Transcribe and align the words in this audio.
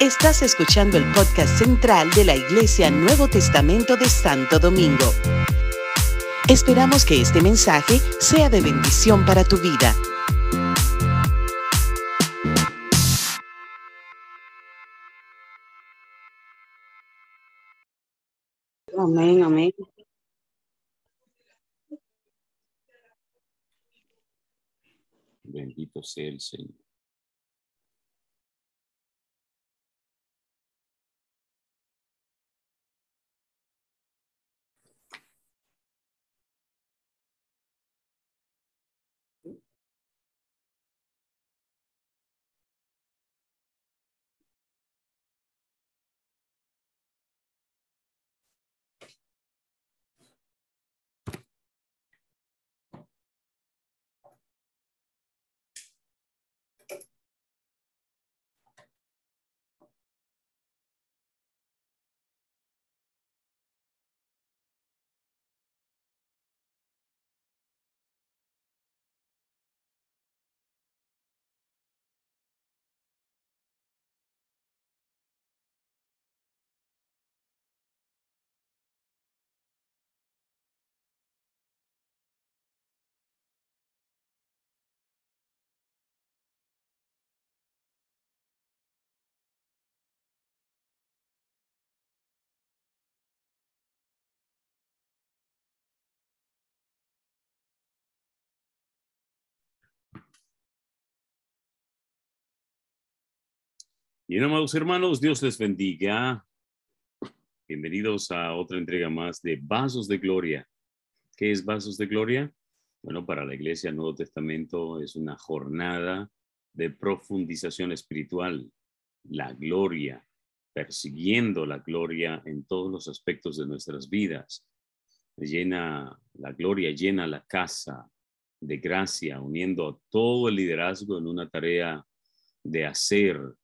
Estás 0.00 0.42
escuchando 0.42 0.98
el 0.98 1.04
podcast 1.12 1.58
central 1.58 2.10
de 2.10 2.24
la 2.24 2.36
Iglesia 2.36 2.90
Nuevo 2.90 3.28
Testamento 3.28 3.96
de 3.96 4.08
Santo 4.08 4.58
Domingo. 4.58 5.12
Esperamos 6.48 7.04
que 7.06 7.22
este 7.22 7.40
mensaje 7.40 8.00
sea 8.20 8.50
de 8.50 8.60
bendición 8.60 9.24
para 9.24 9.44
tu 9.44 9.56
vida. 9.56 9.94
Amén, 18.96 19.42
amén. 19.42 19.72
Bendito 25.44 26.02
sea 26.02 26.28
el 26.28 26.40
Señor. 26.40 26.83
Bien, 104.26 104.42
amados 104.42 104.74
hermanos, 104.74 105.20
Dios 105.20 105.42
les 105.42 105.58
bendiga. 105.58 106.46
Bienvenidos 107.68 108.30
a 108.30 108.54
otra 108.54 108.78
entrega 108.78 109.10
más 109.10 109.42
de 109.42 109.60
Vasos 109.62 110.08
de 110.08 110.16
Gloria. 110.16 110.66
¿Qué 111.36 111.50
es 111.50 111.62
Vasos 111.62 111.98
de 111.98 112.06
Gloria? 112.06 112.50
Bueno, 113.02 113.26
para 113.26 113.44
la 113.44 113.54
Iglesia 113.54 113.92
Nuevo 113.92 114.14
Testamento 114.14 114.98
es 115.02 115.14
una 115.14 115.36
jornada 115.36 116.30
de 116.72 116.88
profundización 116.88 117.92
espiritual, 117.92 118.72
la 119.24 119.52
gloria, 119.52 120.26
persiguiendo 120.72 121.66
la 121.66 121.80
gloria 121.80 122.42
en 122.46 122.64
todos 122.64 122.90
los 122.90 123.08
aspectos 123.08 123.58
de 123.58 123.66
nuestras 123.66 124.08
vidas. 124.08 124.66
Llena 125.36 126.18
la 126.32 126.52
gloria, 126.52 126.92
llena 126.92 127.26
la 127.26 127.44
casa 127.44 128.10
de 128.58 128.78
gracia, 128.78 129.42
uniendo 129.42 129.86
a 129.86 129.98
todo 130.08 130.48
el 130.48 130.54
liderazgo 130.54 131.18
en 131.18 131.26
una 131.26 131.46
tarea 131.46 132.02
de 132.62 132.86
hacer 132.86 133.54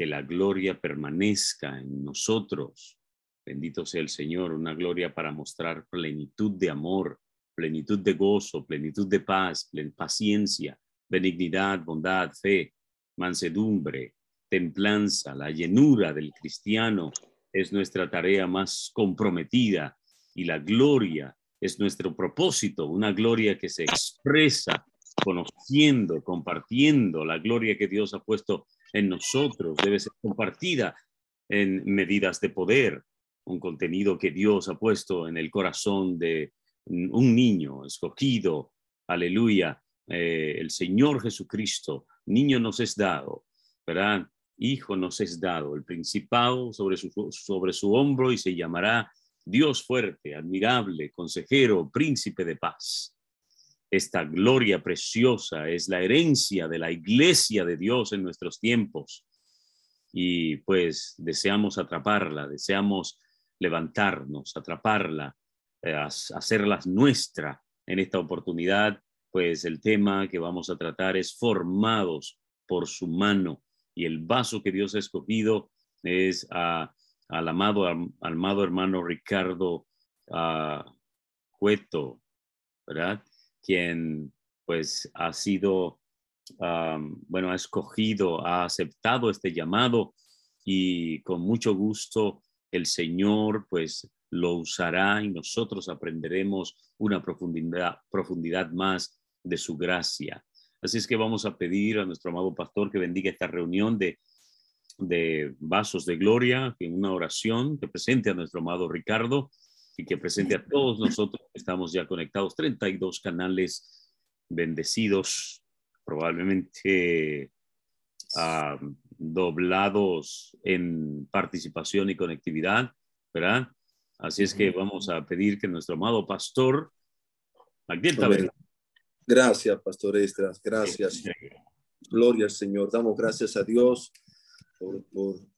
que 0.00 0.06
la 0.06 0.22
gloria 0.22 0.80
permanezca 0.80 1.78
en 1.78 2.02
nosotros. 2.02 2.96
Bendito 3.44 3.84
sea 3.84 4.00
el 4.00 4.08
Señor, 4.08 4.54
una 4.54 4.72
gloria 4.72 5.12
para 5.12 5.30
mostrar 5.30 5.84
plenitud 5.90 6.52
de 6.52 6.70
amor, 6.70 7.20
plenitud 7.54 7.98
de 7.98 8.14
gozo, 8.14 8.64
plenitud 8.64 9.06
de 9.06 9.20
paz, 9.20 9.70
paciencia, 9.94 10.78
benignidad, 11.06 11.84
bondad, 11.84 12.32
fe, 12.32 12.72
mansedumbre, 13.18 14.14
templanza, 14.48 15.34
la 15.34 15.50
llenura 15.50 16.14
del 16.14 16.32
cristiano 16.32 17.12
es 17.52 17.70
nuestra 17.70 18.10
tarea 18.10 18.46
más 18.46 18.90
comprometida 18.94 19.98
y 20.34 20.44
la 20.44 20.60
gloria 20.60 21.36
es 21.60 21.78
nuestro 21.78 22.16
propósito, 22.16 22.86
una 22.86 23.12
gloria 23.12 23.58
que 23.58 23.68
se 23.68 23.82
expresa 23.82 24.82
conociendo, 25.22 26.24
compartiendo 26.24 27.22
la 27.22 27.36
gloria 27.36 27.76
que 27.76 27.86
Dios 27.86 28.14
ha 28.14 28.20
puesto 28.20 28.66
en 28.92 29.08
nosotros, 29.08 29.76
debe 29.82 29.98
ser 29.98 30.12
compartida 30.20 30.94
en 31.48 31.84
medidas 31.84 32.40
de 32.40 32.50
poder, 32.50 33.02
un 33.44 33.58
contenido 33.58 34.18
que 34.18 34.30
Dios 34.30 34.68
ha 34.68 34.78
puesto 34.78 35.26
en 35.26 35.36
el 35.36 35.50
corazón 35.50 36.18
de 36.18 36.52
un 36.86 37.34
niño 37.34 37.84
escogido, 37.84 38.72
aleluya, 39.06 39.82
eh, 40.06 40.56
el 40.58 40.70
Señor 40.70 41.22
Jesucristo, 41.22 42.06
niño 42.26 42.58
nos 42.58 42.80
es 42.80 42.94
dado, 42.96 43.44
¿verdad? 43.86 44.26
Hijo 44.58 44.96
nos 44.96 45.20
es 45.20 45.40
dado, 45.40 45.74
el 45.74 45.84
principado 45.84 46.72
sobre 46.72 46.96
su, 46.96 47.10
sobre 47.30 47.72
su 47.72 47.92
hombro 47.92 48.32
y 48.32 48.38
se 48.38 48.54
llamará 48.54 49.10
Dios 49.44 49.84
fuerte, 49.84 50.34
admirable, 50.34 51.10
consejero, 51.12 51.90
príncipe 51.90 52.44
de 52.44 52.56
paz. 52.56 53.16
Esta 53.90 54.24
gloria 54.24 54.82
preciosa 54.82 55.68
es 55.68 55.88
la 55.88 56.00
herencia 56.00 56.68
de 56.68 56.78
la 56.78 56.92
iglesia 56.92 57.64
de 57.64 57.76
Dios 57.76 58.12
en 58.12 58.22
nuestros 58.22 58.60
tiempos. 58.60 59.26
Y 60.12 60.58
pues 60.58 61.14
deseamos 61.18 61.76
atraparla, 61.76 62.46
deseamos 62.46 63.18
levantarnos, 63.58 64.56
atraparla, 64.56 65.36
eh, 65.82 65.94
hacerla 65.94 66.78
nuestra 66.86 67.60
en 67.86 67.98
esta 67.98 68.20
oportunidad. 68.20 69.02
Pues 69.30 69.64
el 69.64 69.80
tema 69.80 70.28
que 70.28 70.38
vamos 70.38 70.70
a 70.70 70.76
tratar 70.76 71.16
es 71.16 71.36
formados 71.36 72.38
por 72.68 72.86
su 72.86 73.08
mano. 73.08 73.62
Y 73.94 74.04
el 74.04 74.18
vaso 74.18 74.62
que 74.62 74.70
Dios 74.70 74.94
ha 74.94 75.00
escogido 75.00 75.72
es 76.04 76.46
al 76.50 77.48
amado, 77.48 77.86
amado 78.20 78.64
hermano 78.64 79.02
Ricardo 79.02 79.86
uh, 80.28 80.82
Cueto, 81.50 82.20
¿verdad? 82.86 83.22
Quien 83.62 84.32
pues 84.64 85.10
ha 85.14 85.32
sido, 85.32 85.98
bueno, 86.58 87.50
ha 87.50 87.54
escogido, 87.54 88.46
ha 88.46 88.64
aceptado 88.64 89.30
este 89.30 89.52
llamado 89.52 90.14
y 90.64 91.22
con 91.22 91.40
mucho 91.40 91.74
gusto 91.74 92.42
el 92.70 92.86
Señor 92.86 93.66
pues 93.68 94.08
lo 94.30 94.54
usará 94.54 95.22
y 95.22 95.28
nosotros 95.28 95.88
aprenderemos 95.88 96.76
una 96.98 97.22
profundidad, 97.22 98.70
más 98.70 99.20
de 99.42 99.56
su 99.56 99.76
gracia. 99.76 100.44
Así 100.80 100.98
es 100.98 101.06
que 101.06 101.16
vamos 101.16 101.44
a 101.44 101.56
pedir 101.56 101.98
a 101.98 102.06
nuestro 102.06 102.30
amado 102.30 102.54
pastor 102.54 102.90
que 102.90 102.98
bendiga 102.98 103.30
esta 103.30 103.48
reunión 103.48 103.98
de, 103.98 104.18
de 104.98 105.54
vasos 105.58 106.06
de 106.06 106.16
gloria 106.16 106.76
en 106.78 106.94
una 106.94 107.12
oración 107.12 107.78
que 107.78 107.88
presente 107.88 108.30
a 108.30 108.34
nuestro 108.34 108.60
amado 108.60 108.88
Ricardo 108.88 109.50
y 109.96 110.04
que 110.04 110.16
presente 110.16 110.54
a 110.54 110.64
todos 110.64 110.98
nosotros. 110.98 111.46
Estamos 111.54 111.92
ya 111.92 112.06
conectados, 112.06 112.54
32 112.56 113.20
canales 113.20 114.10
bendecidos, 114.48 115.62
probablemente 116.04 117.50
ah, 118.36 118.78
doblados 119.18 120.56
en 120.64 121.26
participación 121.30 122.10
y 122.10 122.16
conectividad, 122.16 122.92
¿verdad? 123.32 123.68
Así 124.18 124.42
es 124.42 124.54
que 124.54 124.70
vamos 124.70 125.08
a 125.08 125.24
pedir 125.24 125.58
que 125.58 125.68
nuestro 125.68 125.94
amado 125.94 126.26
pastor, 126.26 126.92
Gracias, 129.26 129.80
pastor 129.82 130.16
Estras, 130.16 130.60
gracias. 130.62 131.22
Gloria 132.10 132.44
al 132.44 132.50
Señor. 132.50 132.90
Damos 132.90 133.16
gracias 133.16 133.56
a 133.56 133.62
Dios 133.62 134.12
por, 134.78 135.04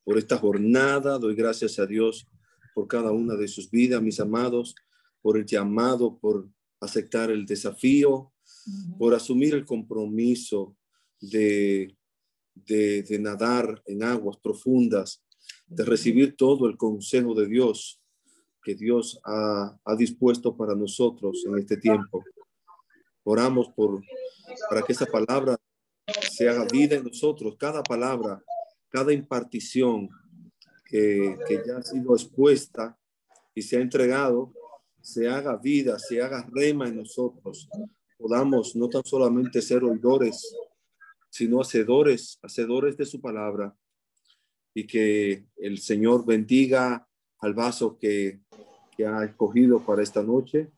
por 0.04 0.18
esta 0.18 0.38
jornada. 0.38 1.18
Doy 1.18 1.34
gracias 1.34 1.78
a 1.78 1.86
Dios 1.86 2.26
por 2.74 2.88
cada 2.88 3.12
una 3.12 3.34
de 3.34 3.48
sus 3.48 3.70
vidas, 3.70 4.02
mis 4.02 4.20
amados, 4.20 4.74
por 5.20 5.36
el 5.36 5.46
llamado, 5.46 6.18
por 6.18 6.48
aceptar 6.80 7.30
el 7.30 7.46
desafío, 7.46 8.32
por 8.98 9.14
asumir 9.14 9.54
el 9.54 9.64
compromiso 9.64 10.76
de, 11.20 11.96
de, 12.54 13.18
nadar 13.20 13.82
en 13.86 14.02
aguas 14.02 14.36
profundas, 14.36 15.22
de 15.66 15.84
recibir 15.84 16.36
todo 16.36 16.66
el 16.66 16.76
consejo 16.76 17.34
de 17.34 17.46
Dios 17.46 18.00
que 18.64 18.74
Dios 18.74 19.20
ha, 19.24 19.76
ha 19.84 19.96
dispuesto 19.96 20.56
para 20.56 20.74
nosotros 20.74 21.44
en 21.46 21.58
este 21.58 21.76
tiempo. 21.76 22.24
Oramos 23.24 23.68
por, 23.70 24.02
para 24.68 24.82
que 24.82 24.92
esa 24.92 25.06
palabra 25.06 25.56
se 26.30 26.48
haga 26.48 26.66
vida 26.70 26.96
en 26.96 27.04
nosotros, 27.04 27.56
cada 27.58 27.82
palabra 27.82 28.42
cada 28.92 29.12
impartición 29.12 30.10
que, 30.92 31.62
ya 31.66 31.78
ha 31.78 31.82
sido 31.82 32.14
expuesta 32.14 32.98
y 33.54 33.62
se 33.62 33.78
ha 33.78 33.80
entregado, 33.80 34.52
se 35.00 35.26
haga 35.28 35.56
vida, 35.56 35.98
se 35.98 36.20
haga 36.20 36.46
rema 36.52 36.86
en 36.86 36.96
nosotros, 36.96 37.68
podamos 38.18 38.76
no 38.76 38.88
tan 38.88 39.04
solamente 39.04 39.62
ser 39.62 39.82
oidores, 39.84 40.54
sino 41.30 41.62
hacedores, 41.62 42.38
hacedores 42.42 42.96
de 42.98 43.06
su 43.06 43.20
palabra, 43.20 43.74
y 44.74 44.86
que 44.86 45.46
el 45.56 45.78
Señor 45.78 46.26
bendiga 46.26 47.08
al 47.38 47.54
vaso 47.54 47.98
que, 47.98 48.40
que 48.96 49.06
ha 49.06 49.24
escogido 49.24 49.84
para 49.84 50.02
esta 50.02 50.22
noche 50.22 50.70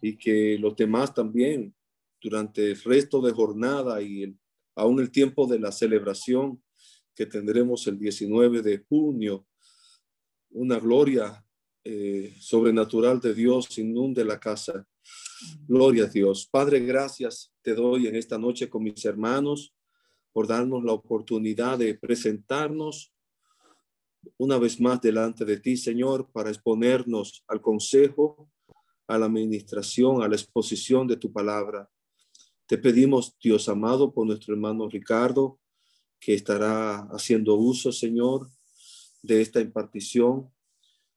y 0.00 0.16
que 0.16 0.58
los 0.58 0.76
demás 0.76 1.14
también 1.14 1.74
durante 2.20 2.72
el 2.72 2.80
resto 2.82 3.20
de 3.20 3.32
jornada 3.32 4.02
y 4.02 4.24
el, 4.24 4.38
aún 4.74 5.00
el 5.00 5.10
tiempo 5.10 5.46
de 5.46 5.58
la 5.58 5.72
celebración 5.72 6.62
que 7.14 7.26
tendremos 7.26 7.86
el 7.86 7.98
19 7.98 8.62
de 8.62 8.78
junio, 8.88 9.46
una 10.52 10.78
gloria 10.78 11.44
eh, 11.84 12.34
sobrenatural 12.38 13.20
de 13.20 13.34
Dios 13.34 13.76
inunde 13.78 14.24
la 14.24 14.38
casa. 14.38 14.86
Gloria 15.66 16.04
a 16.04 16.08
Dios. 16.08 16.48
Padre, 16.50 16.80
gracias 16.80 17.52
te 17.62 17.74
doy 17.74 18.06
en 18.06 18.16
esta 18.16 18.38
noche 18.38 18.68
con 18.68 18.82
mis 18.82 19.04
hermanos 19.04 19.74
por 20.32 20.46
darnos 20.46 20.82
la 20.84 20.92
oportunidad 20.92 21.78
de 21.78 21.94
presentarnos 21.94 23.12
una 24.38 24.58
vez 24.58 24.80
más 24.80 25.00
delante 25.00 25.44
de 25.44 25.58
ti, 25.58 25.76
Señor, 25.76 26.30
para 26.32 26.50
exponernos 26.50 27.44
al 27.48 27.60
consejo, 27.60 28.48
a 29.08 29.18
la 29.18 29.26
administración, 29.26 30.22
a 30.22 30.28
la 30.28 30.36
exposición 30.36 31.06
de 31.06 31.16
tu 31.16 31.32
palabra. 31.32 31.90
Te 32.66 32.78
pedimos, 32.78 33.36
Dios 33.42 33.68
amado, 33.68 34.12
por 34.12 34.26
nuestro 34.26 34.54
hermano 34.54 34.88
Ricardo, 34.88 35.58
que 36.20 36.34
estará 36.34 37.00
haciendo 37.10 37.56
uso, 37.56 37.90
Señor, 37.90 38.48
de 39.22 39.40
esta 39.40 39.60
impartición. 39.60 40.50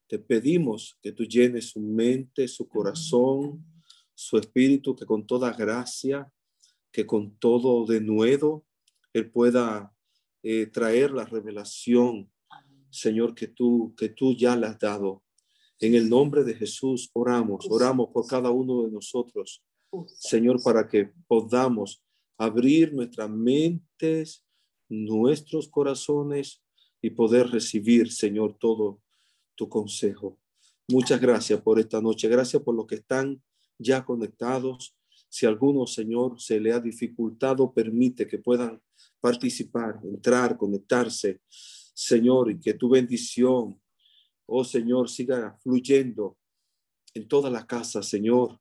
Te 0.08 0.20
pedimos 0.20 0.98
que 1.02 1.12
tú 1.12 1.24
llenes 1.24 1.72
su 1.72 1.80
mente, 1.80 2.48
su 2.48 2.68
corazón, 2.68 3.66
su 4.14 4.38
espíritu, 4.38 4.96
que 4.96 5.06
con 5.06 5.26
toda 5.26 5.52
gracia, 5.52 6.32
que 6.92 7.06
con 7.06 7.38
todo 7.38 7.86
denuedo, 7.86 8.66
Él 9.12 9.32
pueda 9.32 9.94
eh, 10.44 10.68
traer 10.68 11.12
la 11.12 11.26
revelación, 11.26 12.32
Señor, 12.90 13.36
que 13.36 13.48
tú, 13.48 13.94
que 13.98 14.10
tú 14.10 14.36
ya 14.36 14.56
le 14.56 14.68
has 14.68 14.80
dado. 14.80 15.24
En 15.80 15.96
el 15.96 16.08
nombre 16.08 16.44
de 16.44 16.54
Jesús 16.54 17.10
oramos, 17.14 17.68
oramos 17.70 18.10
por 18.14 18.26
cada 18.28 18.50
uno 18.50 18.84
de 18.84 18.92
nosotros, 18.92 19.64
Señor, 20.08 20.62
para 20.64 20.88
que 20.88 21.12
podamos 21.28 22.04
abrir 22.38 22.94
nuestras 22.94 23.30
mentes, 23.30 24.46
nuestros 24.88 25.68
corazones 25.68 26.65
y 27.06 27.12
poder 27.12 27.52
recibir, 27.52 28.12
Señor, 28.12 28.58
todo 28.58 29.00
tu 29.54 29.70
consejo. 29.70 30.40
Muchas 30.88 31.22
gracias 31.22 31.62
por 31.62 31.80
esta 31.80 32.02
noche. 32.02 32.28
Gracias 32.28 32.64
por 32.64 32.74
los 32.74 32.88
que 32.88 32.96
están 32.96 33.44
ya 33.78 34.04
conectados. 34.04 34.96
Si 35.30 35.46
alguno, 35.46 35.86
Señor, 35.86 36.42
se 36.42 36.60
le 36.60 36.74
ha 36.74 36.80
dificultado, 36.80 37.72
permite 37.72 38.28
que 38.28 38.40
puedan 38.40 38.82
participar, 39.22 40.00
entrar, 40.04 40.58
conectarse, 40.58 41.42
Señor, 41.48 42.50
y 42.50 42.60
que 42.60 42.74
tu 42.74 42.90
bendición, 42.90 43.80
oh 44.48 44.64
Señor, 44.64 45.08
siga 45.08 45.60
fluyendo 45.62 46.40
en 47.14 47.28
toda 47.28 47.52
la 47.52 47.68
casa, 47.68 48.02
Señor. 48.02 48.60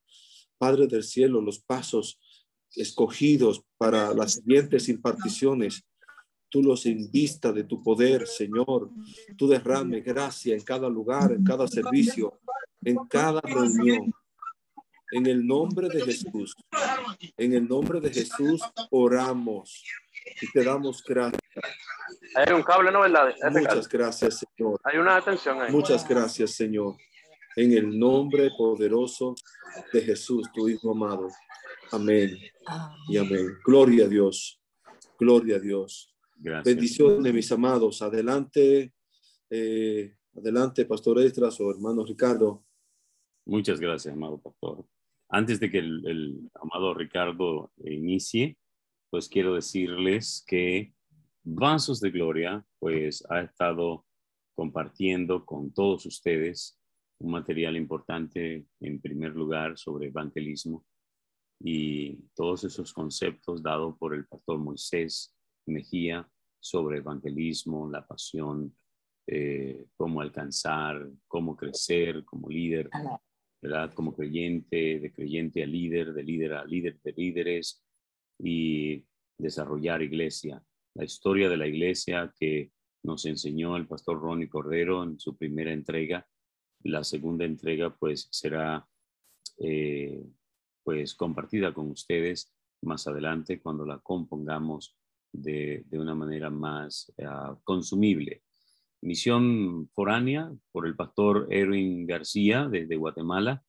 Padre 0.59 0.87
del 0.87 1.03
cielo, 1.03 1.41
los 1.41 1.61
pasos 1.61 2.21
escogidos 2.73 3.65
para 3.79 4.13
las 4.13 4.35
siguientes 4.35 4.91
imparticiones 4.91 5.87
tú 6.55 6.63
los 6.63 6.87
invista 6.87 7.51
de 7.51 7.65
tu 7.65 7.83
poder, 7.83 8.29
Señor. 8.29 8.89
Tú 9.37 9.49
derrame 9.49 10.03
gracia 10.03 10.55
en 10.55 10.63
cada 10.63 10.89
lugar, 10.89 11.33
en 11.33 11.43
cada 11.43 11.67
servicio, 11.67 12.39
en 12.81 12.97
cada 13.09 13.41
reunión. 13.41 14.15
En 15.11 15.27
el 15.27 15.45
nombre 15.45 15.89
de 15.89 16.01
Jesús, 16.03 16.55
en 17.37 17.55
el 17.55 17.67
nombre 17.67 18.01
de 18.01 18.09
Jesús 18.09 18.63
oramos 18.93 19.83
y 20.41 20.53
te 20.53 20.63
damos 20.63 21.03
gracias. 21.03 21.43
Hay 22.37 22.55
un 22.55 22.63
cable, 22.63 22.93
¿no? 22.93 23.01
¿verdad? 23.01 23.35
Muchas 23.51 23.89
gracias, 23.89 24.45
Señor. 24.57 24.81
Hay 24.85 24.99
una 24.99 25.17
atención 25.17 25.61
ahí. 25.61 25.73
Muchas 25.73 26.09
gracias, 26.09 26.53
Señor. 26.53 26.95
En 27.57 27.73
el 27.73 27.99
nombre 27.99 28.49
poderoso 28.57 29.35
de 29.93 30.03
Jesús, 30.03 30.49
tu 30.55 30.69
Hijo 30.69 30.93
amado. 30.93 31.27
Amén 31.91 32.39
y 33.09 33.17
amén. 33.19 33.59
Gloria 33.65 34.05
a 34.05 34.09
Dios. 34.09 34.61
Gloria 35.19 35.57
a 35.57 35.59
Dios. 35.59 36.14
Bendiciones, 36.37 37.33
mis 37.33 37.51
amados. 37.53 38.03
Adelante, 38.03 38.93
eh, 39.51 40.17
adelante, 40.37 40.85
Pastor 40.85 41.21
Estras 41.21 41.61
o 41.61 41.71
hermano 41.71 42.05
Ricardo. 42.05 42.65
Muchas 43.47 43.79
gracias, 43.79 44.15
amado 44.15 44.41
pastor. 44.41 44.87
Antes 45.29 45.61
de 45.61 45.71
que 45.71 45.79
el, 45.79 46.51
amado 46.55 46.95
Ricardo 46.95 47.73
inicie, 47.85 48.59
pues 49.11 49.29
quiero 49.29 49.55
decirles 49.55 50.45
que 50.47 50.95
Vasos 51.43 52.01
de 52.01 52.11
Gloria, 52.11 52.65
pues 52.79 53.25
ha 53.29 53.41
estado 53.41 54.07
compartiendo 54.55 55.45
con 55.45 55.73
todos 55.73 56.07
ustedes 56.07 56.81
un 57.19 57.33
material 57.33 57.77
importante, 57.77 58.67
en 58.81 59.01
primer 59.01 59.35
lugar, 59.35 59.77
sobre 59.77 60.09
evangelismo 60.09 60.85
y 61.61 62.17
todos 62.35 62.65
esos 62.65 62.93
conceptos 62.93 63.63
dados 63.63 63.97
por 63.99 64.15
el 64.15 64.27
pastor 64.27 64.59
Moisés 64.59 65.34
Mejía 65.67 66.29
sobre 66.61 66.99
evangelismo, 66.99 67.91
la 67.91 68.07
pasión, 68.07 68.75
eh, 69.27 69.87
cómo 69.97 70.21
alcanzar, 70.21 71.11
cómo 71.27 71.57
crecer 71.57 72.25
como 72.25 72.49
líder, 72.49 72.91
¿verdad? 73.63 73.93
Como 73.95 74.15
creyente, 74.15 75.01
de 75.01 75.13
creyente 75.13 75.63
a 75.63 75.67
líder, 75.67 76.13
de 76.13 76.23
líder 76.23 76.53
a 76.55 76.65
líder 76.65 77.01
de 77.03 77.13
líderes 77.13 77.85
y 78.39 79.05
desarrollar 79.39 80.03
iglesia. 80.03 80.63
La 80.95 81.05
historia 81.05 81.49
de 81.49 81.57
la 81.57 81.67
iglesia 81.67 82.33
que 82.39 82.71
nos 83.03 83.25
enseñó 83.27 83.77
el 83.77 83.87
pastor 83.87 84.21
Ronnie 84.21 84.49
Cordero 84.49 85.03
en 85.03 85.19
su 85.19 85.37
primera 85.37 85.73
entrega. 85.73 86.27
La 86.83 87.05
segunda 87.05 87.45
entrega 87.45 87.95
pues 87.95 88.29
será 88.31 88.87
eh, 89.59 90.25
pues 90.83 91.15
compartida 91.15 91.73
con 91.73 91.91
ustedes 91.91 92.55
más 92.83 93.07
adelante 93.07 93.61
cuando 93.61 93.87
la 93.87 93.99
compongamos 93.99 94.97
de, 95.35 95.85
una 95.93 96.15
manera 96.15 96.51
más 96.51 97.13
ah, 97.25 97.57
consumible. 97.65 98.43
Misión 99.03 99.89
foránea 99.93 100.51
por 100.73 100.87
el 100.87 100.97
pastor 100.97 101.47
Erwin 101.51 102.07
García 102.07 102.69
desde 102.69 102.97
Guatemala, 102.97 103.63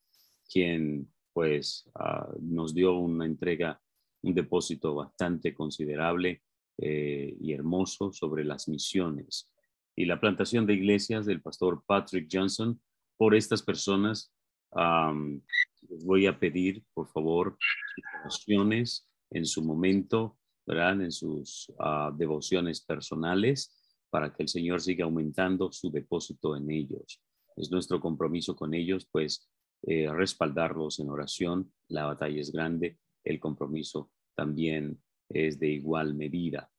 quien 0.50 1.12
pues 1.34 1.89
ah, 1.96 2.30
nos 2.39 2.74
dio 2.74 2.98
una 2.98 3.25
entrega, 3.25 3.82
un 4.22 4.34
depósito 4.34 4.96
bastante 4.96 5.54
considerable 5.54 6.44
eh, 6.78 7.36
y 7.39 7.54
hermoso 7.54 8.12
sobre 8.12 8.44
las 8.44 8.68
misiones 8.68 9.50
y 9.96 10.06
la 10.06 10.20
plantación 10.20 10.66
de 10.66 10.74
iglesias 10.74 11.25
del 11.25 11.42
pastor 11.42 11.84
Patrick 11.86 12.28
Johnson. 12.32 12.80
Por 13.18 13.34
estas 13.34 13.63
personas, 13.63 14.34
les 15.89 16.04
voy 16.04 16.28
a 16.28 16.38
pedir, 16.38 16.84
por 16.94 17.08
favor, 17.08 17.58
oraciones 18.22 19.08
en 19.32 19.46
su 19.46 19.63
momento 19.63 20.38
en 20.67 21.12
sus 21.12 21.72
ah, 21.79 22.12
devociones 22.15 22.81
personales 22.81 23.72
para 24.10 24.34
que 24.34 24.43
el 24.43 24.50
Señor 24.50 24.81
siga 24.81 25.05
aumentando 25.05 25.72
su 25.72 25.91
depósito 25.91 26.55
en 26.55 26.72
ellos. 26.72 27.22
Es 27.55 27.72
nuestro 27.72 28.00
compromiso 28.00 28.55
con 28.55 28.74
ellos, 28.74 29.07
pues, 29.12 29.50
eh, 29.84 30.12
respaldarlos 30.12 31.00
en 31.00 31.10
oración. 31.10 31.72
La 31.89 32.05
batalla 32.05 32.39
es 32.41 32.51
grande, 32.51 32.98
el 33.24 33.39
compromiso 33.39 34.12
también 34.36 35.01
es 35.29 35.60
de 35.60 35.69
igual 35.69 36.15
medida. 36.15 36.69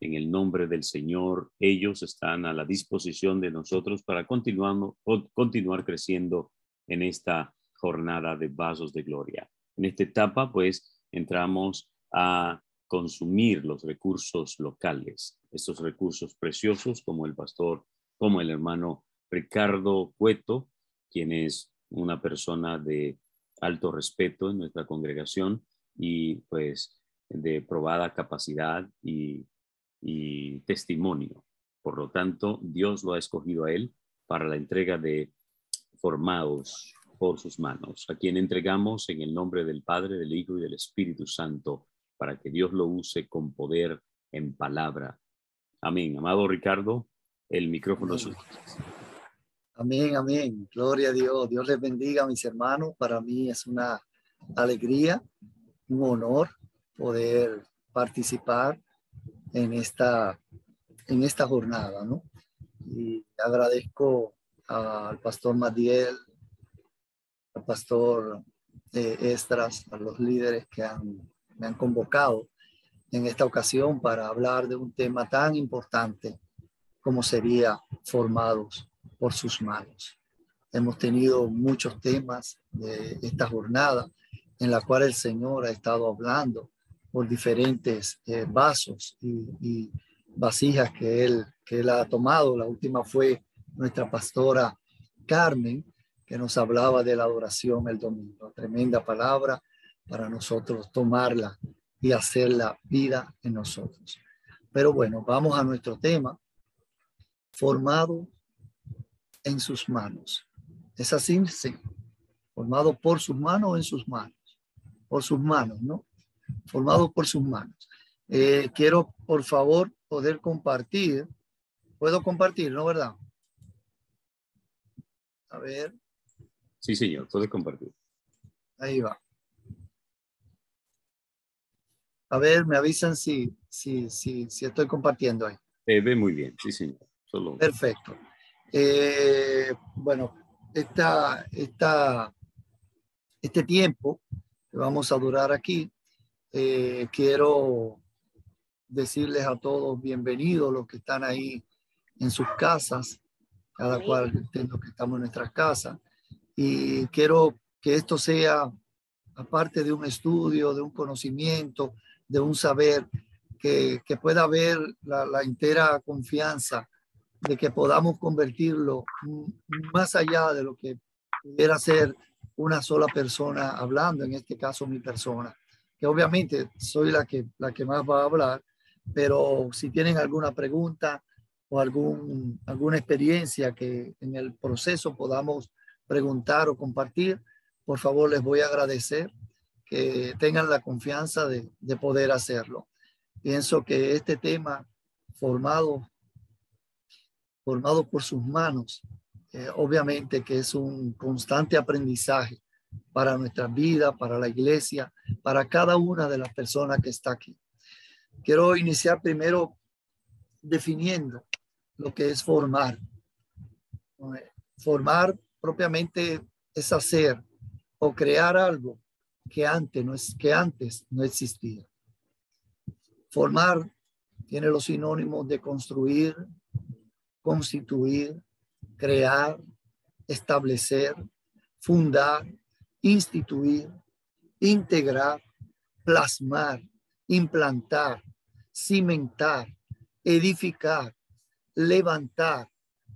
En 0.00 0.14
el 0.14 0.30
nombre 0.30 0.66
del 0.66 0.82
Señor, 0.82 1.50
ellos 1.58 2.02
están 2.02 2.46
a 2.46 2.54
la 2.54 2.64
disposición 2.64 3.40
de 3.40 3.50
nosotros 3.50 4.02
para 4.02 4.26
continuar, 4.26 4.76
continuar 5.34 5.84
creciendo 5.84 6.52
en 6.86 7.02
esta 7.02 7.54
jornada 7.74 8.36
de 8.36 8.48
vasos 8.48 8.92
de 8.92 9.02
gloria. 9.02 9.48
En 9.76 9.84
esta 9.86 10.02
etapa, 10.04 10.50
pues, 10.52 11.00
entramos 11.12 11.90
a 12.12 12.62
consumir 12.90 13.64
los 13.64 13.84
recursos 13.84 14.58
locales, 14.58 15.38
estos 15.52 15.78
recursos 15.78 16.34
preciosos 16.34 17.02
como 17.02 17.24
el 17.24 17.36
pastor, 17.36 17.84
como 18.18 18.40
el 18.40 18.50
hermano 18.50 19.04
Ricardo 19.30 20.12
Cueto, 20.18 20.68
quien 21.08 21.30
es 21.30 21.72
una 21.90 22.20
persona 22.20 22.80
de 22.80 23.16
alto 23.60 23.92
respeto 23.92 24.50
en 24.50 24.58
nuestra 24.58 24.86
congregación 24.86 25.64
y 25.96 26.34
pues 26.48 27.00
de 27.28 27.62
probada 27.62 28.12
capacidad 28.12 28.84
y, 29.04 29.46
y 30.02 30.58
testimonio. 30.62 31.44
Por 31.82 31.96
lo 31.96 32.10
tanto, 32.10 32.58
Dios 32.60 33.04
lo 33.04 33.12
ha 33.12 33.20
escogido 33.20 33.66
a 33.66 33.72
él 33.72 33.94
para 34.26 34.48
la 34.48 34.56
entrega 34.56 34.98
de 34.98 35.32
formados 35.94 36.92
por 37.18 37.38
sus 37.38 37.60
manos, 37.60 38.04
a 38.08 38.16
quien 38.16 38.36
entregamos 38.36 39.08
en 39.10 39.22
el 39.22 39.32
nombre 39.32 39.64
del 39.64 39.84
Padre, 39.84 40.16
del 40.16 40.34
Hijo 40.34 40.58
y 40.58 40.62
del 40.62 40.74
Espíritu 40.74 41.24
Santo 41.24 41.86
para 42.20 42.38
que 42.38 42.50
Dios 42.50 42.70
lo 42.74 42.84
use 42.84 43.26
con 43.26 43.54
poder 43.54 43.98
en 44.30 44.54
palabra 44.54 45.18
Amén. 45.82 46.18
Amado 46.18 46.46
Ricardo, 46.46 47.06
el 47.48 47.70
micrófono 47.70 48.14
es 48.14 48.22
suyo. 48.22 48.36
Amén, 49.76 50.14
amén. 50.14 50.68
Gloria 50.74 51.08
a 51.08 51.12
Dios. 51.12 51.48
Dios 51.48 51.66
les 51.66 51.80
bendiga, 51.80 52.26
mis 52.26 52.44
hermanos. 52.44 52.92
Para 52.98 53.18
mí 53.22 53.48
es 53.48 53.66
una 53.66 53.98
alegría, 54.56 55.22
un 55.88 56.02
honor 56.02 56.50
poder 56.98 57.62
participar 57.92 58.78
en 59.54 59.72
esta, 59.72 60.38
en 61.06 61.22
esta 61.22 61.46
jornada, 61.46 62.04
¿no? 62.04 62.24
Y 62.84 63.24
agradezco 63.42 64.34
al 64.66 65.18
pastor 65.18 65.56
Madiel, 65.56 66.14
al 67.54 67.64
pastor 67.64 68.44
eh, 68.92 69.16
Estras, 69.18 69.86
a 69.90 69.96
los 69.96 70.20
líderes 70.20 70.66
que 70.68 70.82
han, 70.82 71.26
me 71.60 71.66
han 71.66 71.74
convocado 71.74 72.48
en 73.12 73.26
esta 73.26 73.44
ocasión 73.44 74.00
para 74.00 74.26
hablar 74.26 74.66
de 74.66 74.76
un 74.76 74.92
tema 74.92 75.28
tan 75.28 75.54
importante 75.54 76.40
como 77.00 77.22
sería 77.22 77.78
formados 78.04 78.88
por 79.18 79.34
sus 79.34 79.60
manos. 79.60 80.18
Hemos 80.72 80.96
tenido 80.96 81.48
muchos 81.48 82.00
temas 82.00 82.56
de 82.70 83.18
esta 83.22 83.46
jornada 83.46 84.08
en 84.58 84.70
la 84.70 84.80
cual 84.80 85.02
el 85.02 85.14
Señor 85.14 85.66
ha 85.66 85.70
estado 85.70 86.08
hablando 86.08 86.70
por 87.10 87.28
diferentes 87.28 88.20
eh, 88.26 88.46
vasos 88.48 89.18
y, 89.20 89.90
vasijas 90.32 90.92
que 90.92 91.24
él, 91.24 91.44
que 91.64 91.80
él 91.80 91.88
ha 91.90 92.08
tomado. 92.08 92.56
La 92.56 92.64
última 92.64 93.02
fue 93.02 93.44
nuestra 93.74 94.08
pastora 94.08 94.78
Carmen, 95.26 95.84
que 96.24 96.38
nos 96.38 96.56
hablaba 96.56 97.02
de 97.02 97.16
la 97.16 97.24
adoración 97.24 97.88
el 97.88 97.98
domingo. 97.98 98.52
Tremenda 98.54 99.04
palabra 99.04 99.60
para 100.10 100.28
nosotros 100.28 100.90
tomarla 100.90 101.56
y 102.00 102.10
hacer 102.10 102.50
la 102.50 102.76
vida 102.82 103.32
en 103.42 103.54
nosotros. 103.54 104.18
Pero 104.72 104.92
bueno, 104.92 105.22
vamos 105.22 105.56
a 105.56 105.62
nuestro 105.62 105.96
tema, 105.96 106.36
formado 107.52 108.26
en 109.44 109.60
sus 109.60 109.88
manos. 109.88 110.44
Es 110.96 111.12
así, 111.12 111.40
sí. 111.46 111.76
Formado 112.52 112.92
por 112.92 113.20
sus 113.20 113.36
manos 113.36 113.70
o 113.70 113.76
en 113.76 113.84
sus 113.84 114.06
manos. 114.08 114.34
Por 115.08 115.22
sus 115.22 115.38
manos, 115.38 115.80
¿no? 115.80 116.04
Formado 116.66 117.12
por 117.12 117.26
sus 117.26 117.42
manos. 117.42 117.88
Eh, 118.26 118.68
quiero, 118.74 119.14
por 119.26 119.44
favor, 119.44 119.92
poder 120.08 120.40
compartir. 120.40 121.28
Puedo 122.00 122.20
compartir, 122.20 122.72
¿no? 122.72 122.84
¿Verdad? 122.84 123.14
A 125.50 125.58
ver. 125.58 125.94
Sí, 126.80 126.96
señor, 126.96 127.28
puede 127.28 127.48
compartir. 127.48 127.92
Ahí 128.78 129.00
va. 129.00 129.20
A 132.32 132.38
ver, 132.38 132.64
me 132.64 132.76
avisan 132.76 133.16
si, 133.16 133.52
si, 133.68 134.08
si, 134.08 134.48
si 134.48 134.64
estoy 134.64 134.86
compartiendo 134.86 135.46
ahí. 135.46 135.56
Eh, 135.84 136.00
ve 136.00 136.14
muy 136.14 136.32
bien, 136.32 136.54
sí, 136.62 136.70
señor. 136.70 137.06
Solo... 137.24 137.58
Perfecto. 137.58 138.16
Eh, 138.72 139.74
bueno, 139.96 140.36
esta, 140.72 141.44
esta, 141.50 142.32
este 143.42 143.64
tiempo 143.64 144.20
que 144.70 144.76
vamos 144.76 145.10
a 145.10 145.18
durar 145.18 145.50
aquí, 145.50 145.90
eh, 146.52 147.08
quiero 147.12 148.00
decirles 148.86 149.44
a 149.44 149.56
todos 149.56 150.00
bienvenidos 150.00 150.72
los 150.72 150.86
que 150.86 150.98
están 150.98 151.24
ahí 151.24 151.64
en 152.20 152.30
sus 152.30 152.46
casas, 152.56 153.20
cada 153.74 153.98
cual 154.00 154.30
entiendo 154.36 154.78
que 154.78 154.88
estamos 154.88 155.16
en 155.16 155.20
nuestras 155.22 155.50
casas, 155.50 155.98
y 156.54 157.06
quiero 157.08 157.58
que 157.80 157.94
esto 157.94 158.18
sea, 158.18 158.70
aparte 159.34 159.82
de 159.82 159.92
un 159.92 160.04
estudio, 160.04 160.74
de 160.74 160.82
un 160.82 160.90
conocimiento, 160.90 161.94
de 162.30 162.38
un 162.38 162.54
saber, 162.54 163.06
que, 163.58 164.00
que 164.06 164.16
pueda 164.16 164.42
haber 164.44 164.78
la, 165.02 165.26
la 165.26 165.42
entera 165.42 166.00
confianza 166.00 166.88
de 167.40 167.56
que 167.56 167.70
podamos 167.70 168.18
convertirlo 168.18 169.04
más 169.92 170.14
allá 170.14 170.52
de 170.52 170.62
lo 170.62 170.76
que 170.76 170.96
pudiera 171.42 171.78
ser 171.78 172.14
una 172.56 172.80
sola 172.82 173.06
persona 173.12 173.70
hablando, 173.70 174.24
en 174.24 174.34
este 174.34 174.56
caso 174.56 174.86
mi 174.86 175.00
persona, 175.00 175.54
que 175.98 176.06
obviamente 176.06 176.70
soy 176.76 177.10
la 177.10 177.24
que, 177.24 177.46
la 177.58 177.72
que 177.72 177.84
más 177.84 178.02
va 178.08 178.22
a 178.22 178.26
hablar, 178.26 178.62
pero 179.12 179.68
si 179.72 179.90
tienen 179.90 180.16
alguna 180.16 180.52
pregunta 180.52 181.22
o 181.68 181.80
algún, 181.80 182.60
alguna 182.66 182.98
experiencia 182.98 183.72
que 183.72 184.14
en 184.20 184.36
el 184.36 184.54
proceso 184.54 185.16
podamos 185.16 185.70
preguntar 186.06 186.68
o 186.68 186.76
compartir, 186.76 187.40
por 187.84 187.98
favor 187.98 188.30
les 188.30 188.42
voy 188.42 188.60
a 188.60 188.66
agradecer 188.66 189.32
que 189.90 190.34
tengan 190.38 190.70
la 190.70 190.80
confianza 190.80 191.46
de, 191.46 191.70
de 191.80 191.96
poder 191.96 192.30
hacerlo. 192.30 192.88
Pienso 193.42 193.84
que 193.84 194.14
este 194.14 194.38
tema 194.38 194.88
formado 195.34 196.10
formado 197.70 198.08
por 198.08 198.22
sus 198.22 198.42
manos, 198.44 199.00
eh, 199.52 199.68
obviamente 199.76 200.42
que 200.42 200.58
es 200.58 200.74
un 200.74 201.12
constante 201.12 201.76
aprendizaje 201.76 202.60
para 203.12 203.36
nuestra 203.38 203.68
vida, 203.68 204.16
para 204.16 204.38
la 204.38 204.48
iglesia, 204.48 205.12
para 205.42 205.68
cada 205.68 205.96
una 205.96 206.28
de 206.28 206.38
las 206.38 206.52
personas 206.54 206.98
que 207.00 207.10
está 207.10 207.32
aquí. 207.32 207.56
Quiero 208.42 208.76
iniciar 208.76 209.22
primero 209.22 209.76
definiendo 210.60 211.44
lo 211.96 212.12
que 212.12 212.30
es 212.30 212.42
formar. 212.42 212.98
Formar 214.78 215.38
propiamente 215.60 216.40
es 216.74 216.92
hacer 216.92 217.40
o 217.98 218.14
crear 218.14 218.56
algo 218.56 218.98
que 219.48 219.66
antes 219.66 220.04
no, 220.04 220.14
es, 220.14 220.34
que 220.38 220.52
antes 220.52 221.06
no 221.10 221.24
existía. 221.24 221.86
Formar 223.30 223.90
tiene 224.46 224.66
los 224.66 224.84
sinónimos 224.84 225.46
de 225.46 225.60
construir, 225.60 226.36
constituir, 227.40 228.40
crear, 228.96 229.58
establecer, 230.26 231.14
fundar, 231.78 232.46
instituir, 233.00 233.88
integrar, 234.58 235.42
plasmar, 236.04 236.82
implantar, 237.26 238.22
cimentar, 238.72 239.68
edificar, 240.24 241.14
levantar, 241.74 242.68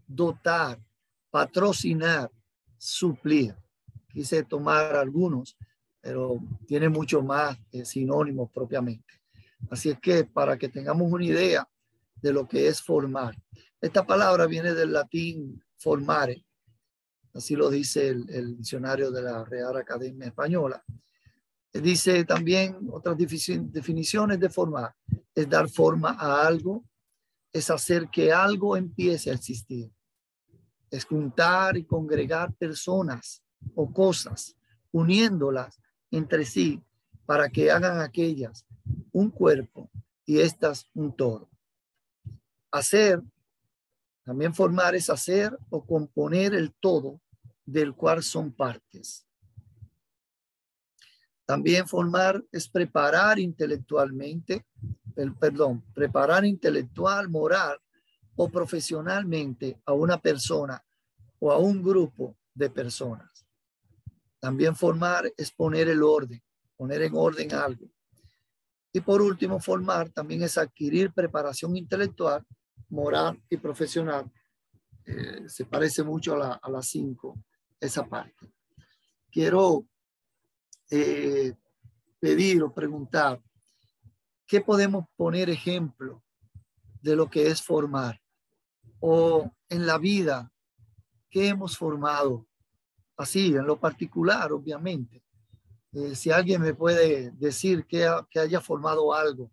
dotar, 0.06 0.80
patrocinar, 1.30 2.30
suplir. 2.78 3.56
Quise 4.12 4.44
tomar 4.44 4.94
algunos, 4.96 5.56
pero 6.04 6.38
tiene 6.66 6.90
mucho 6.90 7.22
más 7.22 7.58
sinónimos 7.84 8.50
propiamente. 8.50 9.14
Así 9.70 9.88
es 9.88 9.98
que 9.98 10.24
para 10.24 10.58
que 10.58 10.68
tengamos 10.68 11.10
una 11.10 11.24
idea 11.24 11.66
de 12.20 12.30
lo 12.30 12.46
que 12.46 12.68
es 12.68 12.82
formar, 12.82 13.34
esta 13.80 14.06
palabra 14.06 14.46
viene 14.46 14.74
del 14.74 14.92
latín 14.92 15.64
formare, 15.78 16.44
así 17.32 17.56
lo 17.56 17.70
dice 17.70 18.08
el, 18.08 18.58
diccionario 18.58 19.10
de 19.10 19.22
la 19.22 19.46
Real 19.46 19.78
Academia 19.78 20.26
Española. 20.26 20.84
Dice 21.72 22.22
también 22.24 22.76
otras 22.92 23.16
definiciones 23.16 24.38
de 24.38 24.50
formar, 24.50 24.94
es 25.34 25.48
dar 25.48 25.70
forma 25.70 26.10
a 26.10 26.46
algo, 26.46 26.84
es 27.50 27.70
hacer 27.70 28.10
que 28.10 28.30
algo 28.30 28.76
empiece 28.76 29.30
a 29.30 29.34
existir, 29.34 29.90
es 30.90 31.06
juntar 31.06 31.78
y 31.78 31.84
congregar 31.84 32.52
personas 32.52 33.42
o 33.74 33.90
cosas, 33.90 34.54
uniéndolas 34.92 35.80
entre 36.16 36.44
sí 36.44 36.80
para 37.26 37.48
que 37.48 37.70
hagan 37.70 38.00
aquellas 38.00 38.66
un 39.12 39.30
cuerpo 39.30 39.90
y 40.24 40.40
estas 40.40 40.88
un 40.94 41.14
todo. 41.14 41.48
Hacer 42.70 43.22
también 44.24 44.54
formar 44.54 44.94
es 44.94 45.10
hacer 45.10 45.56
o 45.70 45.84
componer 45.84 46.54
el 46.54 46.72
todo 46.72 47.20
del 47.66 47.94
cual 47.94 48.22
son 48.22 48.52
partes. 48.52 49.26
También 51.44 51.86
formar 51.86 52.42
es 52.50 52.68
preparar 52.68 53.38
intelectualmente, 53.38 54.64
el, 55.16 55.34
perdón, 55.34 55.84
preparar 55.94 56.44
intelectual, 56.44 57.28
moral 57.28 57.78
o 58.34 58.48
profesionalmente 58.48 59.78
a 59.84 59.92
una 59.92 60.18
persona 60.18 60.82
o 61.38 61.52
a 61.52 61.58
un 61.58 61.82
grupo 61.82 62.36
de 62.54 62.70
personas. 62.70 63.33
También 64.44 64.76
formar 64.76 65.32
es 65.38 65.50
poner 65.50 65.88
el 65.88 66.02
orden, 66.02 66.38
poner 66.76 67.00
en 67.00 67.14
orden 67.16 67.50
algo. 67.54 67.86
Y 68.92 69.00
por 69.00 69.22
último, 69.22 69.58
formar 69.58 70.10
también 70.10 70.42
es 70.42 70.58
adquirir 70.58 71.14
preparación 71.14 71.74
intelectual 71.78 72.44
moral 72.90 73.42
y 73.48 73.56
profesional 73.56 74.30
eh, 75.06 75.48
se 75.48 75.64
parece 75.64 76.02
mucho 76.02 76.34
a, 76.34 76.38
la, 76.38 76.52
a 76.62 76.70
las 76.70 76.88
cinco, 76.88 77.42
esa 77.80 78.06
parte. 78.06 78.52
Quiero 79.32 79.86
eh, 80.90 81.54
pedir 82.20 82.62
o 82.64 82.74
preguntar, 82.74 83.42
¿qué 84.46 84.60
podemos 84.60 85.06
poner 85.16 85.48
ejemplo 85.48 86.22
de 87.00 87.16
lo 87.16 87.30
que 87.30 87.46
es 87.46 87.62
formar? 87.62 88.20
O 89.00 89.50
en 89.70 89.86
la 89.86 89.96
vida, 89.96 90.52
¿qué 91.30 91.48
hemos 91.48 91.78
formado? 91.78 92.46
Así, 93.16 93.48
en 93.48 93.66
lo 93.66 93.78
particular, 93.78 94.52
obviamente. 94.52 95.22
Eh, 95.92 96.14
si 96.14 96.30
alguien 96.30 96.60
me 96.60 96.74
puede 96.74 97.30
decir 97.32 97.86
que, 97.86 98.10
que 98.30 98.40
haya 98.40 98.60
formado 98.60 99.14
algo 99.14 99.50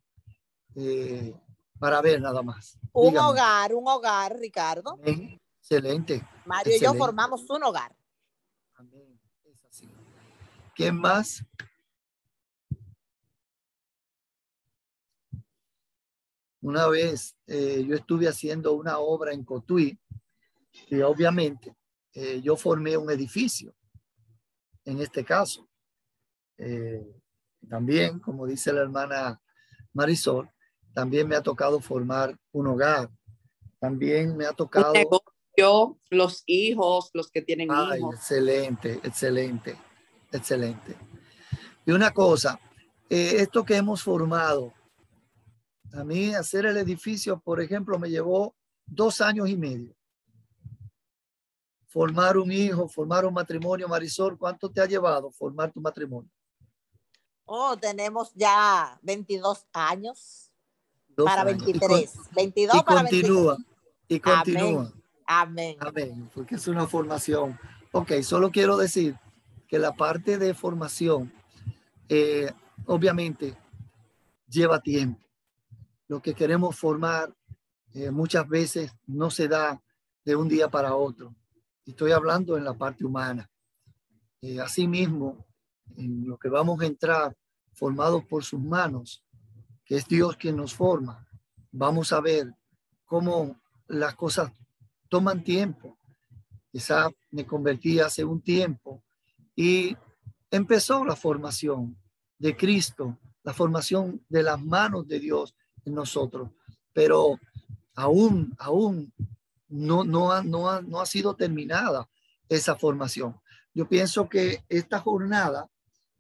para 1.82 2.00
ver 2.00 2.22
nada 2.22 2.44
más. 2.44 2.78
Un 2.94 3.10
Dígame. 3.10 3.28
hogar, 3.28 3.74
un 3.74 3.88
hogar, 3.88 4.38
Ricardo. 4.38 4.92
Amén. 4.92 5.42
Excelente. 5.60 6.24
Mario 6.46 6.76
y 6.76 6.80
yo 6.80 6.94
formamos 6.94 7.50
un 7.50 7.64
hogar. 7.64 7.96
Amén. 8.76 9.20
Es 9.46 9.66
así. 9.66 9.90
¿Quién 10.76 10.96
más? 10.96 11.44
Una 16.62 16.88
vez 16.88 17.36
eh, 17.48 17.84
yo 17.88 17.96
estuve 17.96 18.28
haciendo 18.28 18.74
una 18.74 19.00
obra 19.00 19.34
en 19.34 19.44
Cotuí 19.44 20.00
y 20.88 21.02
obviamente 21.02 21.76
eh, 22.14 22.42
yo 22.42 22.56
formé 22.56 22.98
un 22.98 23.10
edificio 23.10 23.74
en 24.86 25.00
este 25.00 25.24
caso. 25.24 25.68
Eh, 26.58 27.06
también, 27.70 28.20
como 28.20 28.46
dice 28.46 28.74
la 28.74 28.82
hermana 28.82 29.42
Marisol, 29.94 30.50
también 30.94 31.28
me 31.28 31.36
ha 31.36 31.42
tocado 31.42 31.80
formar 31.80 32.38
un 32.52 32.68
hogar. 32.68 33.10
También 33.80 34.36
me 34.36 34.46
ha 34.46 34.54
tocado... 34.54 34.94
negocio, 34.94 36.00
los 36.10 36.44
hijos, 36.46 37.10
los 37.14 37.32
que 37.32 37.42
tienen 37.42 37.70
Ay, 37.72 38.00
hijos. 38.00 38.16
excelente, 38.16 39.00
excelente, 39.04 39.78
excelente. 40.32 40.96
Y 41.86 41.92
una 41.92 42.12
cosa, 42.12 42.60
eh, 43.10 43.38
esto 43.38 43.64
que 43.64 43.76
hemos 43.76 44.04
formado, 44.04 44.74
a 45.94 46.04
mí 46.04 46.34
hacer 46.34 46.66
el 46.66 46.78
edificio, 46.78 47.40
por 47.40 47.62
ejemplo, 47.62 47.98
me 48.00 48.10
llevó 48.10 48.56
dos 48.86 49.22
años 49.22 49.50
y 49.50 49.58
medio. 49.58 49.96
Formar 51.92 52.38
un 52.38 52.50
hijo, 52.54 52.88
formar 52.88 53.26
un 53.26 53.34
matrimonio, 53.34 53.86
Marisol, 53.86 54.38
¿cuánto 54.38 54.70
te 54.72 54.80
ha 54.80 54.86
llevado 54.86 55.30
formar 55.30 55.74
tu 55.74 55.82
matrimonio? 55.82 56.32
Oh, 57.44 57.76
tenemos 57.76 58.32
ya 58.34 58.98
22 59.02 59.66
años 59.74 60.54
Dos 61.10 61.26
para 61.26 61.42
años. 61.42 61.68
Y 61.68 61.78
con- 61.78 61.90
23. 61.90 62.14
22 62.34 62.76
Y 62.78 62.84
para 62.84 63.02
continúa, 63.02 63.58
23. 63.58 63.66
y 64.08 64.20
continúa. 64.22 64.94
Amén. 65.26 65.76
Amén, 65.82 66.30
porque 66.34 66.56
es 66.56 66.66
una 66.70 66.88
formación. 66.88 67.60
Ok, 67.92 68.14
solo 68.24 68.52
quiero 68.52 68.78
decir 68.78 69.18
que 69.68 69.78
la 69.78 69.94
parte 69.94 70.38
de 70.38 70.54
formación, 70.54 71.34
eh, 72.08 72.52
obviamente, 72.86 73.58
lleva 74.48 74.80
tiempo. 74.80 75.20
Lo 76.08 76.22
que 76.22 76.34
queremos 76.34 76.78
formar 76.78 77.34
eh, 77.94 78.12
muchas 78.12 78.48
veces 78.48 78.94
no 79.08 79.30
se 79.30 79.50
da 79.50 79.82
de 80.24 80.38
un 80.38 80.48
día 80.48 80.70
para 80.70 80.96
otro. 80.96 81.36
Estoy 81.86 82.12
hablando 82.12 82.58
en 82.58 82.64
la 82.64 82.74
parte 82.74 83.04
humana. 83.04 83.50
Eh, 84.42 84.60
asimismo, 84.60 85.46
en 85.98 86.28
lo 86.28 86.38
que 86.38 86.50
vamos 86.50 86.80
a 86.82 86.86
entrar 86.86 87.36
formados 87.74 88.24
por 88.26 88.44
sus 88.44 88.60
manos, 88.60 89.24
que 89.84 89.96
es 89.96 90.08
Dios 90.08 90.38
quien 90.38 90.58
nos 90.58 90.74
forma, 90.74 91.28
vamos 91.72 92.14
a 92.14 92.22
ver 92.22 92.54
cómo 93.06 93.60
las 93.88 94.16
cosas 94.16 94.52
toman 95.10 95.44
tiempo. 95.44 95.98
Quizá 96.72 97.10
me 97.32 97.46
convertí 97.46 98.00
hace 98.00 98.24
un 98.24 98.42
tiempo 98.42 99.04
y 99.56 99.98
empezó 100.50 101.04
la 101.04 101.16
formación 101.16 101.98
de 102.38 102.56
Cristo, 102.56 103.18
la 103.44 103.54
formación 103.54 104.24
de 104.30 104.44
las 104.44 104.62
manos 104.62 105.08
de 105.08 105.20
Dios 105.20 105.56
en 105.84 105.96
nosotros, 105.96 106.52
pero 106.94 107.40
aún, 107.96 108.54
aún 108.58 109.12
no, 109.72 110.04
no, 110.04 110.32
ha, 110.32 110.44
no, 110.44 110.70
ha, 110.70 110.82
no 110.82 111.00
ha 111.00 111.06
sido 111.06 111.36
terminada 111.36 112.08
esa 112.50 112.76
formación. 112.76 113.40
Yo 113.74 113.88
pienso 113.88 114.28
que 114.28 114.64
esta 114.70 115.00
jornada 115.00 115.70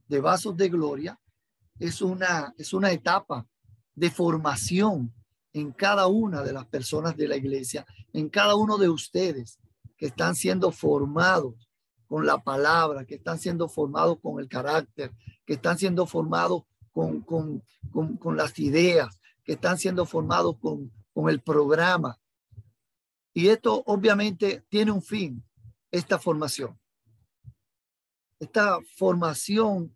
de 0.08 0.22
vasos 0.22 0.56
de 0.58 0.70
gloria 0.70 1.20
es 1.80 2.02
una, 2.02 2.54
es 2.58 2.74
una 2.74 2.92
etapa 2.92 3.46
de 3.96 4.10
formación 4.10 5.14
en 5.54 5.72
cada 5.72 6.08
una 6.08 6.44
de 6.44 6.54
las 6.54 6.66
personas 6.68 7.18
de 7.18 7.28
la 7.28 7.36
iglesia, 7.36 7.86
en 8.14 8.30
cada 8.30 8.56
uno 8.56 8.78
de 8.78 8.90
ustedes 8.90 9.60
que 9.98 10.08
están 10.08 10.36
siendo 10.36 10.72
formados 10.72 11.56
con 12.08 12.26
la 12.26 12.38
palabra, 12.38 13.06
que 13.06 13.16
están 13.16 13.40
siendo 13.40 13.68
formados 13.68 14.20
con 14.22 14.40
el 14.40 14.48
carácter, 14.48 15.12
que 15.46 15.54
están 15.54 15.78
siendo 15.78 16.06
formados 16.06 16.64
con, 16.92 17.22
con, 17.22 17.64
con, 17.92 18.18
con 18.18 18.38
las 18.38 18.58
ideas, 18.60 19.20
que 19.44 19.54
están 19.54 19.78
siendo 19.78 20.06
formados 20.06 20.58
con, 20.60 20.92
con 21.14 21.30
el 21.30 21.42
programa. 21.42 22.18
Y 23.34 23.48
esto 23.48 23.84
obviamente 23.86 24.66
tiene 24.70 24.92
un 24.92 25.02
fin, 25.02 25.44
esta 25.90 26.20
formación. 26.20 26.78
Esta 28.40 28.80
formación, 28.96 29.94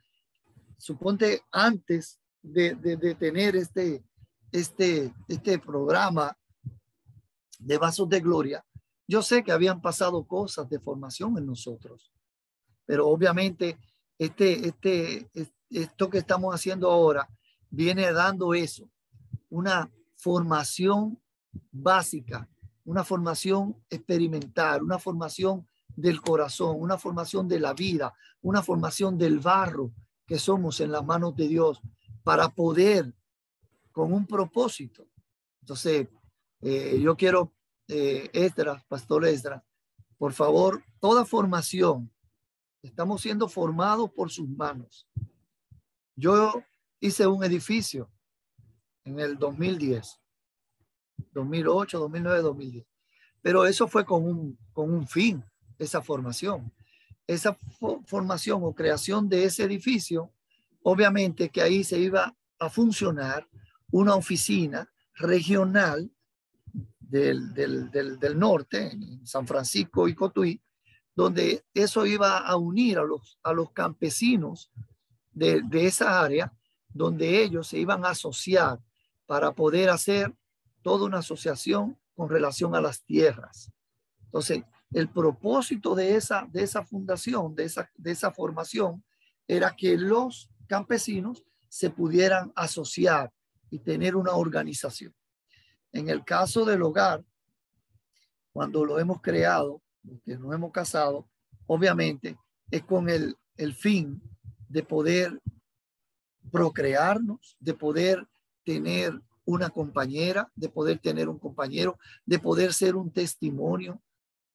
suponte 0.77 1.41
antes 1.51 2.19
de, 2.41 2.75
de, 2.75 3.15
tener 3.15 3.55
este, 3.55 4.03
este, 4.51 5.13
este 5.27 5.59
programa 5.59 6.37
de 7.59 7.77
Vasos 7.77 8.07
de 8.07 8.19
Gloria, 8.19 8.63
yo 9.07 9.21
sé 9.21 9.43
que 9.43 9.51
habían 9.51 9.81
pasado 9.81 10.25
cosas 10.25 10.69
de 10.69 10.79
formación 10.79 11.37
en 11.37 11.45
nosotros, 11.45 12.11
pero 12.85 13.07
obviamente 13.07 13.77
este, 14.17 14.67
este, 14.67 15.29
esto 15.69 16.09
que 16.09 16.19
estamos 16.19 16.53
haciendo 16.53 16.89
ahora 16.89 17.27
viene 17.69 18.11
dando 18.11 18.53
eso, 18.53 18.89
una 19.49 19.91
formación 20.15 21.21
básica, 21.71 22.49
una 22.85 23.03
formación 23.03 23.83
experimental, 23.89 24.83
una 24.83 24.99
formación 24.99 25.67
del 25.95 26.21
corazón, 26.21 26.77
una 26.79 26.97
formación 26.97 27.47
de 27.47 27.59
la 27.59 27.73
vida, 27.73 28.13
una 28.41 28.61
formación 28.61 29.17
del 29.17 29.39
barro 29.39 29.91
que 30.25 30.39
somos 30.39 30.79
en 30.79 30.91
las 30.91 31.05
manos 31.05 31.35
de 31.35 31.47
Dios 31.47 31.81
para 32.23 32.49
poder 32.49 33.13
con 33.91 34.11
un 34.13 34.25
propósito. 34.25 35.07
Entonces, 35.61 36.07
eh, 36.61 36.99
yo 37.01 37.15
quiero, 37.15 37.53
eh, 37.87 38.29
Esdras, 38.33 38.83
Pastor 38.85 39.25
Esdras, 39.25 39.63
por 40.17 40.33
favor, 40.33 40.83
toda 40.99 41.25
formación, 41.25 42.11
estamos 42.81 43.21
siendo 43.21 43.47
formados 43.47 44.11
por 44.11 44.31
sus 44.31 44.47
manos. 44.47 45.07
Yo 46.15 46.63
hice 46.99 47.27
un 47.27 47.43
edificio 47.43 48.09
en 49.03 49.19
el 49.19 49.37
2010, 49.37 50.19
2008, 51.33 51.99
2009, 51.99 52.41
2010, 52.41 52.85
pero 53.41 53.65
eso 53.65 53.87
fue 53.87 54.05
con 54.05 54.23
un, 54.23 54.57
con 54.73 54.93
un 54.93 55.07
fin, 55.07 55.43
esa 55.77 56.01
formación. 56.01 56.71
Esa 57.27 57.57
fo 57.79 58.03
formación 58.05 58.61
o 58.63 58.73
creación 58.73 59.27
de 59.27 59.45
ese 59.45 59.63
edificio, 59.63 60.31
obviamente 60.83 61.49
que 61.49 61.61
ahí 61.61 61.83
se 61.83 61.97
iba 61.97 62.35
a 62.59 62.69
funcionar 62.69 63.47
una 63.91 64.15
oficina 64.15 64.91
regional 65.15 66.11
del, 66.99 67.53
del, 67.53 67.89
del, 67.91 68.19
del, 68.19 68.39
norte, 68.39 68.91
en 68.91 69.25
San 69.25 69.47
Francisco 69.47 70.07
y 70.07 70.15
Cotuí, 70.15 70.61
donde 71.15 71.63
eso 71.73 72.05
iba 72.05 72.39
a 72.39 72.55
unir 72.57 72.97
a 72.97 73.03
los, 73.03 73.39
a 73.43 73.53
los 73.53 73.71
campesinos 73.71 74.71
de, 75.31 75.61
de 75.61 75.85
esa 75.85 76.21
área, 76.21 76.53
donde 76.89 77.43
ellos 77.43 77.67
se 77.67 77.77
iban 77.77 78.05
a 78.05 78.09
asociar 78.09 78.79
para 79.25 79.53
poder 79.53 79.89
hacer 79.89 80.33
toda 80.85 81.07
una 81.07 81.17
asociación 81.17 81.97
con 82.13 82.29
relación 82.29 82.75
a 82.75 82.79
las 82.79 83.03
tierras. 83.03 83.71
Entonces, 84.25 84.63
el 84.93 85.09
propósito 85.09 85.95
de 85.95 86.15
esa, 86.15 86.47
de 86.51 86.61
esa 86.61 86.85
fundación, 86.85 87.55
de 87.55 87.63
esa, 87.63 87.89
de 87.95 88.11
esa 88.11 88.29
formación, 88.29 89.03
era 89.47 89.75
que 89.75 89.97
los 89.97 90.47
campesinos 90.67 91.43
se 91.69 91.89
pudieran 91.89 92.53
asociar 92.55 93.33
y 93.71 93.79
tener 93.79 94.15
una 94.15 94.33
organización. 94.33 95.11
En 95.91 96.07
el 96.07 96.23
caso 96.23 96.63
del 96.65 96.83
hogar, 96.83 97.25
cuando 98.53 98.85
lo 98.85 98.99
hemos 98.99 99.23
creado, 99.23 99.81
que 100.23 100.37
nos 100.37 100.53
hemos 100.53 100.71
casado, 100.71 101.27
obviamente 101.65 102.37
es 102.69 102.83
con 102.83 103.09
el, 103.09 103.35
el 103.57 103.73
fin 103.73 104.21
de 104.69 104.83
poder 104.83 105.41
procrearnos, 106.51 107.57
de 107.59 107.73
poder 107.73 108.27
tener 108.63 109.19
una 109.45 109.69
compañera, 109.69 110.51
de 110.55 110.69
poder 110.69 110.99
tener 110.99 111.29
un 111.29 111.39
compañero, 111.39 111.97
de 112.25 112.39
poder 112.39 112.73
ser 112.73 112.95
un 112.95 113.11
testimonio. 113.11 114.01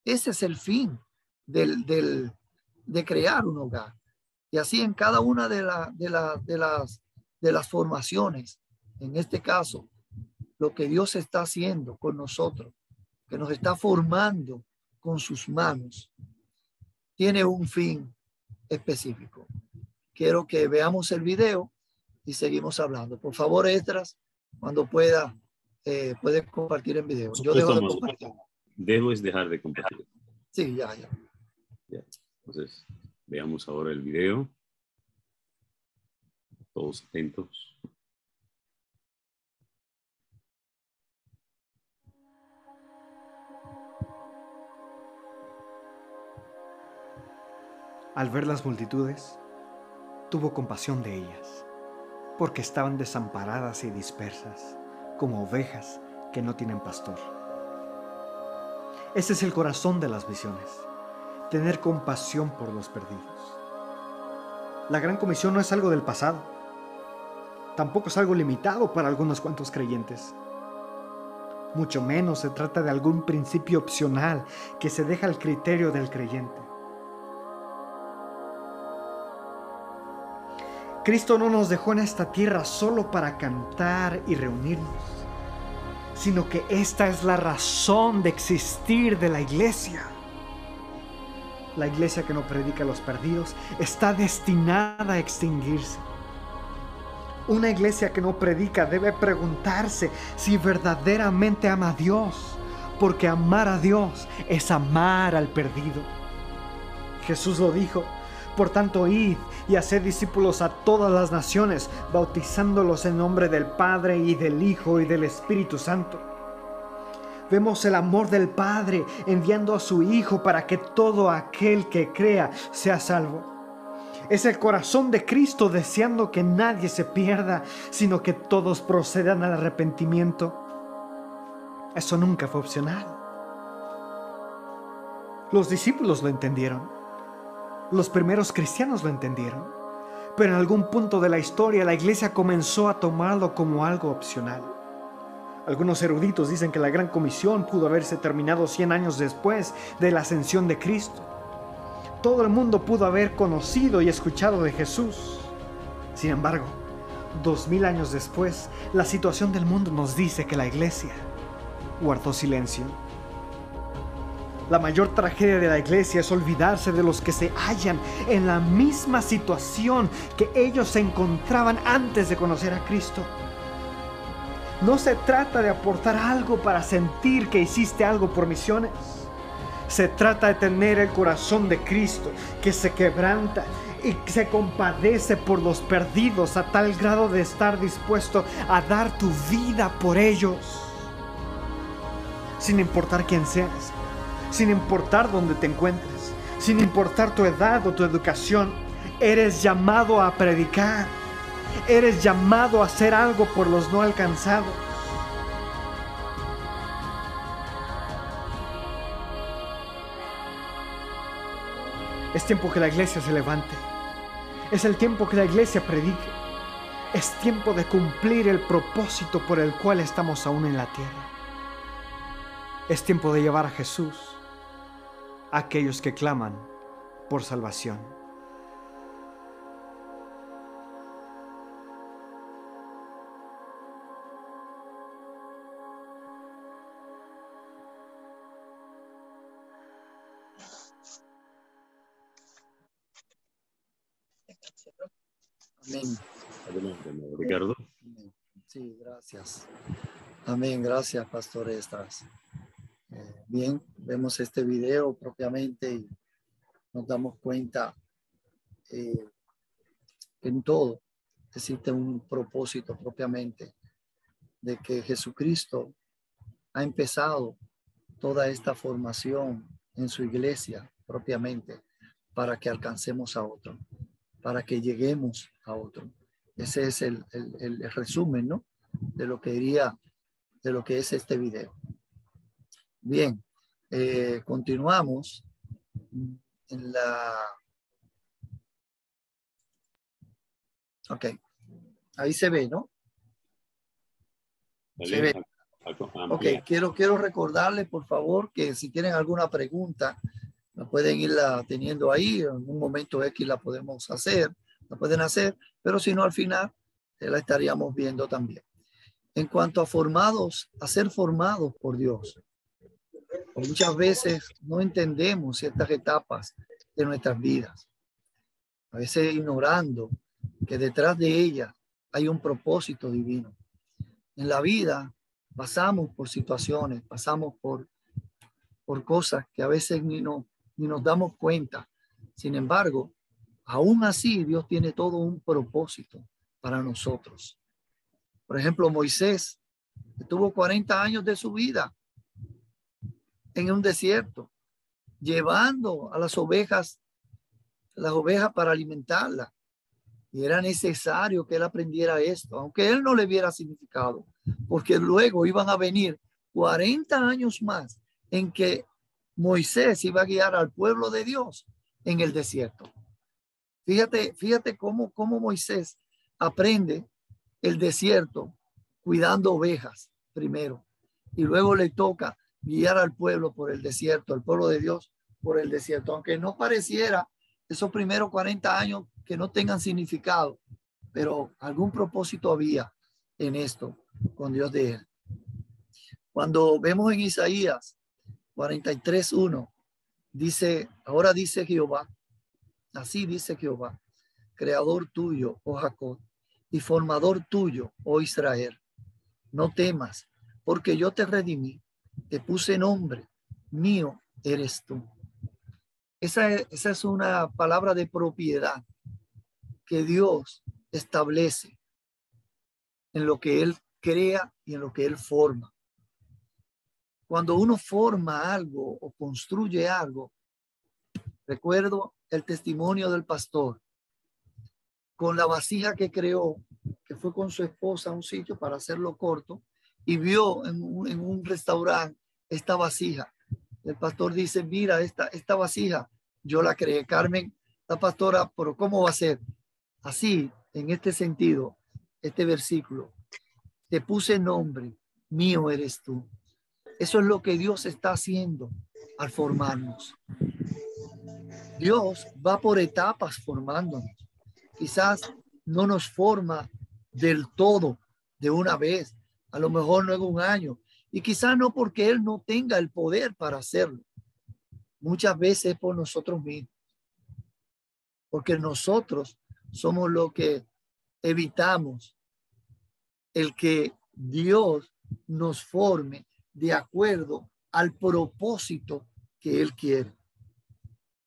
Ese 0.05 0.31
es 0.31 0.43
el 0.43 0.57
fin 0.57 0.99
del, 1.47 1.85
del, 1.87 2.33
de 2.87 3.05
crear 3.05 3.47
un 3.47 3.59
hogar. 3.59 3.95
Y 4.51 4.59
así 4.59 4.81
en 4.81 4.95
cada 4.95 5.21
una 5.21 5.49
de, 5.49 5.63
la, 5.63 5.93
de, 5.95 6.11
la, 6.11 6.37
de, 6.45 6.59
las, 6.59 7.03
de 7.41 7.53
las 7.53 7.69
formaciones, 7.69 8.61
en 8.99 9.17
este 9.17 9.41
caso, 9.41 9.89
lo 10.59 10.75
que 10.75 10.89
Dios 10.89 11.15
está 11.15 11.43
haciendo 11.43 11.97
con 11.97 12.17
nosotros, 12.17 12.75
que 13.29 13.39
nos 13.39 13.51
está 13.51 13.77
formando 13.77 14.65
con 14.99 15.19
sus 15.19 15.49
manos, 15.49 16.11
tiene 17.15 17.45
un 17.45 17.67
fin 17.67 18.15
específico. 18.69 19.47
Quiero 20.13 20.47
que 20.47 20.69
veamos 20.69 21.13
el 21.13 21.23
video 21.23 21.73
y 22.25 22.35
seguimos 22.35 22.81
hablando. 22.81 23.19
Por 23.19 23.35
favor, 23.35 23.67
Estras, 23.67 24.19
cuando 24.59 24.87
pueda, 24.87 25.39
eh, 25.85 26.15
puedes 26.21 26.47
compartir 26.51 26.97
en 26.97 27.07
video. 27.07 27.33
Yo 27.43 27.55
dejo 27.55 27.75
de 27.75 27.81
compartir. 27.87 28.29
Debo 28.77 29.11
dejar 29.11 29.49
de 29.49 29.61
compartir. 29.61 30.07
Sí, 30.51 30.75
ya. 30.75 30.95
ya. 30.95 31.09
Entonces, 32.39 32.87
veamos 33.27 33.69
ahora 33.69 33.93
el 33.93 34.01
video. 34.01 34.49
Todos 36.73 37.05
atentos. 37.05 37.77
Al 48.15 48.29
ver 48.31 48.47
las 48.47 48.67
multitudes, 48.67 49.39
tuvo 50.31 50.53
compasión 50.53 51.03
de 51.03 51.17
ellas 51.17 51.65
porque 52.41 52.63
estaban 52.63 52.97
desamparadas 52.97 53.85
y 53.85 53.91
dispersas, 53.91 54.75
como 55.19 55.43
ovejas 55.43 56.01
que 56.33 56.41
no 56.41 56.57
tienen 56.57 56.81
pastor. 56.81 57.19
Ese 59.15 59.35
es 59.35 59.43
el 59.43 59.53
corazón 59.53 60.01
de 60.01 60.09
las 60.09 60.27
visiones, 60.27 60.71
tener 61.51 61.81
compasión 61.81 62.49
por 62.49 62.73
los 62.73 62.89
perdidos. 62.89 63.59
La 64.89 65.01
gran 65.01 65.19
comisión 65.19 65.53
no 65.53 65.61
es 65.61 65.71
algo 65.71 65.91
del 65.91 66.01
pasado, 66.01 66.39
tampoco 67.77 68.09
es 68.09 68.17
algo 68.17 68.35
limitado 68.35 68.91
para 68.91 69.09
algunos 69.09 69.43
cuantos 69.43 69.71
creyentes. 69.71 70.35
Mucho 71.75 72.01
menos 72.01 72.39
se 72.39 72.49
trata 72.49 72.81
de 72.81 72.89
algún 72.89 73.27
principio 73.27 73.81
opcional 73.81 74.47
que 74.79 74.89
se 74.89 75.05
deja 75.05 75.27
al 75.27 75.39
criterio 75.39 75.93
del 75.93 76.09
creyente. 76.09 76.70
Cristo 81.03 81.39
no 81.39 81.49
nos 81.49 81.71
dejó 81.71 81.93
en 81.93 82.01
esta 82.01 82.31
tierra 82.31 82.65
solo 82.65 83.11
para 83.11 83.39
cantar 83.39 84.23
y 84.27 84.35
reunirnos, 84.35 84.95
sino 86.15 86.47
que 86.47 86.63
esta 86.69 87.09
es 87.09 87.25
la 87.25 87.37
razón 87.37 88.23
de 88.23 88.29
existir 88.29 89.19
de 89.19 89.31
la 89.31 89.41
iglesia. 89.41 90.03
La 91.77 91.87
iglesia 91.87 92.25
que 92.25 92.35
no 92.35 92.43
predica 92.43 92.83
a 92.83 92.87
los 92.87 93.01
perdidos 93.01 93.55
está 93.79 94.13
destinada 94.13 95.15
a 95.15 95.19
extinguirse. 95.19 95.99
Una 97.49 97.71
iglesia 97.71 98.13
que 98.13 98.21
no 98.21 98.39
predica 98.39 98.85
debe 98.85 99.13
preguntarse 99.15 100.11
si 100.37 100.59
verdaderamente 100.59 101.69
ama 101.71 101.91
a 101.91 101.95
Dios, 101.95 102.59
porque 102.99 103.27
amar 103.27 103.69
a 103.69 103.79
Dios 103.79 104.29
es 104.49 104.71
amar 104.71 105.35
al 105.35 105.49
perdido. 105.49 106.03
Jesús 107.27 107.59
lo 107.59 107.73
dijo, 107.73 108.05
por 108.61 108.69
tanto, 108.69 109.07
id 109.07 109.39
y 109.69 109.77
haced 109.77 110.03
discípulos 110.03 110.61
a 110.61 110.69
todas 110.69 111.11
las 111.11 111.33
naciones, 111.33 111.89
bautizándolos 112.13 113.07
en 113.07 113.17
nombre 113.17 113.49
del 113.49 113.65
Padre 113.65 114.19
y 114.19 114.35
del 114.35 114.63
Hijo 114.63 115.01
y 115.01 115.07
del 115.07 115.25
Espíritu 115.25 115.79
Santo. 115.79 116.21
Vemos 117.51 117.83
el 117.87 117.95
amor 117.95 118.29
del 118.29 118.51
Padre 118.51 119.03
enviando 119.27 119.75
a 119.75 119.81
su 119.81 120.03
Hijo 120.03 120.43
para 120.43 120.67
que 120.67 120.77
todo 120.77 121.31
aquel 121.31 121.89
que 121.89 122.13
crea 122.13 122.51
sea 122.71 123.01
salvo. 123.01 123.43
Es 124.29 124.45
el 124.45 124.59
corazón 124.59 125.11
de 125.11 125.25
Cristo 125.25 125.71
deseando 125.71 126.31
que 126.31 126.43
nadie 126.43 126.91
se 126.91 127.07
pierda, 127.07 127.63
sino 127.89 128.23
que 128.23 128.35
todos 128.35 128.83
procedan 128.83 129.43
al 129.43 129.55
arrepentimiento. 129.55 130.55
Eso 131.95 132.19
nunca 132.19 132.47
fue 132.47 132.61
opcional. 132.61 133.07
Los 135.51 135.71
discípulos 135.71 136.23
lo 136.23 136.29
entendieron. 136.29 137.00
Los 137.93 138.09
primeros 138.09 138.53
cristianos 138.53 139.03
lo 139.03 139.11
entendieron. 139.11 139.65
Pero 140.37 140.53
en 140.53 140.59
algún 140.59 140.91
punto 140.91 141.21
de 141.21 141.29
la 141.29 141.41
historia 141.41 141.85
la 141.85 141.95
iglesia 141.95 142.33
comenzó 142.33 142.89
a 142.89 143.01
tomarlo 143.01 143.53
como 143.53 143.85
algo 143.85 144.11
opcional. 144.11 144.63
Algunos 145.67 146.01
eruditos 146.03 146.49
dicen 146.49 146.71
que 146.71 146.79
la 146.79 146.91
gran 146.91 147.09
comisión 147.09 147.67
pudo 147.67 147.87
haberse 147.87 148.17
terminado 148.17 148.69
100 148.69 148.93
años 148.93 149.19
después 149.19 149.75
de 149.99 150.13
la 150.13 150.21
ascensión 150.21 150.69
de 150.69 150.79
Cristo. 150.79 151.21
Todo 152.23 152.43
el 152.43 152.49
mundo 152.49 152.85
pudo 152.85 153.07
haber 153.07 153.35
conocido 153.35 154.01
y 154.01 154.09
escuchado 154.09 154.63
de 154.63 154.71
Jesús. 154.71 155.41
Sin 156.15 156.31
embargo, 156.31 156.67
dos 157.43 157.67
mil 157.67 157.85
años 157.85 158.13
después, 158.13 158.69
la 158.93 159.05
situación 159.05 159.53
del 159.53 159.67
mundo 159.67 159.91
nos 159.91 160.15
dice 160.15 160.47
que 160.47 160.57
la 160.57 160.67
iglesia 160.67 161.11
guardó 162.01 162.33
silencio. 162.33 162.85
La 164.71 164.79
mayor 164.79 165.09
tragedia 165.17 165.59
de 165.59 165.67
la 165.67 165.79
iglesia 165.79 166.21
es 166.21 166.31
olvidarse 166.31 166.93
de 166.93 167.03
los 167.03 167.21
que 167.21 167.33
se 167.33 167.51
hallan 167.57 167.99
en 168.29 168.47
la 168.47 168.61
misma 168.61 169.21
situación 169.21 170.09
que 170.37 170.49
ellos 170.55 170.87
se 170.91 171.01
encontraban 171.01 171.77
antes 171.85 172.29
de 172.29 172.37
conocer 172.37 172.73
a 172.73 172.85
Cristo. 172.85 173.21
No 174.83 174.97
se 174.97 175.17
trata 175.17 175.61
de 175.61 175.71
aportar 175.71 176.17
algo 176.17 176.63
para 176.63 176.85
sentir 176.85 177.49
que 177.49 177.59
hiciste 177.59 178.05
algo 178.05 178.33
por 178.33 178.47
misiones. 178.47 178.93
Se 179.89 180.07
trata 180.07 180.47
de 180.47 180.55
tener 180.55 181.01
el 181.01 181.09
corazón 181.09 181.69
de 181.69 181.79
Cristo 181.79 182.31
que 182.63 182.73
se 182.73 182.93
quebranta 182.93 183.65
y 184.05 184.17
se 184.31 184.47
compadece 184.47 185.37
por 185.37 185.61
los 185.61 185.81
perdidos 185.81 186.57
a 186.57 186.71
tal 186.71 186.95
grado 186.95 187.29
de 187.29 187.41
estar 187.41 187.81
dispuesto 187.81 188.45
a 188.69 188.81
dar 188.83 189.19
tu 189.19 189.33
vida 189.51 189.89
por 189.99 190.17
ellos. 190.17 190.81
Sin 192.61 192.79
importar 192.79 193.27
quién 193.27 193.45
seas, 193.45 193.93
sin 194.51 194.71
importar 194.71 195.31
dónde 195.31 195.55
te 195.55 195.67
encuentres, 195.67 196.33
sin 196.59 196.81
importar 196.81 197.35
tu 197.35 197.45
edad 197.45 197.87
o 197.87 197.95
tu 197.95 198.05
educación, 198.05 198.73
eres 199.21 199.63
llamado 199.63 200.21
a 200.21 200.33
predicar. 200.33 201.07
Eres 201.87 202.23
llamado 202.23 202.83
a 202.83 202.87
hacer 202.87 203.15
algo 203.15 203.45
por 203.47 203.69
los 203.69 203.93
no 203.93 204.03
alcanzados. 204.03 204.67
Es 212.35 212.45
tiempo 212.45 212.71
que 212.73 212.81
la 212.81 212.89
iglesia 212.89 213.21
se 213.21 213.33
levante. 213.33 213.75
Es 214.71 214.85
el 214.85 214.97
tiempo 214.97 215.29
que 215.29 215.37
la 215.37 215.45
iglesia 215.45 215.81
predique. 215.85 216.41
Es 217.13 217.33
tiempo 217.41 217.73
de 217.73 217.85
cumplir 217.85 218.47
el 218.47 218.61
propósito 218.61 219.41
por 219.41 219.59
el 219.59 219.73
cual 219.75 220.01
estamos 220.01 220.47
aún 220.47 220.67
en 220.67 220.77
la 220.77 220.87
tierra. 220.87 221.29
Es 222.89 223.03
tiempo 223.03 223.33
de 223.33 223.43
llevar 223.43 223.67
a 223.67 223.71
Jesús 223.71 224.30
a 225.53 225.59
aquellos 225.59 226.01
que 226.01 226.15
claman 226.15 226.59
por 227.29 227.43
salvación. 227.43 227.99
Amén. 245.89 246.17
Adelante, 246.69 247.09
hermano 247.09 247.37
Ricardo. 247.37 247.77
Sí, 248.67 248.97
gracias. 249.01 249.67
Amén, 250.47 250.83
gracias, 250.83 251.27
Pastor 251.29 251.71
Estras. 251.71 252.25
Eh, 253.11 253.45
bien, 253.49 253.83
vemos 254.11 254.41
este 254.41 254.65
video 254.65 255.15
propiamente 255.15 255.93
y 255.95 256.09
nos 256.93 257.07
damos 257.07 257.39
cuenta 257.39 257.95
eh, 258.91 259.25
en 260.43 260.63
todo 260.65 261.01
existe 261.55 261.93
un 261.93 262.19
propósito 262.29 262.97
propiamente 262.99 263.73
de 264.61 264.77
que 264.79 265.01
Jesucristo 265.03 265.95
ha 266.73 266.83
empezado 266.83 267.57
toda 268.19 268.49
esta 268.49 268.75
formación 268.75 269.65
en 269.95 270.09
su 270.09 270.25
iglesia 270.25 270.91
propiamente 271.07 271.81
para 272.35 272.59
que 272.59 272.69
alcancemos 272.69 273.37
a 273.37 273.45
otro, 273.45 273.79
para 274.43 274.65
que 274.65 274.81
lleguemos 274.81 275.49
a 275.65 275.75
otro. 275.75 276.11
Ese 276.57 276.83
es 276.89 277.03
el, 277.03 277.25
el- 277.33 277.83
el 277.83 277.91
resumen, 277.93 278.49
¿no? 278.49 278.65
De 278.93 279.25
lo 279.25 279.41
que 279.41 279.53
diría, 279.53 279.97
de 280.65 280.73
lo 280.73 280.83
que 280.83 280.99
es 280.99 281.13
este 281.13 281.37
video. 281.39 281.75
Bien, 283.01 283.43
eh, 283.91 284.43
continuamos 284.45 285.45
en 286.69 286.93
la... 286.93 287.35
Ok, 291.09 291.27
ahí 292.17 292.33
se 292.33 292.51
ve, 292.51 292.69
¿no? 292.69 292.89
Se 295.05 295.21
ve. 295.21 295.43
Ok, 296.31 296.45
quiero, 296.65 296.95
quiero 296.95 297.19
recordarles, 297.19 297.89
por 297.89 298.07
favor, 298.07 298.53
que 298.53 298.75
si 298.75 298.91
tienen 298.91 299.15
alguna 299.15 299.49
pregunta, 299.49 300.17
la 300.75 300.85
pueden 300.89 301.19
irla 301.19 301.65
teniendo 301.67 302.13
ahí. 302.13 302.43
En 302.43 302.69
un 302.69 302.79
momento 302.79 303.25
X 303.25 303.47
la 303.47 303.57
podemos 303.57 304.11
hacer, 304.11 304.55
la 304.89 304.97
pueden 304.97 305.21
hacer, 305.21 305.57
pero 305.83 305.99
si 305.99 306.15
no, 306.15 306.23
al 306.23 306.33
final 306.33 306.73
eh, 307.19 307.29
la 307.29 307.39
estaríamos 307.39 307.95
viendo 307.95 308.29
también. 308.29 308.63
En 309.35 309.47
cuanto 309.47 309.81
a 309.81 309.87
formados, 309.87 310.71
a 310.81 310.87
ser 310.87 311.11
formados 311.11 311.75
por 311.81 311.97
Dios. 311.97 312.41
Muchas 313.57 313.97
veces 313.97 314.49
no 314.61 314.81
entendemos 314.81 315.59
ciertas 315.59 315.91
etapas 315.91 316.55
de 316.95 317.05
nuestras 317.05 317.39
vidas. 317.39 317.89
A 318.93 318.99
veces 318.99 319.35
ignorando 319.35 320.11
que 320.67 320.79
detrás 320.79 321.17
de 321.19 321.29
ellas 321.29 321.73
hay 322.13 322.29
un 322.29 322.41
propósito 322.41 323.11
divino. 323.11 323.55
En 324.37 324.49
la 324.49 324.61
vida 324.61 325.15
pasamos 325.55 326.11
por 326.15 326.29
situaciones, 326.29 327.03
pasamos 327.03 327.55
por, 327.61 327.89
por 328.85 329.05
cosas 329.05 329.45
que 329.53 329.63
a 329.63 329.67
veces 329.67 330.03
ni, 330.03 330.21
no, 330.21 330.47
ni 330.77 330.87
nos 330.87 331.03
damos 331.03 331.37
cuenta. 331.37 331.89
Sin 332.35 332.55
embargo, 332.55 333.13
aún 333.65 334.05
así 334.05 334.45
Dios 334.45 334.67
tiene 334.67 334.93
todo 334.93 335.19
un 335.19 335.41
propósito 335.41 336.27
para 336.61 336.83
nosotros. 336.83 337.59
Por 338.47 338.59
ejemplo, 338.59 338.91
Moisés 338.91 339.61
estuvo 340.19 340.53
40 340.53 341.03
años 341.03 341.25
de 341.25 341.37
su 341.37 341.53
vida 341.53 341.95
en 343.55 343.71
un 343.71 343.83
desierto, 343.83 344.51
llevando 345.21 346.13
a 346.13 346.19
las 346.19 346.37
ovejas 346.39 347.01
las 348.01 348.13
ovejas 348.13 348.53
para 348.53 348.73
alimentarlas. 348.73 349.49
Y 350.33 350.45
era 350.45 350.61
necesario 350.63 351.47
que 351.47 351.57
él 351.57 351.63
aprendiera 351.63 352.21
esto, 352.21 352.59
aunque 352.59 352.89
él 352.89 353.03
no 353.03 353.15
le 353.15 353.27
viera 353.27 353.51
significado, 353.51 354.27
porque 354.69 354.99
luego 354.99 355.45
iban 355.45 355.69
a 355.69 355.77
venir 355.77 356.19
40 356.53 357.29
años 357.29 357.61
más 357.63 358.01
en 358.31 358.53
que 358.53 358.85
Moisés 359.37 360.05
iba 360.05 360.23
a 360.23 360.25
guiar 360.25 360.55
al 360.55 360.71
pueblo 360.71 361.11
de 361.11 361.25
Dios 361.25 361.67
en 362.05 362.21
el 362.21 362.33
desierto. 362.33 362.93
Fíjate, 363.85 364.35
fíjate 364.35 364.77
cómo, 364.77 365.11
cómo 365.11 365.41
Moisés 365.41 365.99
aprende 366.39 367.09
el 367.61 367.79
desierto 367.79 368.55
cuidando 369.01 369.55
ovejas 369.55 370.11
primero 370.33 370.85
y 371.35 371.43
luego 371.43 371.75
le 371.75 371.91
toca 371.91 372.39
guiar 372.63 372.99
al 372.99 373.15
pueblo 373.15 373.53
por 373.53 373.71
el 373.71 373.83
desierto, 373.83 374.35
al 374.35 374.43
pueblo 374.43 374.69
de 374.69 374.81
Dios 374.81 375.13
por 375.43 375.59
el 375.59 375.71
desierto, 375.71 376.15
aunque 376.15 376.39
no 376.39 376.57
pareciera 376.57 377.29
esos 377.69 377.91
primeros 377.91 378.31
40 378.31 378.79
años 378.79 379.05
que 379.25 379.37
no 379.37 379.51
tengan 379.51 379.81
significado, 379.81 380.59
pero 381.13 381.55
algún 381.61 381.91
propósito 381.91 382.53
había 382.53 382.93
en 383.39 383.57
esto 383.57 383.97
con 384.35 384.53
Dios 384.53 384.71
de 384.73 384.93
él. 384.93 385.07
Cuando 386.33 386.79
vemos 386.79 387.13
en 387.13 387.21
Isaías 387.21 387.97
43.1, 388.57 389.69
dice, 390.33 390.89
ahora 391.05 391.33
dice 391.33 391.65
Jehová, 391.65 392.09
así 392.95 393.27
dice 393.27 393.57
Jehová, 393.57 394.01
creador 394.55 395.09
tuyo, 395.11 395.61
oh 395.65 395.77
Jacob, 395.77 396.19
y 396.71 396.81
formador 396.81 397.45
tuyo, 397.49 397.93
oh 398.05 398.21
Israel. 398.21 398.79
No 399.51 399.73
temas, 399.73 400.29
porque 400.65 400.97
yo 400.97 401.11
te 401.11 401.27
redimí, 401.27 401.83
te 402.29 402.41
puse 402.41 402.79
nombre, 402.79 403.29
mío 403.71 404.21
eres 404.43 404.85
tú. 404.85 405.03
Esa 406.21 406.51
es, 406.51 407.05
una 407.05 407.51
palabra 407.51 407.95
de 407.95 408.07
propiedad 408.07 408.85
que 409.87 410.03
Dios 410.05 410.63
establece 410.93 411.79
en 413.15 413.27
lo 413.27 413.41
que 413.41 413.63
Él 413.63 413.77
crea 414.01 414.53
y 414.65 414.75
en 414.75 414.81
lo 414.81 414.93
que 414.93 415.07
Él 415.07 415.17
forma. 415.17 415.73
Cuando 417.27 417.55
uno 417.55 417.77
forma 417.77 418.53
algo 418.53 418.99
o 419.01 419.13
construye 419.13 419.89
algo, 419.89 420.33
recuerdo 421.47 422.15
el 422.29 422.45
testimonio 422.45 423.11
del 423.11 423.25
pastor 423.25 423.81
con 425.17 425.37
la 425.37 425.47
vasija 425.47 425.95
que 425.95 426.11
creó, 426.11 426.57
que 427.05 427.15
fue 427.15 427.33
con 427.33 427.51
su 427.51 427.63
esposa 427.63 428.11
a 428.11 428.13
un 428.13 428.23
sitio 428.23 428.59
para 428.59 428.77
hacerlo 428.77 429.17
corto, 429.17 429.63
y 430.05 430.17
vio 430.17 430.65
en 430.67 430.83
un, 430.83 431.45
restaurante 431.45 432.19
esta 432.49 432.77
vasija. 432.77 433.33
El 433.85 433.97
pastor 433.97 434.35
dice, 434.35 434.65
mira, 434.65 435.01
esta, 435.01 435.27
esta 435.29 435.55
vasija, 435.55 436.11
yo 436.43 436.63
la 436.63 436.75
creé, 436.75 437.07
Carmen, 437.07 437.55
la 437.89 437.99
pastora, 437.99 438.51
pero 438.57 438.77
¿cómo 438.77 439.03
va 439.03 439.11
a 439.11 439.15
ser? 439.15 439.41
Así, 440.03 440.51
en 440.73 440.91
este 440.91 441.13
sentido, 441.13 441.77
este 442.23 442.45
versículo, 442.45 443.13
te 443.89 444.01
puse 444.01 444.39
nombre, 444.39 444.97
mío 445.29 445.71
eres 445.71 446.03
tú. 446.03 446.29
Eso 446.99 447.19
es 447.19 447.27
lo 447.27 447.43
que 447.43 447.57
Dios 447.57 447.87
está 447.87 448.13
haciendo 448.13 448.71
al 449.19 449.31
formarnos. 449.31 450.15
Dios 451.79 452.27
va 452.47 452.61
por 452.61 452.79
etapas 452.79 453.37
formándonos. 453.39 454.11
Quizás 454.79 455.21
no 455.65 455.87
nos 455.87 456.09
forma 456.09 456.69
del 457.11 457.47
todo 457.55 457.99
de 458.39 458.51
una 458.51 458.77
vez, 458.77 459.17
a 459.53 459.59
lo 459.59 459.71
mejor 459.71 460.07
no 460.07 460.27
un 460.27 460.41
año, 460.41 460.81
y 461.11 461.21
quizás 461.21 461.57
no 461.57 461.73
porque 461.73 462.09
Él 462.09 462.23
no 462.23 462.43
tenga 462.47 462.79
el 462.79 462.91
poder 462.91 463.35
para 463.35 463.59
hacerlo. 463.59 464.03
Muchas 465.01 465.39
veces 465.39 465.79
por 465.79 465.97
nosotros 465.97 466.43
mismos, 466.43 466.71
porque 468.29 468.59
nosotros 468.59 469.39
somos 469.73 470.11
lo 470.11 470.33
que 470.33 470.67
evitamos 471.23 472.17
el 473.35 473.55
que 473.55 473.93
Dios 474.13 474.93
nos 475.27 475.63
forme 475.65 476.27
de 476.53 476.73
acuerdo 476.73 477.51
al 477.73 477.95
propósito 477.95 479.07
que 479.39 479.61
Él 479.61 479.75
quiere. 479.75 480.15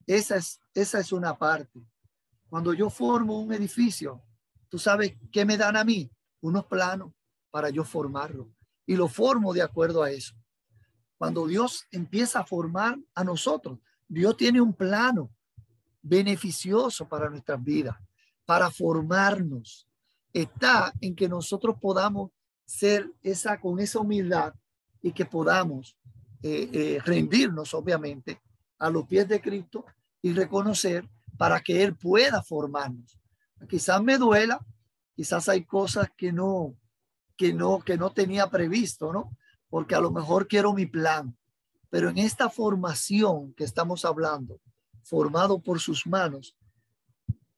Esa 0.06 0.36
es, 0.36 0.60
esa 0.74 1.00
es 1.00 1.12
una 1.12 1.36
parte. 1.36 1.80
Cuando 2.48 2.72
yo 2.74 2.90
formo 2.90 3.40
un 3.40 3.52
edificio, 3.52 4.22
tú 4.68 4.78
sabes 4.78 5.16
qué 5.32 5.44
me 5.44 5.56
dan 5.56 5.76
a 5.76 5.84
mí, 5.84 6.10
unos 6.40 6.66
planos 6.66 7.12
para 7.54 7.70
yo 7.70 7.84
formarlo 7.84 8.50
y 8.84 8.96
lo 8.96 9.06
formo 9.06 9.54
de 9.54 9.62
acuerdo 9.62 10.02
a 10.02 10.10
eso. 10.10 10.34
Cuando 11.16 11.46
Dios 11.46 11.84
empieza 11.92 12.40
a 12.40 12.44
formar 12.44 12.98
a 13.14 13.22
nosotros, 13.22 13.78
Dios 14.08 14.36
tiene 14.36 14.60
un 14.60 14.74
plano 14.74 15.30
beneficioso 16.02 17.08
para 17.08 17.30
nuestras 17.30 17.62
vidas, 17.62 17.94
para 18.44 18.72
formarnos. 18.72 19.86
Está 20.32 20.92
en 21.00 21.14
que 21.14 21.28
nosotros 21.28 21.76
podamos 21.80 22.32
ser 22.64 23.08
esa 23.22 23.60
con 23.60 23.78
esa 23.78 24.00
humildad 24.00 24.52
y 25.00 25.12
que 25.12 25.24
podamos 25.24 25.96
eh, 26.42 26.68
eh, 26.72 26.98
rendirnos, 27.04 27.72
obviamente, 27.72 28.40
a 28.80 28.90
los 28.90 29.06
pies 29.06 29.28
de 29.28 29.40
Cristo 29.40 29.84
y 30.20 30.32
reconocer 30.32 31.08
para 31.38 31.60
que 31.60 31.84
Él 31.84 31.94
pueda 31.94 32.42
formarnos. 32.42 33.16
Quizás 33.68 34.02
me 34.02 34.18
duela, 34.18 34.58
quizás 35.14 35.48
hay 35.48 35.64
cosas 35.64 36.08
que 36.16 36.32
no, 36.32 36.74
que 37.36 37.52
no, 37.52 37.80
que 37.80 37.96
no 37.96 38.12
tenía 38.12 38.48
previsto, 38.48 39.12
¿no? 39.12 39.36
Porque 39.68 39.94
a 39.94 40.00
lo 40.00 40.10
mejor 40.10 40.46
quiero 40.46 40.72
mi 40.72 40.86
plan, 40.86 41.36
pero 41.90 42.10
en 42.10 42.18
esta 42.18 42.48
formación 42.48 43.54
que 43.54 43.64
estamos 43.64 44.04
hablando, 44.04 44.60
formado 45.02 45.60
por 45.60 45.80
sus 45.80 46.06
manos, 46.06 46.56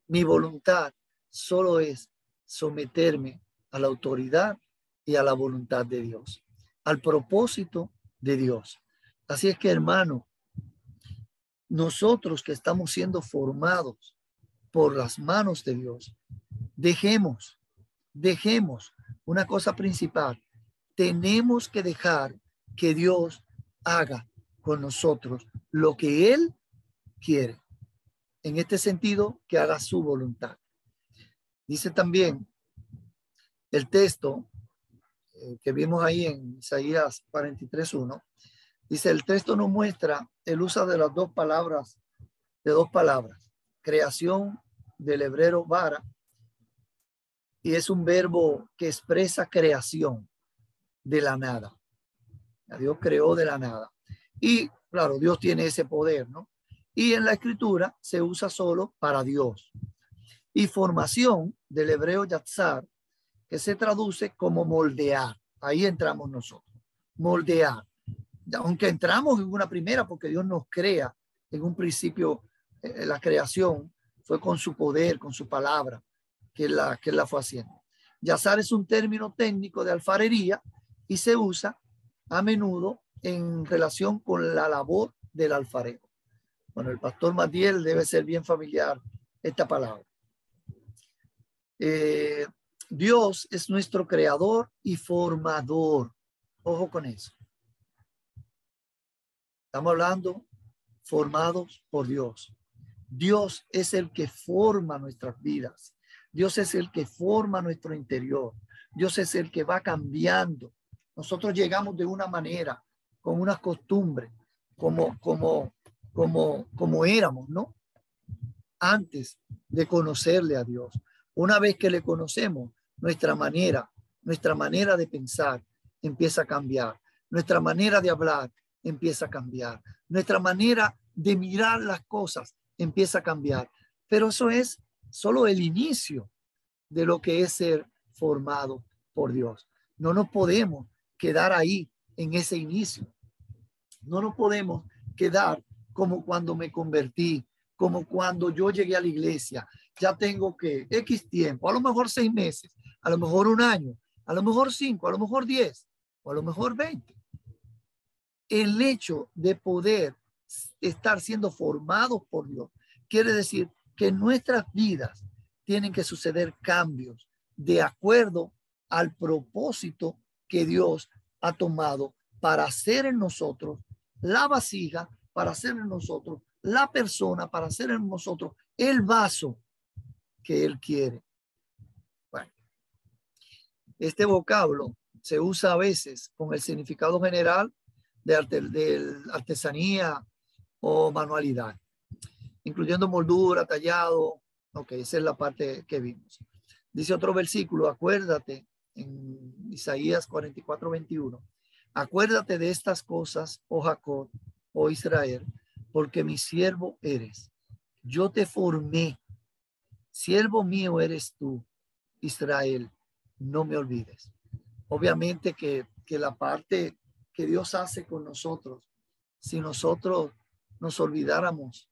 mi 0.08 0.24
voluntad 0.24 0.92
solo 1.30 1.80
es 1.80 2.10
someterme 2.44 3.42
a 3.70 3.78
la 3.78 3.88
autoridad 3.88 4.58
y 5.04 5.16
a 5.16 5.22
la 5.22 5.32
voluntad 5.32 5.84
de 5.86 6.02
Dios, 6.02 6.44
al 6.84 7.00
propósito 7.00 7.90
de 8.20 8.36
Dios. 8.36 8.78
Así 9.28 9.48
es 9.48 9.58
que, 9.58 9.70
hermano, 9.70 10.26
nosotros 11.68 12.42
que 12.42 12.52
estamos 12.52 12.92
siendo 12.92 13.22
formados 13.22 14.14
por 14.70 14.96
las 14.96 15.18
manos 15.18 15.64
de 15.64 15.74
Dios, 15.74 16.14
dejemos, 16.76 17.58
dejemos 18.12 18.92
una 19.26 19.46
cosa 19.46 19.76
principal. 19.76 20.42
Tenemos 20.94 21.68
que 21.68 21.82
dejar 21.82 22.40
que 22.76 22.94
Dios 22.94 23.44
haga 23.84 24.28
con 24.62 24.80
nosotros 24.80 25.46
lo 25.70 25.96
que 25.96 26.32
Él 26.32 26.54
quiere. 27.20 27.60
En 28.42 28.56
este 28.56 28.78
sentido, 28.78 29.40
que 29.48 29.58
haga 29.58 29.78
su 29.80 30.02
voluntad. 30.02 30.56
Dice 31.66 31.90
también 31.90 32.48
el 33.72 33.88
texto 33.88 34.48
eh, 35.32 35.58
que 35.60 35.72
vimos 35.72 36.02
ahí 36.02 36.26
en 36.26 36.58
Isaías 36.58 37.24
43.1, 37.32 38.22
dice, 38.88 39.10
el 39.10 39.24
texto 39.24 39.56
nos 39.56 39.68
muestra 39.68 40.30
el 40.44 40.62
uso 40.62 40.86
de 40.86 40.96
las 40.96 41.12
dos 41.12 41.32
palabras, 41.32 41.98
de 42.64 42.70
dos 42.70 42.88
palabras, 42.90 43.52
creación 43.82 44.60
del 44.98 45.22
hebrero 45.22 45.64
vara, 45.64 46.02
y 47.66 47.74
es 47.74 47.90
un 47.90 48.04
verbo 48.04 48.70
que 48.76 48.86
expresa 48.86 49.46
creación 49.46 50.30
de 51.02 51.20
la 51.20 51.36
nada. 51.36 51.76
Dios 52.78 52.96
creó 53.00 53.34
de 53.34 53.44
la 53.44 53.58
nada. 53.58 53.92
Y 54.40 54.68
claro, 54.88 55.18
Dios 55.18 55.40
tiene 55.40 55.66
ese 55.66 55.84
poder, 55.84 56.30
¿no? 56.30 56.48
Y 56.94 57.14
en 57.14 57.24
la 57.24 57.32
escritura 57.32 57.96
se 58.00 58.22
usa 58.22 58.48
solo 58.48 58.94
para 59.00 59.24
Dios. 59.24 59.72
Y 60.54 60.68
formación 60.68 61.58
del 61.68 61.90
hebreo 61.90 62.24
yatzar, 62.24 62.86
que 63.48 63.58
se 63.58 63.74
traduce 63.74 64.30
como 64.36 64.64
moldear. 64.64 65.36
Ahí 65.60 65.86
entramos 65.86 66.30
nosotros. 66.30 66.80
Moldear. 67.16 67.84
Aunque 68.54 68.86
entramos 68.86 69.40
en 69.40 69.52
una 69.52 69.68
primera, 69.68 70.06
porque 70.06 70.28
Dios 70.28 70.46
nos 70.46 70.68
crea 70.70 71.12
en 71.50 71.64
un 71.64 71.74
principio, 71.74 72.44
eh, 72.80 73.04
la 73.04 73.18
creación 73.18 73.92
fue 74.22 74.38
con 74.38 74.56
su 74.56 74.74
poder, 74.74 75.18
con 75.18 75.32
su 75.32 75.48
palabra, 75.48 76.00
que 76.56 76.68
la, 76.68 76.96
que 76.96 77.12
la 77.12 77.26
fue 77.26 77.40
haciendo. 77.40 77.84
Yazar 78.20 78.58
es 78.58 78.72
un 78.72 78.86
término 78.86 79.34
técnico 79.34 79.84
de 79.84 79.92
alfarería 79.92 80.62
y 81.06 81.18
se 81.18 81.36
usa 81.36 81.78
a 82.30 82.42
menudo 82.42 83.02
en 83.22 83.64
relación 83.66 84.18
con 84.18 84.54
la 84.54 84.68
labor 84.68 85.14
del 85.32 85.52
alfarero. 85.52 86.08
Bueno, 86.74 86.90
el 86.90 86.98
pastor 86.98 87.34
Matiel 87.34 87.84
debe 87.84 88.04
ser 88.04 88.24
bien 88.24 88.44
familiar 88.44 89.00
esta 89.42 89.68
palabra. 89.68 90.02
Eh, 91.78 92.46
Dios 92.88 93.46
es 93.50 93.68
nuestro 93.68 94.06
creador 94.06 94.70
y 94.82 94.96
formador. 94.96 96.14
Ojo 96.62 96.90
con 96.90 97.04
eso. 97.04 97.32
Estamos 99.66 99.90
hablando 99.90 100.46
formados 101.04 101.84
por 101.90 102.06
Dios. 102.06 102.52
Dios 103.08 103.66
es 103.70 103.94
el 103.94 104.10
que 104.12 104.26
forma 104.28 104.98
nuestras 104.98 105.40
vidas. 105.40 105.95
Dios 106.36 106.58
es 106.58 106.74
el 106.74 106.90
que 106.92 107.06
forma 107.06 107.62
nuestro 107.62 107.94
interior. 107.94 108.52
Dios 108.94 109.16
es 109.18 109.34
el 109.34 109.50
que 109.50 109.64
va 109.64 109.80
cambiando. 109.80 110.72
Nosotros 111.16 111.54
llegamos 111.54 111.96
de 111.96 112.04
una 112.04 112.26
manera, 112.26 112.82
con 113.20 113.40
unas 113.40 113.58
costumbres, 113.58 114.30
como, 114.76 115.18
como, 115.18 115.72
como, 116.12 116.66
como 116.76 117.04
éramos, 117.06 117.48
¿no? 117.48 117.74
antes 118.78 119.38
de 119.68 119.86
conocerle 119.86 120.56
a 120.56 120.64
Dios. 120.64 120.92
Una 121.34 121.58
vez 121.58 121.76
que 121.76 121.90
le 121.90 122.02
conocemos, 122.02 122.72
nuestra 122.98 123.34
manera, 123.34 123.90
nuestra 124.22 124.54
manera 124.54 124.96
de 124.96 125.06
pensar 125.06 125.64
empieza 126.02 126.42
a 126.42 126.46
cambiar. 126.46 127.00
Nuestra 127.30 127.60
manera 127.60 128.00
de 128.00 128.10
hablar 128.10 128.50
empieza 128.82 129.26
a 129.26 129.30
cambiar. 129.30 129.82
Nuestra 130.08 130.38
manera 130.38 130.96
de 131.14 131.36
mirar 131.36 131.80
las 131.80 132.02
cosas 132.04 132.54
empieza 132.78 133.18
a 133.18 133.22
cambiar. 133.22 133.70
Pero 134.08 134.28
eso 134.28 134.50
es 134.50 134.78
solo 135.10 135.46
el 135.46 135.60
inicio 135.60 136.30
de 136.88 137.06
lo 137.06 137.20
que 137.20 137.40
es 137.40 137.52
ser 137.52 137.86
formado 138.12 138.84
por 139.12 139.32
Dios. 139.32 139.68
No 139.96 140.12
nos 140.12 140.28
podemos 140.28 140.86
quedar 141.18 141.52
ahí 141.52 141.90
en 142.16 142.34
ese 142.34 142.56
inicio. 142.56 143.06
No 144.02 144.20
nos 144.20 144.34
podemos 144.34 144.84
quedar 145.16 145.62
como 145.92 146.24
cuando 146.24 146.54
me 146.54 146.70
convertí, 146.70 147.46
como 147.74 148.06
cuando 148.06 148.50
yo 148.50 148.70
llegué 148.70 148.96
a 148.96 149.00
la 149.00 149.06
iglesia. 149.06 149.66
Ya 149.98 150.16
tengo 150.16 150.56
que 150.56 150.86
X 150.90 151.28
tiempo, 151.28 151.68
a 151.68 151.72
lo 151.72 151.80
mejor 151.80 152.08
seis 152.10 152.32
meses, 152.32 152.74
a 153.00 153.10
lo 153.10 153.18
mejor 153.18 153.48
un 153.48 153.62
año, 153.62 153.96
a 154.26 154.34
lo 154.34 154.42
mejor 154.42 154.72
cinco, 154.72 155.08
a 155.08 155.12
lo 155.12 155.18
mejor 155.18 155.46
diez, 155.46 155.86
o 156.22 156.30
a 156.32 156.34
lo 156.34 156.42
mejor 156.42 156.76
veinte. 156.76 157.14
El 158.48 158.80
hecho 158.80 159.30
de 159.34 159.54
poder 159.56 160.14
estar 160.80 161.20
siendo 161.20 161.50
formados 161.50 162.22
por 162.28 162.46
Dios 162.46 162.70
quiere 163.08 163.32
decir 163.32 163.70
que 163.96 164.08
en 164.08 164.18
nuestras 164.18 164.64
vidas 164.72 165.24
tienen 165.64 165.92
que 165.92 166.04
suceder 166.04 166.54
cambios 166.62 167.26
de 167.56 167.82
acuerdo 167.82 168.52
al 168.88 169.14
propósito 169.14 170.18
que 170.48 170.64
Dios 170.64 171.10
ha 171.40 171.52
tomado 171.52 172.14
para 172.40 172.64
hacer 172.64 173.06
en 173.06 173.18
nosotros 173.18 173.80
la 174.20 174.46
vasija, 174.46 175.08
para 175.32 175.50
hacer 175.50 175.72
en 175.72 175.88
nosotros 175.88 176.42
la 176.62 176.90
persona, 176.90 177.48
para 177.50 177.66
hacer 177.66 177.90
en 177.90 178.08
nosotros 178.08 178.52
el 178.76 179.02
vaso 179.02 179.58
que 180.42 180.64
Él 180.64 180.78
quiere. 180.78 181.22
Bueno, 182.30 182.52
este 183.98 184.24
vocablo 184.24 184.94
se 185.22 185.40
usa 185.40 185.72
a 185.72 185.76
veces 185.76 186.30
con 186.36 186.54
el 186.54 186.60
significado 186.60 187.20
general 187.20 187.72
de, 188.22 188.42
de 188.70 189.16
artesanía 189.32 190.24
o 190.80 191.10
manualidad, 191.10 191.76
incluyendo 192.66 193.06
moldura, 193.06 193.64
tallado. 193.64 194.42
Ok, 194.72 194.92
esa 194.92 195.18
es 195.18 195.22
la 195.22 195.36
parte 195.36 195.84
que 195.86 196.00
vimos. 196.00 196.40
Dice 196.92 197.14
otro 197.14 197.32
versículo, 197.32 197.88
acuérdate 197.88 198.66
en 198.94 199.54
Isaías 199.70 200.26
44, 200.26 200.90
21. 200.90 201.40
Acuérdate 201.94 202.58
de 202.58 202.70
estas 202.70 203.04
cosas, 203.04 203.62
oh 203.68 203.82
Jacob, 203.82 204.28
oh 204.72 204.90
Israel, 204.90 205.46
porque 205.92 206.24
mi 206.24 206.38
siervo 206.38 206.98
eres. 207.02 207.52
Yo 208.02 208.30
te 208.30 208.46
formé. 208.46 209.18
Siervo 210.10 210.64
mío 210.64 211.00
eres 211.00 211.34
tú, 211.38 211.64
Israel. 212.20 212.90
No 213.38 213.64
me 213.64 213.76
olvides. 213.76 214.32
Obviamente 214.88 215.54
que, 215.54 215.86
que 216.04 216.18
la 216.18 216.34
parte 216.34 216.98
que 217.32 217.46
Dios 217.46 217.76
hace 217.76 218.04
con 218.04 218.24
nosotros, 218.24 218.90
si 219.38 219.60
nosotros 219.60 220.32
nos 220.80 220.98
olvidáramos 220.98 221.88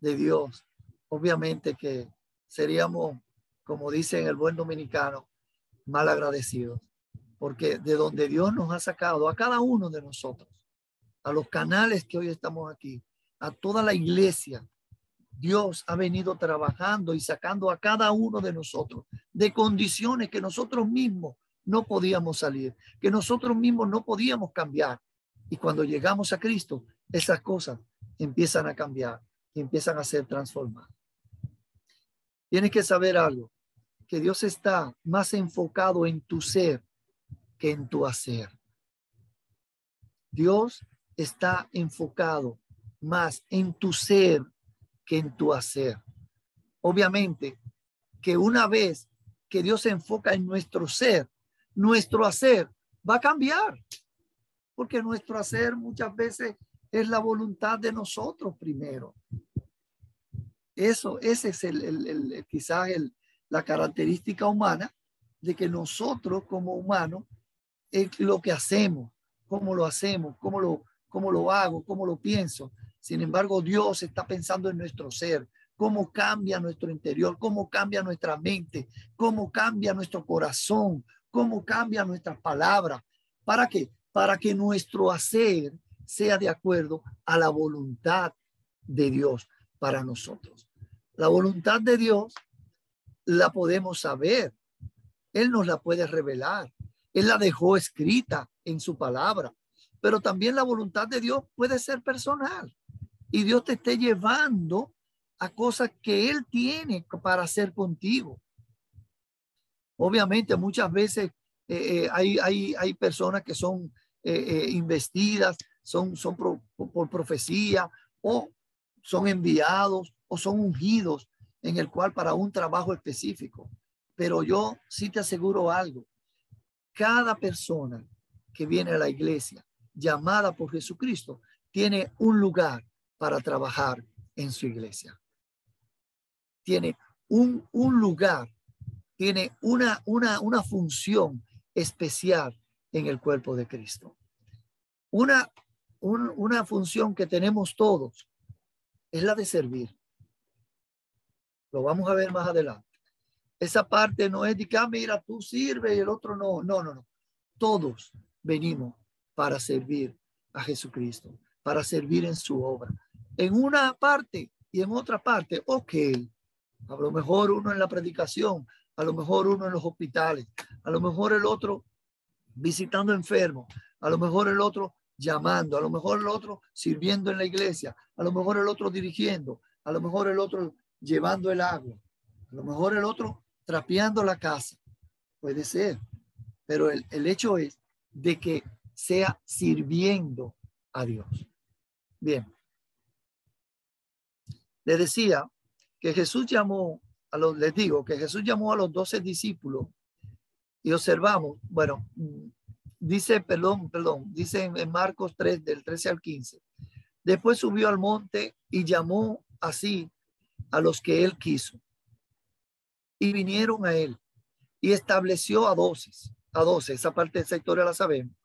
de 0.00 0.16
Dios, 0.16 0.64
obviamente 1.08 1.74
que 1.74 2.08
seríamos, 2.46 3.18
como 3.64 3.90
dicen 3.90 4.26
el 4.26 4.36
buen 4.36 4.56
dominicano, 4.56 5.28
mal 5.86 6.08
agradecidos, 6.08 6.80
porque 7.38 7.78
de 7.78 7.94
donde 7.94 8.28
Dios 8.28 8.52
nos 8.52 8.72
ha 8.72 8.80
sacado 8.80 9.28
a 9.28 9.34
cada 9.34 9.60
uno 9.60 9.90
de 9.90 10.02
nosotros, 10.02 10.48
a 11.22 11.32
los 11.32 11.48
canales 11.48 12.04
que 12.04 12.18
hoy 12.18 12.28
estamos 12.28 12.72
aquí, 12.72 13.02
a 13.38 13.50
toda 13.50 13.82
la 13.82 13.94
iglesia, 13.94 14.66
Dios 15.30 15.84
ha 15.86 15.96
venido 15.96 16.36
trabajando 16.36 17.14
y 17.14 17.20
sacando 17.20 17.70
a 17.70 17.78
cada 17.78 18.12
uno 18.12 18.40
de 18.40 18.52
nosotros 18.52 19.06
de 19.32 19.52
condiciones 19.52 20.28
que 20.28 20.40
nosotros 20.40 20.86
mismos 20.86 21.36
no 21.64 21.86
podíamos 21.86 22.38
salir, 22.38 22.74
que 23.00 23.10
nosotros 23.10 23.56
mismos 23.56 23.88
no 23.88 24.04
podíamos 24.04 24.52
cambiar. 24.52 25.00
Y 25.48 25.56
cuando 25.56 25.84
llegamos 25.84 26.32
a 26.32 26.38
Cristo, 26.38 26.84
esas 27.10 27.40
cosas 27.40 27.78
empiezan 28.18 28.66
a 28.66 28.74
cambiar 28.74 29.20
empiezan 29.54 29.98
a 29.98 30.04
ser 30.04 30.26
transformadas. 30.26 30.90
Tienes 32.48 32.70
que 32.70 32.82
saber 32.82 33.16
algo 33.16 33.50
que 34.06 34.20
Dios 34.20 34.42
está 34.42 34.94
más 35.04 35.34
enfocado 35.34 36.06
en 36.06 36.20
tu 36.20 36.40
ser 36.40 36.82
que 37.58 37.70
en 37.70 37.88
tu 37.88 38.06
hacer. 38.06 38.50
Dios 40.30 40.84
está 41.16 41.68
enfocado 41.72 42.58
más 43.00 43.44
en 43.50 43.74
tu 43.74 43.92
ser 43.92 44.42
que 45.04 45.18
en 45.18 45.36
tu 45.36 45.52
hacer. 45.52 45.98
Obviamente 46.80 47.58
que 48.20 48.36
una 48.36 48.66
vez 48.66 49.08
que 49.48 49.62
Dios 49.62 49.82
se 49.82 49.90
enfoca 49.90 50.32
en 50.32 50.46
nuestro 50.46 50.86
ser, 50.86 51.28
nuestro 51.74 52.24
hacer 52.24 52.68
va 53.08 53.16
a 53.16 53.20
cambiar, 53.20 53.74
porque 54.74 55.02
nuestro 55.02 55.38
hacer 55.38 55.76
muchas 55.76 56.14
veces 56.14 56.56
es 56.90 57.08
la 57.08 57.18
voluntad 57.18 57.78
de 57.78 57.92
nosotros 57.92 58.56
primero. 58.58 59.14
Eso, 60.74 61.20
ese 61.20 61.50
es 61.50 61.64
el, 61.64 61.84
el, 61.84 62.46
quizás 62.48 62.88
el, 62.88 63.14
la 63.48 63.62
característica 63.62 64.46
humana 64.46 64.92
de 65.40 65.54
que 65.54 65.68
nosotros 65.68 66.44
como 66.44 66.74
humanos 66.74 67.24
es 67.90 68.18
lo 68.20 68.40
que 68.40 68.52
hacemos, 68.52 69.10
cómo 69.46 69.74
lo 69.74 69.84
hacemos, 69.84 70.36
cómo 70.38 70.60
lo, 70.60 70.84
cómo 71.08 71.30
lo 71.30 71.50
hago, 71.50 71.84
cómo 71.84 72.06
lo 72.06 72.16
pienso. 72.16 72.72
Sin 73.00 73.20
embargo, 73.20 73.60
Dios 73.60 74.02
está 74.02 74.26
pensando 74.26 74.70
en 74.70 74.78
nuestro 74.78 75.10
ser, 75.10 75.48
cómo 75.76 76.12
cambia 76.12 76.60
nuestro 76.60 76.90
interior, 76.90 77.36
cómo 77.38 77.68
cambia 77.68 78.02
nuestra 78.02 78.36
mente, 78.36 78.88
cómo 79.16 79.50
cambia 79.50 79.94
nuestro 79.94 80.24
corazón, 80.24 81.04
cómo 81.30 81.64
cambia 81.64 82.04
nuestras 82.04 82.38
palabras. 82.38 83.02
¿Para 83.44 83.66
qué? 83.68 83.90
Para 84.12 84.36
que 84.38 84.54
nuestro 84.54 85.10
hacer 85.10 85.72
sea 86.10 86.38
de 86.38 86.48
acuerdo 86.48 87.04
a 87.24 87.38
la 87.38 87.48
voluntad 87.50 88.34
de 88.82 89.12
Dios 89.12 89.48
para 89.78 90.02
nosotros. 90.02 90.66
La 91.14 91.28
voluntad 91.28 91.80
de 91.80 91.96
Dios 91.96 92.34
la 93.26 93.52
podemos 93.52 94.00
saber. 94.00 94.52
Él 95.32 95.52
nos 95.52 95.68
la 95.68 95.80
puede 95.80 96.08
revelar. 96.08 96.74
Él 97.12 97.28
la 97.28 97.38
dejó 97.38 97.76
escrita 97.76 98.50
en 98.64 98.80
su 98.80 98.98
palabra. 98.98 99.54
Pero 100.00 100.20
también 100.20 100.56
la 100.56 100.64
voluntad 100.64 101.06
de 101.06 101.20
Dios 101.20 101.44
puede 101.54 101.78
ser 101.78 102.02
personal. 102.02 102.76
Y 103.30 103.44
Dios 103.44 103.62
te 103.62 103.74
esté 103.74 103.96
llevando 103.96 104.92
a 105.38 105.48
cosas 105.48 105.92
que 106.02 106.28
Él 106.28 106.44
tiene 106.50 107.06
para 107.22 107.44
hacer 107.44 107.72
contigo. 107.72 108.40
Obviamente 109.96 110.56
muchas 110.56 110.90
veces 110.90 111.30
eh, 111.68 112.04
eh, 112.04 112.08
hay, 112.10 112.36
hay, 112.40 112.74
hay, 112.76 112.94
personas 112.94 113.44
que 113.44 113.54
son 113.54 113.92
eh, 114.24 114.66
investidas, 114.70 115.56
son, 115.82 116.16
son 116.16 116.36
por 116.36 117.10
profecía 117.10 117.90
o 118.20 118.48
son 119.02 119.28
enviados 119.28 120.14
o 120.28 120.36
son 120.36 120.60
ungidos 120.60 121.28
en 121.62 121.76
el 121.76 121.90
cual 121.90 122.12
para 122.12 122.34
un 122.34 122.52
trabajo 122.52 122.92
específico. 122.92 123.70
Pero 124.14 124.42
yo 124.42 124.76
sí 124.88 125.10
te 125.10 125.20
aseguro 125.20 125.70
algo. 125.70 126.06
Cada 126.92 127.34
persona 127.34 128.06
que 128.52 128.66
viene 128.66 128.92
a 128.92 128.98
la 128.98 129.08
iglesia 129.08 129.64
llamada 129.94 130.54
por 130.54 130.70
Jesucristo 130.70 131.40
tiene 131.70 132.12
un 132.18 132.40
lugar 132.40 132.84
para 133.18 133.38
trabajar 133.40 134.04
en 134.36 134.52
su 134.52 134.66
iglesia. 134.66 135.20
Tiene 136.62 136.96
un, 137.28 137.66
un 137.72 138.00
lugar, 138.00 138.48
tiene 139.16 139.52
una, 139.62 140.02
una, 140.04 140.40
una 140.40 140.62
función 140.62 141.44
especial 141.74 142.58
en 142.92 143.06
el 143.06 143.20
cuerpo 143.20 143.54
de 143.56 143.66
Cristo. 143.66 144.16
Una, 145.10 145.50
una 146.00 146.64
función 146.64 147.14
que 147.14 147.26
tenemos 147.26 147.74
todos 147.76 148.26
es 149.10 149.22
la 149.22 149.34
de 149.34 149.44
servir. 149.44 149.94
Lo 151.72 151.82
vamos 151.82 152.08
a 152.10 152.14
ver 152.14 152.32
más 152.32 152.48
adelante. 152.48 152.86
Esa 153.58 153.86
parte 153.86 154.30
no 154.30 154.44
es 154.46 154.56
de 154.56 154.66
que, 154.66 154.78
ah, 154.78 154.88
mira, 154.88 155.20
tú 155.20 155.40
sirves 155.42 155.96
y 155.96 156.00
el 156.00 156.08
otro 156.08 156.34
no. 156.34 156.62
No, 156.62 156.82
no, 156.82 156.94
no. 156.94 157.06
Todos 157.58 158.12
venimos 158.42 158.94
para 159.34 159.60
servir 159.60 160.18
a 160.52 160.62
Jesucristo, 160.62 161.30
para 161.62 161.84
servir 161.84 162.24
en 162.24 162.34
su 162.34 162.62
obra. 162.62 162.90
En 163.36 163.54
una 163.54 163.92
parte 163.94 164.50
y 164.72 164.80
en 164.80 164.90
otra 164.90 165.22
parte, 165.22 165.62
ok. 165.66 165.94
A 166.88 166.96
lo 166.96 167.10
mejor 167.10 167.50
uno 167.50 167.70
en 167.70 167.78
la 167.78 167.88
predicación, 167.88 168.66
a 168.96 169.04
lo 169.04 169.12
mejor 169.12 169.46
uno 169.46 169.66
en 169.66 169.72
los 169.72 169.84
hospitales, 169.84 170.46
a 170.82 170.90
lo 170.90 171.00
mejor 171.00 171.34
el 171.34 171.44
otro 171.44 171.84
visitando 172.54 173.12
enfermos, 173.12 173.66
a 174.00 174.10
lo 174.10 174.18
mejor 174.18 174.48
el 174.48 174.60
otro 174.60 174.94
llamando, 175.20 175.76
a 175.76 175.80
lo 175.80 175.90
mejor 175.90 176.18
el 176.18 176.28
otro 176.28 176.62
sirviendo 176.72 177.30
en 177.30 177.38
la 177.38 177.44
iglesia, 177.44 177.94
a 178.16 178.22
lo 178.24 178.32
mejor 178.32 178.56
el 178.56 178.68
otro 178.68 178.90
dirigiendo, 178.90 179.60
a 179.84 179.92
lo 179.92 180.00
mejor 180.00 180.28
el 180.28 180.38
otro 180.38 180.74
llevando 181.00 181.50
el 181.52 181.60
agua. 181.60 181.96
A 182.50 182.54
lo 182.54 182.64
mejor 182.64 182.96
el 182.96 183.04
otro 183.04 183.44
trapeando 183.64 184.24
la 184.24 184.38
casa. 184.38 184.76
Puede 185.40 185.64
ser. 185.64 185.98
Pero 186.66 186.90
el, 186.90 187.04
el 187.10 187.26
hecho 187.26 187.58
es 187.58 187.78
de 188.10 188.38
que 188.40 188.62
sea 188.94 189.40
sirviendo 189.44 190.56
a 190.92 191.04
Dios. 191.04 191.26
Bien. 192.18 192.52
Le 194.84 194.96
decía 194.96 195.48
que 196.00 196.12
Jesús 196.12 196.46
llamó 196.46 197.00
a 197.30 197.38
los, 197.38 197.56
les 197.56 197.74
digo, 197.74 198.04
que 198.04 198.18
Jesús 198.18 198.42
llamó 198.44 198.72
a 198.72 198.76
los 198.76 198.92
doce 198.92 199.20
discípulos 199.20 199.86
y 200.82 200.92
observamos, 200.92 201.58
bueno, 201.62 202.08
dice, 203.00 203.40
perdón, 203.40 203.90
perdón, 203.90 204.32
dice 204.32 204.64
en, 204.64 204.90
Marcos 204.90 205.34
3, 205.36 205.64
del 205.64 205.82
13 205.82 206.10
al 206.10 206.20
15. 206.20 206.62
Después 207.24 207.58
subió 207.58 207.88
al 207.88 207.98
monte 207.98 208.56
y 208.70 208.84
llamó 208.84 209.44
así 209.60 210.10
a 210.70 210.80
los 210.80 211.00
que 211.00 211.24
él 211.24 211.36
quiso. 211.38 211.80
Y 213.18 213.32
vinieron 213.32 213.84
a 213.86 213.94
él 213.94 214.18
y 214.80 214.92
estableció 214.92 215.66
a 215.66 215.74
doce, 215.74 216.10
a 216.52 216.62
doce, 216.62 216.92
esa 216.92 217.12
parte 217.12 217.38
de 217.38 217.44
esa 217.44 217.56
historia 217.56 217.84
la 217.84 217.94
sabemos, 217.94 218.36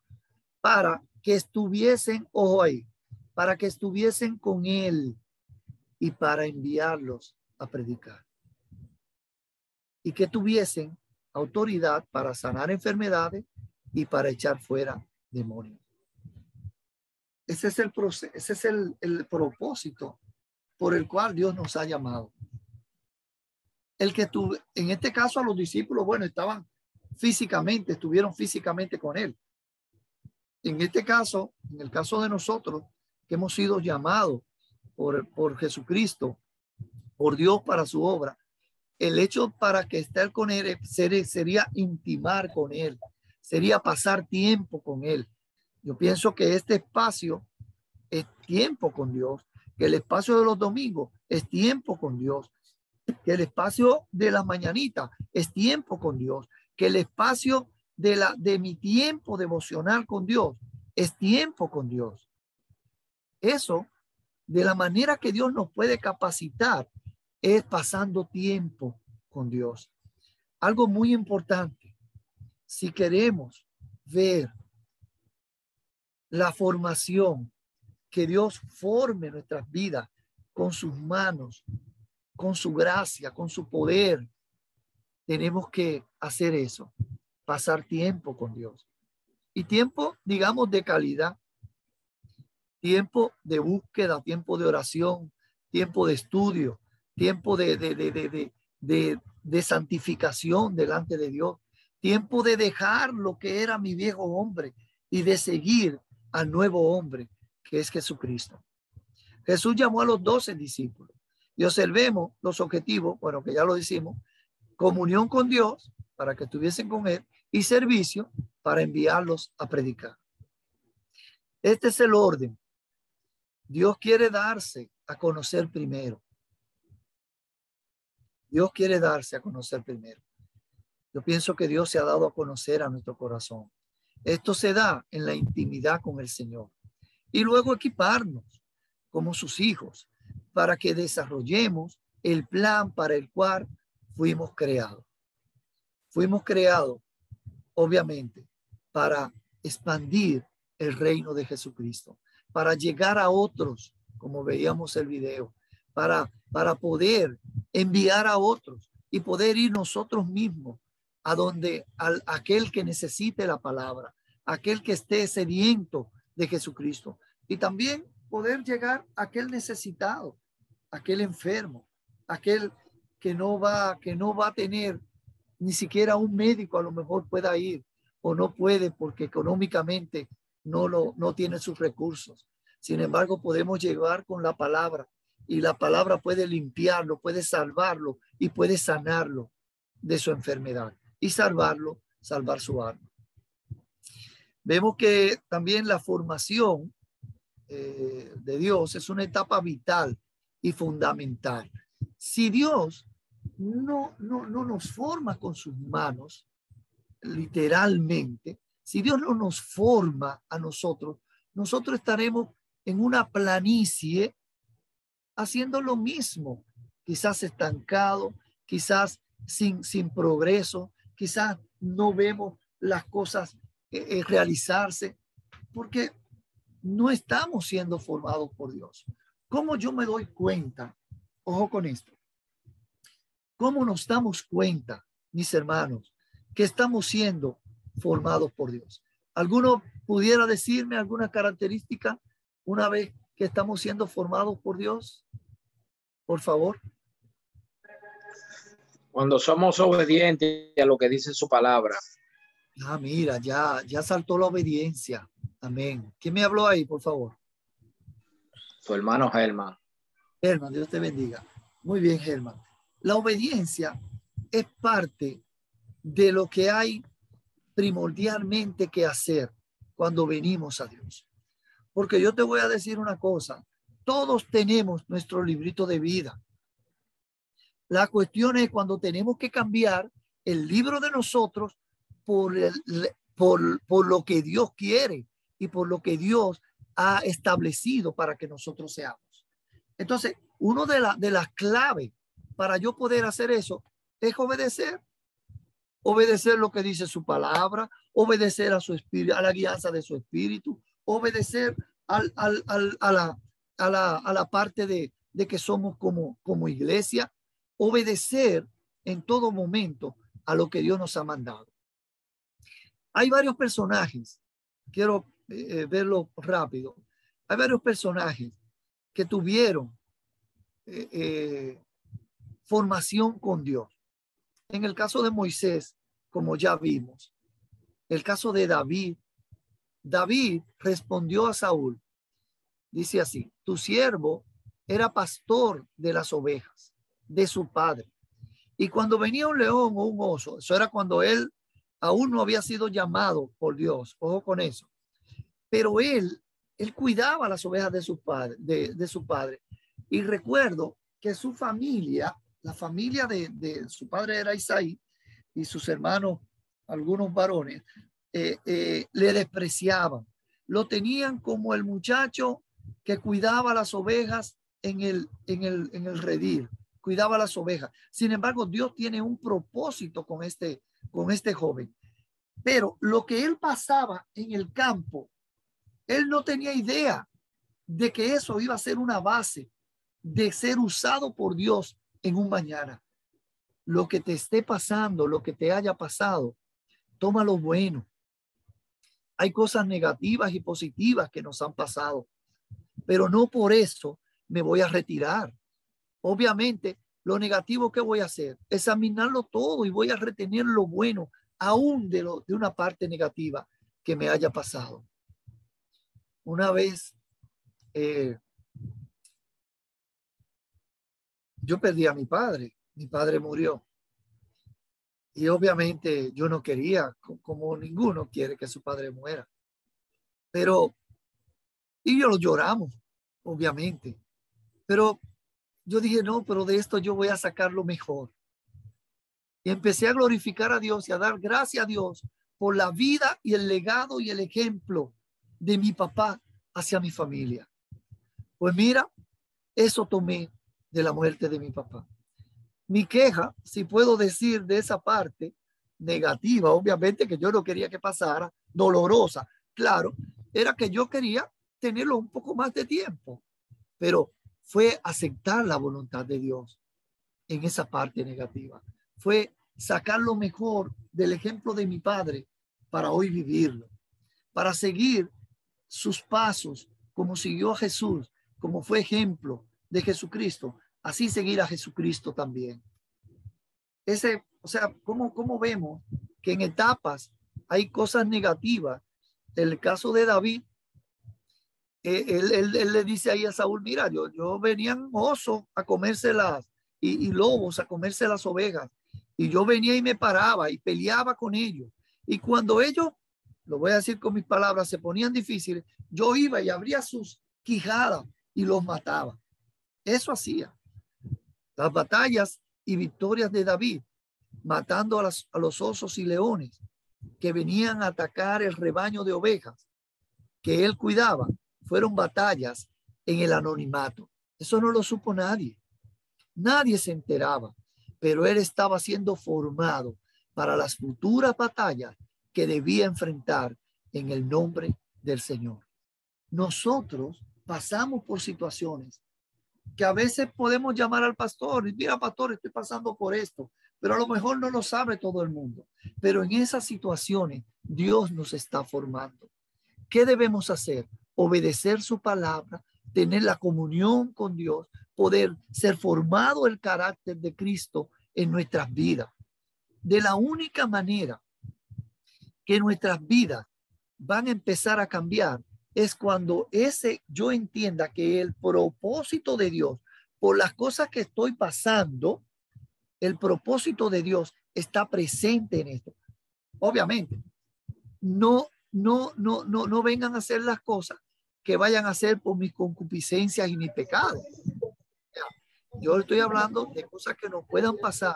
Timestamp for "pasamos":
527.65-528.23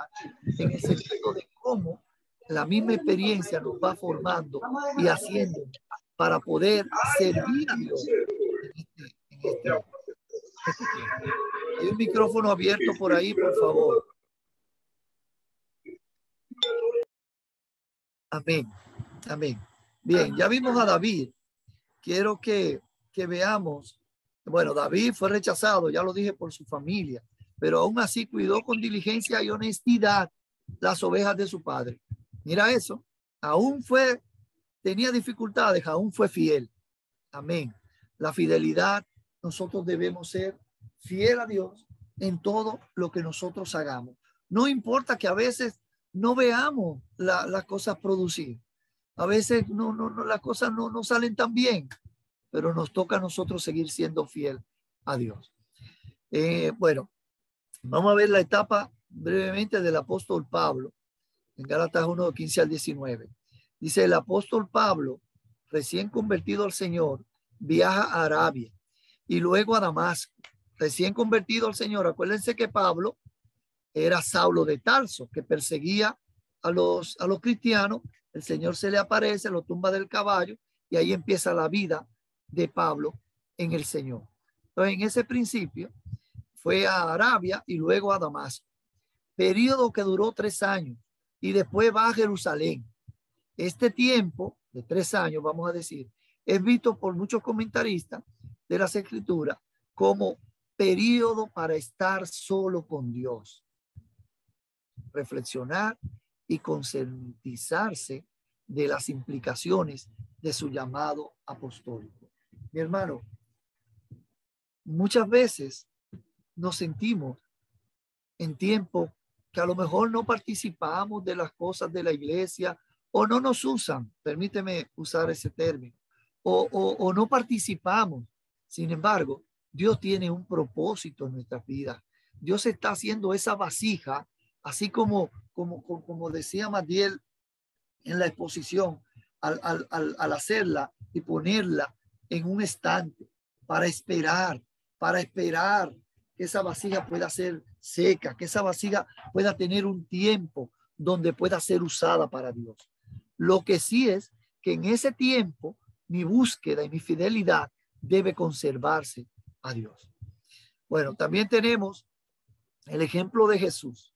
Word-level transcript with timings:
en 0.58 0.72
el 0.72 0.82
sentido 0.82 1.34
de 1.34 1.48
cómo 1.62 2.04
la 2.48 2.66
misma 2.66 2.96
experiencia 2.96 3.60
nos 3.60 3.76
va 3.76 3.96
formando 3.96 4.60
y 4.98 5.08
haciendo 5.08 5.60
para 6.16 6.40
poder 6.40 6.88
servir 7.20 7.70
a 7.70 7.76
Dios 7.76 8.08
en 8.08 8.26
este, 8.76 9.16
en 9.30 9.40
este-. 9.44 9.72
Hay 11.80 11.88
un 11.88 11.98
micrófono 11.98 12.50
abierto 12.50 12.94
por 12.98 13.14
ahí, 13.14 13.36
por 13.36 13.56
favor. 13.60 14.06
Amén. 18.32 18.68
Amén. 19.30 19.62
Bien, 20.02 20.36
ya 20.36 20.48
vimos 20.48 20.80
a 20.80 20.86
David. 20.86 21.32
Quiero 22.02 22.40
que, 22.40 22.82
que 23.12 23.28
veamos. 23.28 24.00
Bueno, 24.46 24.74
David 24.74 25.14
fue 25.14 25.30
rechazado, 25.30 25.90
ya 25.90 26.02
lo 26.04 26.14
dije, 26.14 26.34
por 26.34 26.52
su 26.52 26.66
familia, 26.66 27.24
pero 27.60 27.80
aún 27.80 28.00
así 28.00 28.26
cuidó 28.26 28.62
con 28.62 28.82
diligencia 28.82 29.44
y 29.44 29.50
honestidad 29.50 30.32
las 30.80 31.04
ovejas 31.04 31.36
de 31.38 31.48
su 31.48 31.62
padre. 31.62 32.00
Mira 32.44 32.72
eso. 32.72 33.04
Aún 33.42 33.84
fue, 33.84 34.22
tenía 34.82 35.12
dificultades, 35.12 35.86
aún 35.88 36.12
fue 36.12 36.28
fiel. 36.30 36.70
Amén. 37.32 37.74
La 38.18 38.34
fidelidad, 38.34 39.06
nosotros 39.42 39.86
debemos 39.86 40.30
ser 40.30 40.58
fiel 41.00 41.40
a 41.40 41.46
Dios 41.46 41.86
en 42.18 42.42
todo 42.42 42.80
lo 42.96 43.12
que 43.12 43.22
nosotros 43.24 43.76
hagamos. 43.76 44.16
No 44.50 44.68
importa 44.68 45.18
que 45.18 45.28
a 45.28 45.34
veces 45.34 45.80
no 46.12 46.36
veamos 46.36 47.02
la- 47.18 47.46
las 47.46 47.66
cosas 47.66 47.98
producir. 48.00 48.60
A 49.16 49.26
veces 49.26 49.70
no, 49.70 49.94
no, 49.94 50.10
no, 50.10 50.24
las 50.26 50.42
cosas 50.42 50.72
no, 50.74 50.90
no 50.90 51.04
salen 51.04 51.36
tan 51.36 51.54
bien, 51.54 51.88
pero 52.52 52.74
nos 52.74 52.92
toca 52.92 53.18
a 53.18 53.20
nosotros 53.20 53.64
seguir 53.64 53.90
siendo 53.90 54.26
fiel 54.26 54.60
a 55.06 55.18
Dios. 55.18 55.54
Eh, 56.32 56.72
bueno, 56.78 57.10
vamos 57.82 58.12
a 58.12 58.16
ver 58.16 58.30
la 58.30 58.40
etapa 58.40 58.92
brevemente 59.10 59.82
del 59.82 59.96
apóstol 59.96 60.48
Pablo 60.48 60.94
en 61.58 61.66
Gálatas 61.66 62.06
1, 62.06 62.32
15 62.34 62.62
al 62.62 62.70
19. 62.70 63.30
Dice 63.80 64.04
el 64.04 64.14
apóstol 64.14 64.70
Pablo, 64.70 65.22
recién 65.70 66.10
convertido 66.10 66.64
al 66.64 66.72
Señor, 66.74 67.26
viaja 67.58 68.04
a 68.04 68.26
Arabia 68.26 68.72
y 69.28 69.40
luego 69.40 69.76
a 69.76 69.80
Damasco. 69.80 70.34
Recién 70.78 71.14
convertido 71.14 71.68
al 71.68 71.76
Señor, 71.76 72.08
acuérdense 72.08 72.56
que 72.56 72.70
Pablo 72.70 73.18
era 73.94 74.22
Saulo 74.22 74.64
de 74.66 74.78
Tarso, 74.78 75.30
que 75.32 75.44
perseguía 75.44 76.18
a 76.62 76.72
los, 76.72 77.18
a 77.20 77.28
los 77.28 77.40
cristianos. 77.40 78.02
El 78.32 78.44
Señor 78.44 78.76
se 78.76 78.92
le 78.92 78.98
aparece, 78.98 79.50
lo 79.50 79.64
tumba 79.64 79.92
del 79.92 80.08
caballo 80.08 80.56
y 80.90 80.98
ahí 80.98 81.14
empieza 81.14 81.54
la 81.54 81.68
vida 81.68 82.08
de 82.52 82.68
Pablo 82.68 83.20
en 83.58 83.74
el 83.74 83.86
Señor. 83.86 84.28
Entonces, 84.70 84.94
en 84.94 85.02
ese 85.02 85.24
principio 85.24 85.92
fue 86.56 86.88
a 86.88 87.14
Arabia 87.14 87.64
y 87.66 87.78
luego 87.78 88.12
a 88.12 88.20
Damasco. 88.20 88.66
Periodo 89.36 89.92
que 89.92 90.02
duró 90.02 90.32
tres 90.32 90.62
años 90.64 90.98
y 91.40 91.52
después 91.52 91.94
va 91.96 92.10
a 92.10 92.14
Jerusalén. 92.14 92.86
Este 93.56 93.90
tiempo 93.90 94.58
de 94.72 94.84
tres 94.84 95.14
años, 95.14 95.44
vamos 95.44 95.70
a 95.70 95.74
decir, 95.74 96.10
es 96.46 96.62
visto 96.62 96.98
por 96.98 97.16
muchos 97.16 97.42
comentaristas 97.42 98.24
de 98.68 98.80
las 98.80 98.96
escrituras 98.96 99.58
como 99.94 100.38
periodo 100.76 101.48
para 101.48 101.76
estar 101.76 102.26
solo 102.28 102.86
con 102.86 103.12
Dios, 103.12 103.66
reflexionar 105.12 105.98
y 106.48 106.60
concientizarse 106.60 108.26
de 108.66 108.88
las 108.88 109.10
implicaciones 109.10 110.10
de 110.42 110.54
su 110.54 110.70
llamado 110.70 111.34
apostólico. 111.46 112.19
Mi 112.72 112.82
hermano, 112.82 113.22
muchas 114.84 115.28
veces 115.28 115.88
nos 116.56 116.76
sentimos 116.76 117.38
en 118.38 118.56
tiempo 118.56 119.12
que 119.52 119.62
a 119.62 119.66
lo 119.66 119.76
mejor 119.76 120.12
no 120.12 120.24
participamos 120.24 121.24
de 121.24 121.36
las 121.36 121.52
cosas 121.54 121.92
de 121.92 122.04
la 122.04 122.12
iglesia 122.12 122.78
o 123.12 123.26
no 123.26 123.40
nos 123.40 123.66
usan, 123.66 124.12
permíteme 124.22 124.92
usar 124.96 125.32
ese 125.32 125.50
término, 125.50 125.96
o, 126.44 126.70
o, 126.72 127.14
no 127.14 127.28
participamos. 127.28 128.26
Sin 128.68 128.92
embargo, 128.92 129.44
Dios 129.72 130.00
tiene 130.00 130.30
un 130.30 130.46
propósito 130.46 131.26
en 131.26 131.34
nuestras 131.34 131.66
vidas. 131.66 132.02
Dios 132.40 132.66
está 132.68 132.92
haciendo 132.92 133.34
esa 133.34 133.56
vasija, 133.56 134.28
así 134.62 134.90
como, 134.90 135.32
como, 135.54 135.82
como, 135.84 136.06
como 136.06 136.30
decía 136.30 136.70
Matiel 136.70 137.20
en 138.04 138.20
la 138.20 138.28
exposición, 138.28 139.02
al, 139.42 139.60
al, 139.64 139.88
al, 139.90 140.16
al 140.20 140.34
hacerla 140.34 140.94
y 141.14 141.22
ponerla 141.22 141.96
en 142.30 142.46
un 142.46 142.62
estante 142.62 143.30
para 143.66 143.86
esperar, 143.86 144.62
para 144.98 145.20
esperar 145.20 145.94
que 146.36 146.46
esa 146.46 146.62
vasija 146.62 147.06
pueda 147.06 147.30
ser 147.30 147.64
seca, 147.80 148.36
que 148.36 148.46
esa 148.46 148.62
vasija 148.62 149.08
pueda 149.34 149.56
tener 149.58 149.86
un 149.86 150.06
tiempo 150.06 150.72
donde 150.98 151.34
pueda 151.34 151.60
ser 151.60 151.82
usada 151.82 152.30
para 152.30 152.52
Dios. 152.52 152.90
Lo 153.38 153.64
que 153.64 153.80
sí 153.80 154.10
es 154.10 154.32
que 154.62 154.74
en 154.74 154.86
ese 154.86 155.12
tiempo 155.12 155.78
mi 156.08 156.24
búsqueda 156.24 156.84
y 156.84 156.90
mi 156.90 157.00
fidelidad 157.00 157.72
debe 158.02 158.34
conservarse 158.34 159.28
a 159.62 159.74
Dios. 159.74 160.12
Bueno, 160.88 161.16
también 161.16 161.48
tenemos 161.48 162.06
el 162.86 163.02
ejemplo 163.02 163.48
de 163.48 163.60
Jesús. 163.60 164.14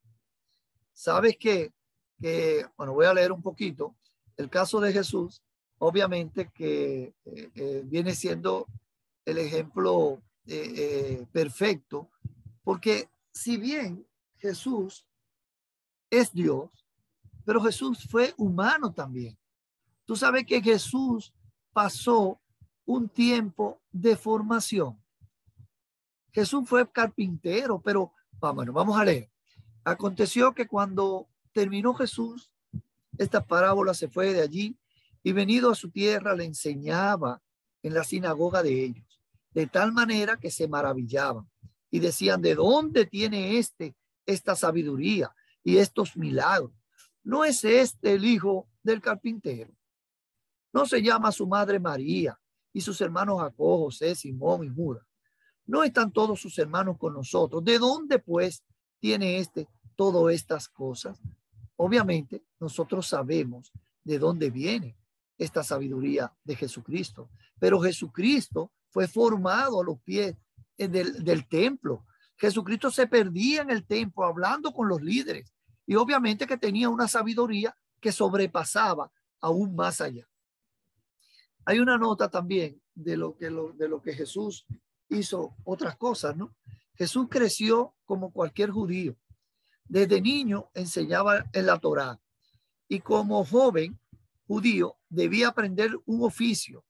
Sabes 0.93 1.38
que, 1.38 1.72
que 2.20 2.66
bueno, 2.78 2.93
voy 2.93 3.05
a 3.05 3.14
leer 3.14 3.32
un 3.32 3.41
poquito. 3.41 3.95
El 4.36 4.49
caso 4.49 4.80
de 4.80 4.91
Jesús, 4.91 5.43
obviamente 5.84 6.49
que 6.53 7.13
eh, 7.25 7.51
eh, 7.55 7.81
viene 7.84 8.15
siendo 8.15 8.67
el 9.25 9.38
ejemplo 9.38 10.21
eh, 10.47 11.25
perfecto, 11.34 12.09
porque 12.63 13.09
si 13.34 13.57
bien 13.57 14.07
Jesús 14.38 15.05
es 16.09 16.31
Dios, 16.31 16.69
pero 17.43 17.61
Jesús 17.61 18.07
fue 18.09 18.34
humano 18.38 18.93
también. 18.93 19.38
Tú 20.05 20.15
sabes 20.15 20.45
que 20.45 20.61
Jesús 20.61 21.34
pasó 21.73 22.39
un 22.86 23.09
tiempo 23.09 23.81
de 23.91 24.15
formación. 24.15 24.97
Jesús 26.31 26.63
fue 26.65 26.89
carpintero, 26.89 27.81
pero 27.81 28.13
vamos, 28.39 28.67
vamos 28.67 28.97
a 28.97 29.03
leer. 29.03 29.29
Aconteció 29.84 30.53
que 30.53 30.65
cuando 30.65 31.27
terminó 31.51 31.93
Jesús 31.93 32.53
esta 33.17 33.45
parábola, 33.45 33.93
se 33.93 34.07
fue 34.07 34.31
de 34.31 34.41
allí 34.41 34.77
y 35.24 35.32
venido 35.32 35.71
a 35.71 35.76
su 35.76 35.89
tierra 35.89 36.36
le 36.36 36.43
enseñaba 36.43 37.41
en 37.82 37.93
la 37.93 38.03
sinagoga 38.03 38.61
de 38.61 38.84
ellos, 38.84 39.21
de 39.51 39.67
tal 39.67 39.93
manera 39.93 40.38
que 40.38 40.51
se 40.51 40.67
maravillaban 40.67 41.49
y 41.89 41.99
decían, 41.99 42.41
¿de 42.41 42.55
dónde 42.55 43.05
tiene 43.05 43.57
este 43.57 43.95
esta 44.26 44.55
sabiduría 44.55 45.34
y 45.63 45.78
estos 45.78 46.17
milagros? 46.17 46.71
¿No 47.24 47.45
es 47.45 47.63
este 47.63 48.13
el 48.13 48.26
hijo 48.26 48.67
del 48.84 49.01
carpintero? 49.01 49.74
¿No 50.74 50.86
se 50.86 51.01
llama 51.01 51.32
su 51.32 51.47
madre 51.47 51.80
María 51.80 52.38
y 52.74 52.82
sus 52.82 52.99
hermanos 52.99 53.39
Jacob, 53.39 53.86
José, 53.86 54.15
Simón 54.15 54.65
y 54.65 54.69
Judas? 54.69 55.05
¿No 55.65 55.84
están 55.84 56.11
todos 56.11 56.41
sus 56.41 56.57
hermanos 56.57 56.97
con 56.97 57.13
nosotros? 57.13 57.63
¿De 57.63 57.80
dónde 57.80 58.19
pues 58.19 58.63
tiene 58.99 59.38
este 59.38 59.67
todas 59.95 60.34
estas 60.34 60.67
cosas? 60.67 61.21
Obviamente 61.78 62.43
nosotros 62.59 63.07
sabemos 63.07 63.71
de 64.03 64.19
dónde 64.19 64.49
viene 64.49 64.97
esta 65.38 65.63
sabiduría 65.63 66.34
de 66.43 66.55
Jesucristo, 66.55 67.29
pero 67.59 67.79
Jesucristo 67.79 68.71
fue 68.89 69.07
formado 69.07 69.81
a 69.81 69.84
los 69.84 69.99
pies 70.01 70.36
del, 70.77 71.23
del 71.23 71.47
templo. 71.47 72.05
Jesucristo 72.38 72.91
se 72.91 73.07
perdía 73.07 73.61
en 73.61 73.71
el 73.71 73.86
templo 73.86 74.25
hablando 74.25 74.71
con 74.71 74.88
los 74.88 75.01
líderes 75.01 75.53
y 75.86 75.95
obviamente 75.95 76.45
que 76.45 76.57
tenía 76.57 76.89
una 76.89 77.07
sabiduría 77.07 77.75
que 77.99 78.11
sobrepasaba 78.11 79.11
aún 79.39 79.75
más 79.75 80.01
allá. 80.01 80.27
Hay 81.65 81.79
una 81.79 81.97
nota 81.97 82.29
también 82.29 82.81
de 82.93 83.17
lo 83.17 83.36
que, 83.38 83.49
lo, 83.49 83.71
de 83.73 83.88
lo 83.88 84.01
que 84.01 84.13
Jesús 84.13 84.65
hizo 85.09 85.55
otras 85.63 85.95
cosas, 85.97 86.36
¿no? 86.36 86.53
Jesús 86.95 87.27
creció 87.29 87.95
como 88.05 88.31
cualquier 88.31 88.69
judío. 88.69 89.15
Desde 89.86 90.21
niño 90.21 90.69
enseñaba 90.73 91.45
en 91.53 91.65
la 91.65 91.79
Torá 91.79 92.19
y 92.88 92.99
como 92.99 93.43
joven 93.45 93.99
judío 94.47 94.97
debía 95.09 95.49
aprender 95.49 95.91
un 96.05 96.23
oficio. 96.23 96.85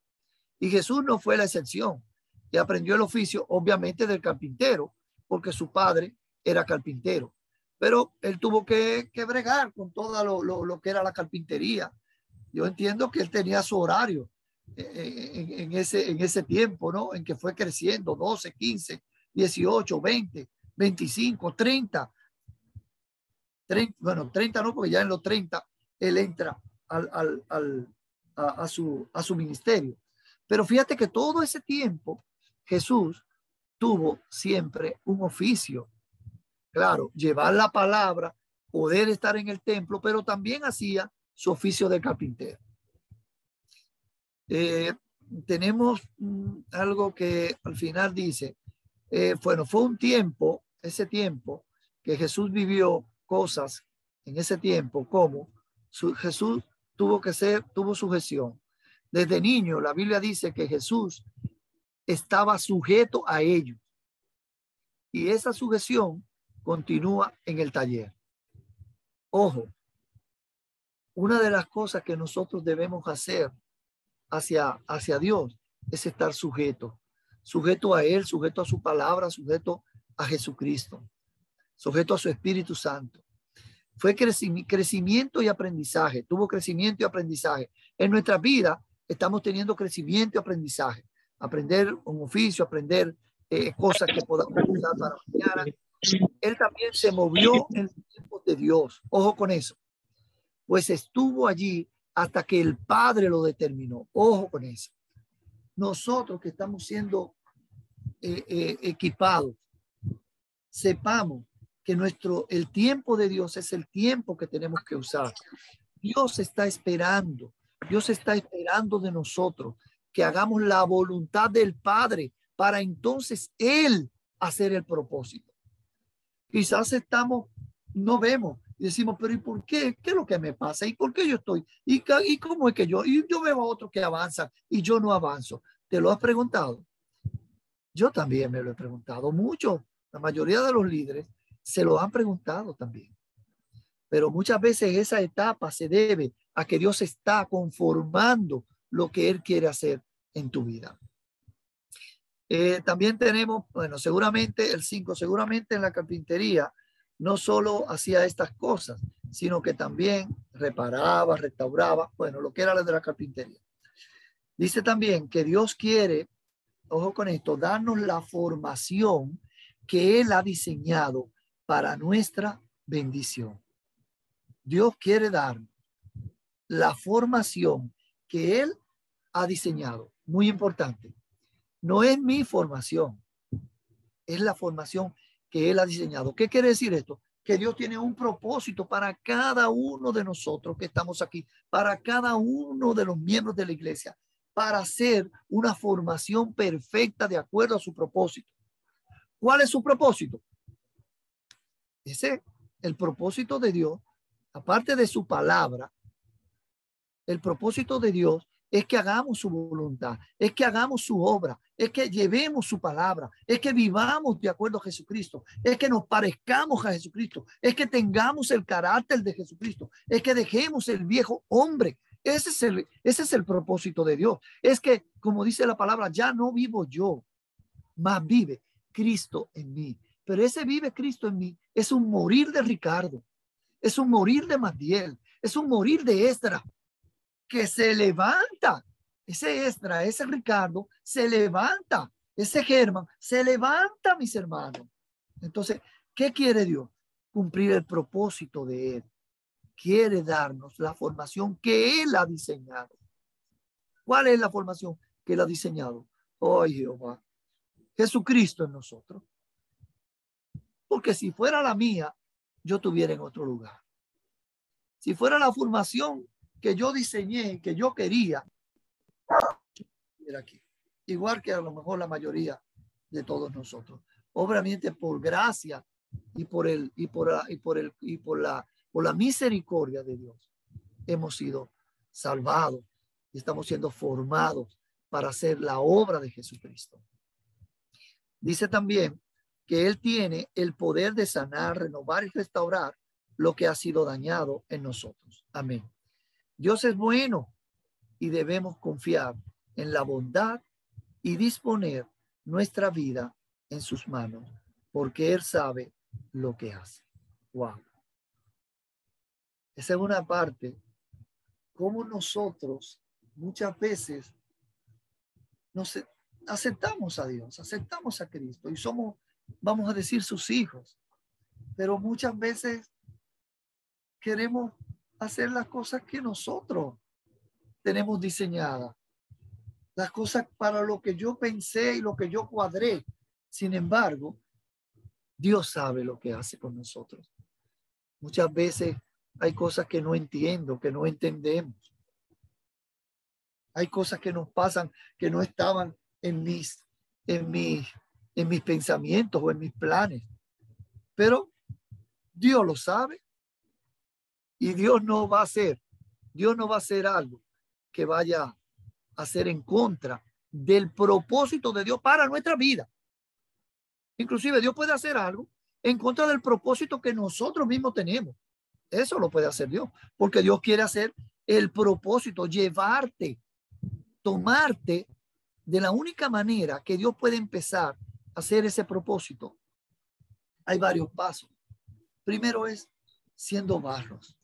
Y 0.58 0.70
Jesús 0.70 1.04
no 1.04 1.18
fue 1.18 1.36
la 1.36 1.44
excepción. 1.44 2.02
Y 2.50 2.56
aprendió 2.56 2.94
el 2.94 3.00
oficio, 3.00 3.44
obviamente, 3.48 4.06
del 4.06 4.20
carpintero, 4.20 4.94
porque 5.26 5.52
su 5.52 5.72
padre 5.72 6.16
era 6.44 6.64
carpintero. 6.64 7.34
Pero 7.78 8.14
él 8.22 8.38
tuvo 8.38 8.64
que, 8.64 9.10
que 9.12 9.24
bregar 9.24 9.72
con 9.72 9.92
todo 9.92 10.24
lo, 10.24 10.42
lo, 10.42 10.64
lo, 10.64 10.80
que 10.80 10.90
era 10.90 11.02
la 11.02 11.12
carpintería. 11.12 11.92
Yo 12.52 12.66
entiendo 12.66 13.10
que 13.10 13.20
él 13.20 13.30
tenía 13.30 13.62
su 13.62 13.78
horario 13.78 14.30
en, 14.76 15.52
en, 15.60 15.72
ese, 15.72 16.10
en 16.10 16.20
ese 16.20 16.44
tiempo, 16.44 16.92
¿no? 16.92 17.12
En 17.14 17.24
que 17.24 17.34
fue 17.34 17.54
creciendo, 17.54 18.14
12, 18.14 18.52
15, 18.52 19.02
18, 19.32 20.00
20, 20.00 20.48
25, 20.76 21.54
30. 21.54 22.12
30 23.66 23.96
bueno, 23.98 24.30
30 24.30 24.62
no, 24.62 24.74
porque 24.74 24.90
ya 24.90 25.00
en 25.00 25.08
los 25.08 25.22
30 25.22 25.66
él 25.98 26.18
entra 26.18 26.56
al, 26.88 27.08
al, 27.12 27.44
al, 27.48 27.94
a, 28.36 28.68
su, 28.68 29.08
a 29.12 29.22
su 29.22 29.34
ministerio. 29.34 29.96
Pero 30.46 30.64
fíjate 30.64 30.96
que 30.96 31.08
todo 31.08 31.42
ese 31.42 31.60
tiempo 31.60 32.24
Jesús 32.64 33.24
tuvo 33.78 34.20
siempre 34.30 35.00
un 35.04 35.22
oficio. 35.22 35.88
claro, 36.70 37.10
llevar 37.14 37.54
la 37.54 37.68
palabra, 37.68 38.34
poder 38.70 39.08
estar 39.08 39.36
en 39.36 39.48
el 39.48 39.60
templo, 39.60 40.00
pero 40.00 40.24
también 40.24 40.64
hacía 40.64 41.10
su 41.32 41.52
oficio 41.52 41.88
de 41.88 42.00
carpintero. 42.00 42.58
Eh, 44.48 44.92
tenemos 45.46 46.02
mm, 46.18 46.60
algo 46.72 47.14
que 47.14 47.56
al 47.62 47.76
final 47.76 48.12
dice, 48.14 48.56
eh, 49.10 49.34
bueno, 49.42 49.64
fue 49.64 49.82
un 49.82 49.96
tiempo, 49.96 50.64
ese 50.82 51.06
tiempo, 51.06 51.64
que 52.02 52.16
Jesús 52.16 52.50
vivió 52.50 53.06
cosas 53.24 53.84
en 54.24 54.36
ese 54.38 54.58
tiempo, 54.58 55.08
como 55.08 55.48
su, 55.90 56.14
Jesús 56.14 56.62
tuvo 56.96 57.20
que 57.20 57.32
ser, 57.32 57.62
tuvo 57.74 57.94
sujeción. 57.94 58.60
Desde 59.10 59.40
niño, 59.40 59.80
la 59.80 59.92
Biblia 59.92 60.20
dice 60.20 60.52
que 60.52 60.66
Jesús 60.66 61.24
estaba 62.06 62.58
sujeto 62.58 63.24
a 63.26 63.42
ellos. 63.42 63.78
Y 65.12 65.28
esa 65.28 65.52
sujeción 65.52 66.26
continúa 66.62 67.32
en 67.44 67.60
el 67.60 67.70
taller. 67.70 68.12
Ojo, 69.30 69.72
una 71.14 71.40
de 71.40 71.50
las 71.50 71.66
cosas 71.66 72.02
que 72.02 72.16
nosotros 72.16 72.64
debemos 72.64 73.06
hacer 73.06 73.52
hacia, 74.30 74.80
hacia 74.88 75.18
Dios 75.18 75.56
es 75.90 76.06
estar 76.06 76.34
sujeto, 76.34 76.98
sujeto 77.42 77.94
a 77.94 78.02
Él, 78.02 78.24
sujeto 78.24 78.62
a 78.62 78.64
su 78.64 78.82
palabra, 78.82 79.30
sujeto 79.30 79.84
a 80.16 80.24
Jesucristo, 80.24 81.08
sujeto 81.76 82.14
a 82.14 82.18
su 82.18 82.28
Espíritu 82.28 82.74
Santo. 82.74 83.20
Fue 83.96 84.14
crecimiento 84.14 85.40
y 85.40 85.48
aprendizaje, 85.48 86.22
tuvo 86.24 86.48
crecimiento 86.48 87.02
y 87.02 87.06
aprendizaje. 87.06 87.70
En 87.96 88.10
nuestra 88.10 88.38
vida 88.38 88.82
estamos 89.06 89.42
teniendo 89.42 89.76
crecimiento 89.76 90.36
y 90.36 90.40
aprendizaje. 90.40 91.04
Aprender 91.38 91.94
un 92.04 92.22
oficio, 92.22 92.64
aprender 92.64 93.14
eh, 93.50 93.72
cosas 93.76 94.08
que 94.12 94.24
podamos 94.24 94.54
usar 94.66 94.92
para 94.98 95.16
mañana. 95.26 95.64
Él 96.40 96.56
también 96.58 96.92
se 96.92 97.12
movió 97.12 97.66
en 97.70 97.82
el 97.82 98.04
tiempo 98.08 98.42
de 98.44 98.56
Dios. 98.56 99.00
Ojo 99.10 99.36
con 99.36 99.50
eso. 99.50 99.76
Pues 100.66 100.90
estuvo 100.90 101.46
allí 101.46 101.88
hasta 102.14 102.42
que 102.42 102.60
el 102.60 102.76
Padre 102.76 103.28
lo 103.28 103.42
determinó. 103.42 104.08
Ojo 104.12 104.48
con 104.48 104.64
eso. 104.64 104.90
Nosotros 105.76 106.40
que 106.40 106.48
estamos 106.48 106.86
siendo 106.86 107.34
eh, 108.20 108.44
eh, 108.48 108.78
equipados, 108.82 109.54
sepamos 110.68 111.44
que 111.84 111.94
nuestro, 111.94 112.46
el 112.48 112.70
tiempo 112.70 113.16
de 113.16 113.28
Dios 113.28 113.56
es 113.56 113.72
el 113.72 113.86
tiempo 113.86 114.36
que 114.36 114.46
tenemos 114.46 114.82
que 114.82 114.96
usar. 114.96 115.32
Dios 116.00 116.38
está 116.38 116.66
esperando, 116.66 117.52
Dios 117.88 118.08
está 118.10 118.34
esperando 118.34 118.98
de 118.98 119.12
nosotros 119.12 119.76
que 120.12 120.24
hagamos 120.24 120.62
la 120.62 120.82
voluntad 120.84 121.50
del 121.50 121.74
Padre 121.74 122.32
para 122.56 122.80
entonces 122.80 123.52
Él 123.58 124.10
hacer 124.38 124.72
el 124.72 124.84
propósito. 124.84 125.52
Quizás 126.50 126.92
estamos, 126.92 127.48
no 127.92 128.18
vemos 128.18 128.58
y 128.78 128.84
decimos, 128.84 129.16
pero 129.18 129.32
¿y 129.32 129.38
por 129.38 129.64
qué? 129.64 129.96
¿Qué 130.00 130.10
es 130.10 130.16
lo 130.16 130.24
que 130.24 130.38
me 130.38 130.52
pasa? 130.52 130.86
¿Y 130.86 130.94
por 130.94 131.12
qué 131.12 131.28
yo 131.28 131.36
estoy? 131.36 131.64
¿Y, 131.84 132.02
y 132.26 132.38
cómo 132.38 132.68
es 132.68 132.74
que 132.74 132.86
yo? 132.86 133.04
Y 133.04 133.26
yo 133.28 133.42
veo 133.42 133.60
a 133.60 133.64
otros 133.64 133.90
que 133.90 134.02
avanzan 134.02 134.48
y 134.68 134.82
yo 134.82 135.00
no 135.00 135.12
avanzo. 135.12 135.62
¿Te 135.88 136.00
lo 136.00 136.10
has 136.10 136.18
preguntado? 136.18 136.84
Yo 137.92 138.10
también 138.10 138.50
me 138.50 138.62
lo 138.62 138.70
he 138.70 138.74
preguntado 138.74 139.30
mucho. 139.32 139.84
La 140.12 140.20
mayoría 140.20 140.60
de 140.62 140.72
los 140.72 140.86
líderes 140.86 141.26
se 141.64 141.82
lo 141.82 141.98
han 141.98 142.12
preguntado 142.12 142.74
también. 142.74 143.16
Pero 144.08 144.30
muchas 144.30 144.60
veces 144.60 144.96
esa 144.96 145.20
etapa 145.20 145.72
se 145.72 145.88
debe 145.88 146.32
a 146.54 146.64
que 146.64 146.78
Dios 146.78 147.02
está 147.02 147.46
conformando 147.46 148.64
lo 148.90 149.10
que 149.10 149.28
Él 149.28 149.42
quiere 149.42 149.66
hacer 149.66 150.00
en 150.34 150.50
tu 150.50 150.62
vida. 150.62 150.96
Eh, 152.48 152.82
también 152.84 153.18
tenemos, 153.18 153.64
bueno, 153.72 153.98
seguramente 153.98 154.70
el 154.72 154.82
5, 154.84 155.16
seguramente 155.16 155.74
en 155.74 155.82
la 155.82 155.92
carpintería 155.92 156.72
no 157.18 157.36
solo 157.36 157.90
hacía 157.90 158.24
estas 158.24 158.52
cosas, 158.52 159.00
sino 159.30 159.62
que 159.62 159.74
también 159.74 160.36
reparaba, 160.52 161.36
restauraba, 161.36 162.12
bueno, 162.16 162.40
lo 162.40 162.52
que 162.52 162.62
era 162.62 162.74
la 162.74 162.82
de 162.82 162.92
la 162.92 163.00
carpintería. 163.00 163.58
Dice 164.56 164.82
también 164.82 165.28
que 165.28 165.42
Dios 165.42 165.74
quiere, 165.74 166.28
ojo 166.88 167.14
con 167.14 167.28
esto, 167.28 167.56
darnos 167.56 167.98
la 167.98 168.20
formación 168.20 169.40
que 169.86 170.20
Él 170.20 170.32
ha 170.32 170.42
diseñado 170.42 171.30
para 171.66 171.96
nuestra 171.96 172.60
bendición. 172.86 173.60
Dios 174.62 174.96
quiere 174.98 175.30
dar 175.30 175.60
la 176.68 176.94
formación 176.94 177.92
que 178.26 178.60
Él 178.60 178.78
ha 179.32 179.46
diseñado. 179.46 180.10
Muy 180.26 180.48
importante. 180.48 181.14
No 181.80 182.02
es 182.02 182.18
mi 182.18 182.44
formación, 182.44 183.22
es 184.26 184.40
la 184.40 184.54
formación 184.54 185.14
que 185.50 185.70
Él 185.70 185.78
ha 185.78 185.86
diseñado. 185.86 186.34
¿Qué 186.34 186.48
quiere 186.48 186.68
decir 186.68 186.94
esto? 186.94 187.20
Que 187.42 187.58
Dios 187.58 187.76
tiene 187.76 187.98
un 187.98 188.14
propósito 188.14 188.88
para 188.88 189.14
cada 189.14 189.68
uno 189.68 190.10
de 190.12 190.24
nosotros 190.24 190.78
que 190.78 190.86
estamos 190.86 191.20
aquí, 191.20 191.46
para 191.68 192.00
cada 192.00 192.36
uno 192.36 192.94
de 192.94 193.04
los 193.04 193.18
miembros 193.18 193.54
de 193.54 193.66
la 193.66 193.72
iglesia, 193.72 194.16
para 194.54 194.78
hacer 194.78 195.30
una 195.48 195.74
formación 195.74 196.54
perfecta 196.54 197.28
de 197.28 197.36
acuerdo 197.36 197.76
a 197.76 197.80
su 197.80 197.92
propósito. 197.92 198.48
¿Cuál 199.38 199.60
es 199.60 199.68
su 199.68 199.82
propósito? 199.82 200.40
Ese, 202.04 202.42
el 202.82 202.96
propósito 202.96 203.58
de 203.58 203.72
Dios, 203.72 204.00
aparte 204.52 204.94
de 204.94 205.06
su 205.06 205.26
palabra, 205.26 205.90
el 207.26 207.40
propósito 207.40 207.98
de 207.98 208.12
Dios 208.12 208.46
es 208.70 208.86
que 208.86 208.98
hagamos 208.98 209.38
su 209.38 209.48
voluntad, 209.48 210.18
es 210.36 210.52
que 210.52 210.64
hagamos 210.64 211.04
su 211.04 211.22
obra, 211.22 211.58
es 211.76 211.90
que 211.90 212.10
llevemos 212.10 212.66
su 212.66 212.80
palabra, 212.80 213.30
es 213.46 213.60
que 213.60 213.72
vivamos 213.72 214.40
de 214.40 214.48
acuerdo 214.48 214.78
a 214.78 214.82
Jesucristo, 214.82 215.44
es 215.62 215.78
que 215.78 215.88
nos 215.88 216.06
parezcamos 216.06 216.84
a 216.84 216.92
Jesucristo, 216.92 217.46
es 217.62 217.74
que 217.74 217.86
tengamos 217.86 218.50
el 218.50 218.66
carácter 218.66 219.22
de 219.22 219.32
Jesucristo, 219.32 219.90
es 220.08 220.20
que 220.22 220.34
dejemos 220.34 220.88
el 220.88 221.04
viejo 221.04 221.44
hombre. 221.48 221.98
Ese 222.24 222.50
es 222.50 222.62
el, 222.64 222.88
ese 223.04 223.22
es 223.22 223.32
el 223.32 223.44
propósito 223.44 224.02
de 224.02 224.16
Dios. 224.16 224.38
Es 224.60 224.80
que, 224.80 225.06
como 225.20 225.44
dice 225.44 225.66
la 225.66 225.76
palabra, 225.76 226.08
ya 226.10 226.32
no 226.32 226.52
vivo 226.52 226.84
yo, 226.84 227.22
más 227.96 228.26
vive 228.26 228.60
Cristo 228.90 229.50
en 229.54 229.72
mí. 229.72 229.96
Pero 230.24 230.42
ese 230.42 230.64
vive 230.64 230.92
Cristo 230.92 231.28
en 231.28 231.38
mí 231.38 231.58
es 231.74 231.92
un 231.92 232.10
morir 232.10 232.50
de 232.50 232.62
Ricardo, 232.62 233.22
es 233.80 233.98
un 233.98 234.08
morir 234.08 234.46
de 234.46 234.58
Matiel, 234.58 235.18
es 235.42 235.56
un 235.56 235.68
morir 235.68 236.02
de 236.02 236.28
Esdra, 236.28 236.62
que 237.46 237.66
se 237.66 237.94
levanta. 237.94 238.84
Ese 239.26 239.66
Esdra, 239.66 240.04
ese 240.04 240.26
Ricardo, 240.26 240.88
se 241.02 241.28
levanta. 241.28 242.10
Ese 242.36 242.64
Germán, 242.64 243.06
se 243.18 243.44
levanta, 243.44 244.16
mis 244.16 244.34
hermanos. 244.34 244.88
Entonces, 245.40 245.80
¿qué 246.14 246.32
quiere 246.32 246.64
Dios? 246.64 246.88
Cumplir 247.32 247.72
el 247.72 247.84
propósito 247.84 248.64
de 248.64 248.96
Él. 248.96 249.04
Quiere 249.76 250.22
darnos 250.22 250.78
la 250.78 250.94
formación 250.94 251.56
que 251.56 252.02
Él 252.02 252.14
ha 252.16 252.24
diseñado. 252.24 252.90
¿Cuál 254.04 254.28
es 254.28 254.38
la 254.38 254.50
formación 254.50 254.98
que 255.24 255.34
Él 255.34 255.40
ha 255.40 255.46
diseñado? 255.46 256.06
Oh, 256.38 256.64
Jehová. 256.64 257.22
Jesucristo 257.96 258.64
en 258.64 258.72
nosotros. 258.72 259.22
Porque 260.94 261.12
si 261.12 261.32
fuera 261.32 261.60
la 261.60 261.74
mía, 261.74 262.14
yo 262.62 262.78
tuviera 262.78 263.12
en 263.12 263.18
otro 263.18 263.44
lugar. 263.44 263.82
Si 264.96 265.12
fuera 265.12 265.40
la 265.40 265.52
formación 265.52 266.28
que 266.60 266.76
yo 266.76 266.92
diseñé, 266.92 267.60
que 267.60 267.74
yo 267.74 267.92
quería, 267.92 268.44
aquí. 270.38 270.62
Igual 271.06 271.42
que 271.42 271.52
a 271.52 271.60
lo 271.60 271.72
mejor 271.72 271.98
la 271.98 272.06
mayoría 272.06 272.62
de 273.10 273.24
todos 273.24 273.52
nosotros. 273.52 274.02
Obviamente 274.34 274.92
por 274.92 275.20
gracia 275.20 275.84
y 276.36 276.44
por 276.44 276.68
el 276.68 276.92
y 276.94 277.08
por 277.08 277.42
y 277.48 277.56
por 277.56 277.76
el 277.76 277.92
y 277.98 278.18
por 278.18 278.40
la 278.40 278.64
por 278.92 279.02
la 279.02 279.14
misericordia 279.14 280.04
de 280.04 280.16
Dios 280.16 280.48
hemos 281.08 281.36
sido 281.36 281.72
salvados 282.12 282.84
y 283.32 283.38
estamos 283.38 283.66
siendo 283.66 283.90
formados 283.90 284.78
para 285.08 285.30
hacer 285.30 285.60
la 285.60 285.80
obra 285.80 286.20
de 286.20 286.30
Jesucristo. 286.30 287.00
Dice 288.40 288.68
también 288.68 289.20
que 289.66 289.86
Él 289.86 289.98
tiene 289.98 290.48
el 290.54 290.74
poder 290.74 291.14
de 291.14 291.26
sanar, 291.26 291.78
renovar 291.78 292.24
y 292.24 292.28
restaurar 292.28 292.96
lo 293.36 293.56
que 293.56 293.66
ha 293.66 293.74
sido 293.74 294.04
dañado 294.04 294.64
en 294.68 294.82
nosotros. 294.82 295.44
Amén. 295.52 295.90
Dios 296.56 296.84
es 296.84 296.96
bueno 296.96 297.52
y 298.18 298.28
debemos 298.28 298.78
confiar 298.78 299.34
en 299.76 299.92
la 299.92 300.02
bondad 300.02 300.62
y 301.22 301.36
disponer 301.36 302.06
nuestra 302.44 302.90
vida 302.90 303.34
en 303.70 303.80
sus 303.80 304.06
manos, 304.06 304.48
porque 304.92 305.32
Él 305.32 305.42
sabe 305.42 305.92
lo 306.32 306.56
que 306.56 306.72
hace. 306.72 307.02
Wow. 307.52 307.82
Esa 309.74 309.94
es 309.94 310.00
una 310.00 310.24
parte, 310.24 310.76
como 311.72 312.04
nosotros 312.04 313.00
muchas 313.34 313.76
veces 313.78 314.32
nos 315.72 315.98
aceptamos 316.46 317.18
a 317.18 317.26
Dios, 317.26 317.58
aceptamos 317.58 318.20
a 318.20 318.28
Cristo 318.28 318.70
y 318.70 318.76
somos 318.76 319.16
vamos 319.60 319.88
a 319.88 319.94
decir 319.94 320.22
sus 320.22 320.50
hijos, 320.50 320.98
pero 321.76 321.98
muchas 321.98 322.38
veces 322.38 322.90
queremos 324.20 324.72
hacer 325.18 325.50
las 325.50 325.66
cosas 325.68 326.02
que 326.02 326.20
nosotros 326.20 326.96
tenemos 327.82 328.20
diseñadas, 328.20 328.94
las 329.94 330.10
cosas 330.10 330.46
para 330.56 330.82
lo 330.82 331.00
que 331.00 331.14
yo 331.14 331.38
pensé 331.38 331.96
y 331.96 332.00
lo 332.00 332.16
que 332.16 332.28
yo 332.28 332.48
cuadré. 332.48 333.04
Sin 333.48 333.74
embargo, 333.74 334.40
Dios 335.36 335.70
sabe 335.70 336.04
lo 336.04 336.18
que 336.18 336.32
hace 336.32 336.58
con 336.58 336.76
nosotros. 336.76 337.30
Muchas 338.20 338.52
veces 338.52 338.96
hay 339.40 339.52
cosas 339.52 339.86
que 339.86 340.00
no 340.00 340.14
entiendo, 340.14 340.80
que 340.80 340.90
no 340.90 341.06
entendemos. 341.06 341.76
Hay 343.74 343.88
cosas 343.88 344.20
que 344.20 344.32
nos 344.32 344.48
pasan 344.50 344.90
que 345.18 345.30
no 345.30 345.42
estaban 345.42 345.96
en 346.22 346.42
mis, 346.42 346.84
en 347.26 347.50
mis, 347.50 347.86
en 348.34 348.48
mis 348.48 348.60
pensamientos 348.62 349.40
o 349.42 349.50
en 349.50 349.58
mis 349.58 349.72
planes. 349.72 350.22
Pero 351.14 351.50
Dios 352.32 352.64
lo 352.64 352.76
sabe. 352.76 353.22
Y 354.58 354.72
Dios 354.72 355.02
no 355.02 355.28
va 355.28 355.40
a 355.40 355.44
hacer, 355.44 355.80
Dios 356.32 356.56
no 356.56 356.68
va 356.68 356.76
a 356.76 356.78
hacer 356.78 357.06
algo 357.06 357.42
que 357.92 358.04
vaya 358.04 358.44
a 358.44 358.56
hacer 359.16 359.48
en 359.48 359.62
contra 359.62 360.24
del 360.50 360.90
propósito 360.90 361.72
de 361.72 361.84
Dios 361.84 362.00
para 362.00 362.26
nuestra 362.26 362.56
vida. 362.56 362.88
Inclusive 364.16 364.60
Dios 364.60 364.74
puede 364.74 364.92
hacer 364.92 365.16
algo 365.16 365.48
en 365.82 365.98
contra 365.98 366.26
del 366.26 366.40
propósito 366.40 367.00
que 367.00 367.12
nosotros 367.12 367.66
mismos 367.66 367.92
tenemos. 367.94 368.34
Eso 368.90 369.18
lo 369.18 369.28
puede 369.28 369.46
hacer 369.46 369.68
Dios, 369.68 369.88
porque 370.16 370.40
Dios 370.40 370.60
quiere 370.60 370.82
hacer 370.82 371.12
el 371.46 371.70
propósito, 371.70 372.46
llevarte, 372.46 373.40
tomarte 374.22 375.06
de 375.64 375.80
la 375.80 375.90
única 375.90 376.30
manera 376.30 376.82
que 376.82 376.96
Dios 376.96 377.14
puede 377.18 377.36
empezar 377.36 377.98
hacer 378.34 378.64
ese 378.66 378.84
propósito. 378.84 379.56
Hay 380.64 380.78
varios 380.78 381.10
pasos. 381.10 381.50
Primero 382.24 382.66
es 382.66 382.88
siendo 383.34 383.80
barros. 383.80 384.38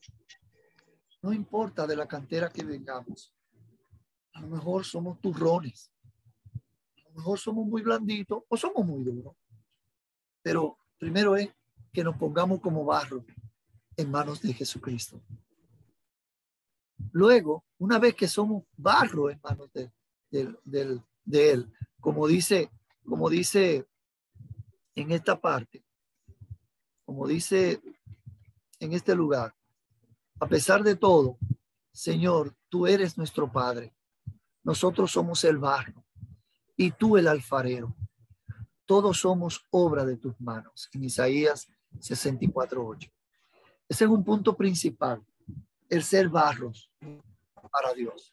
No 1.22 1.32
importa 1.32 1.86
de 1.86 1.96
la 1.96 2.06
cantera 2.06 2.48
que 2.48 2.64
vengamos. 2.64 3.34
A 4.34 4.40
lo 4.40 4.48
mejor 4.48 4.84
somos 4.84 5.20
turrones. 5.20 5.92
A 6.96 7.08
lo 7.08 7.10
mejor 7.16 7.38
somos 7.38 7.66
muy 7.66 7.82
blanditos 7.82 8.42
o 8.48 8.56
somos 8.56 8.86
muy 8.86 9.02
duros. 9.02 9.34
Pero 10.42 10.78
primero 10.98 11.36
es 11.36 11.50
que 11.92 12.04
nos 12.04 12.16
pongamos 12.16 12.60
como 12.60 12.84
barro 12.84 13.24
en 13.96 14.10
manos 14.10 14.40
de 14.40 14.52
Jesucristo. 14.54 15.20
Luego, 17.12 17.64
una 17.78 17.98
vez 17.98 18.14
que 18.14 18.28
somos 18.28 18.64
barro 18.76 19.30
en 19.30 19.40
manos 19.42 19.70
de, 19.72 19.90
de 20.30 21.50
Él, 21.50 21.72
como 21.98 22.26
dice, 22.26 22.70
como 23.10 23.28
dice 23.28 23.88
en 24.94 25.10
esta 25.10 25.40
parte, 25.40 25.84
como 27.04 27.26
dice 27.26 27.82
en 28.78 28.92
este 28.92 29.16
lugar, 29.16 29.52
a 30.38 30.46
pesar 30.46 30.84
de 30.84 30.94
todo, 30.94 31.36
Señor, 31.92 32.54
tú 32.68 32.86
eres 32.86 33.18
nuestro 33.18 33.50
Padre. 33.50 33.92
Nosotros 34.62 35.10
somos 35.10 35.42
el 35.42 35.58
barro 35.58 36.04
y 36.76 36.92
tú 36.92 37.16
el 37.16 37.26
alfarero. 37.26 37.96
Todos 38.86 39.18
somos 39.18 39.66
obra 39.70 40.04
de 40.04 40.16
tus 40.16 40.40
manos. 40.40 40.88
En 40.92 41.02
Isaías 41.02 41.66
64.8. 41.98 43.10
Ese 43.88 44.04
es 44.04 44.10
un 44.10 44.22
punto 44.22 44.56
principal, 44.56 45.20
el 45.88 46.04
ser 46.04 46.28
barros 46.28 46.92
para 47.72 47.92
Dios. 47.92 48.30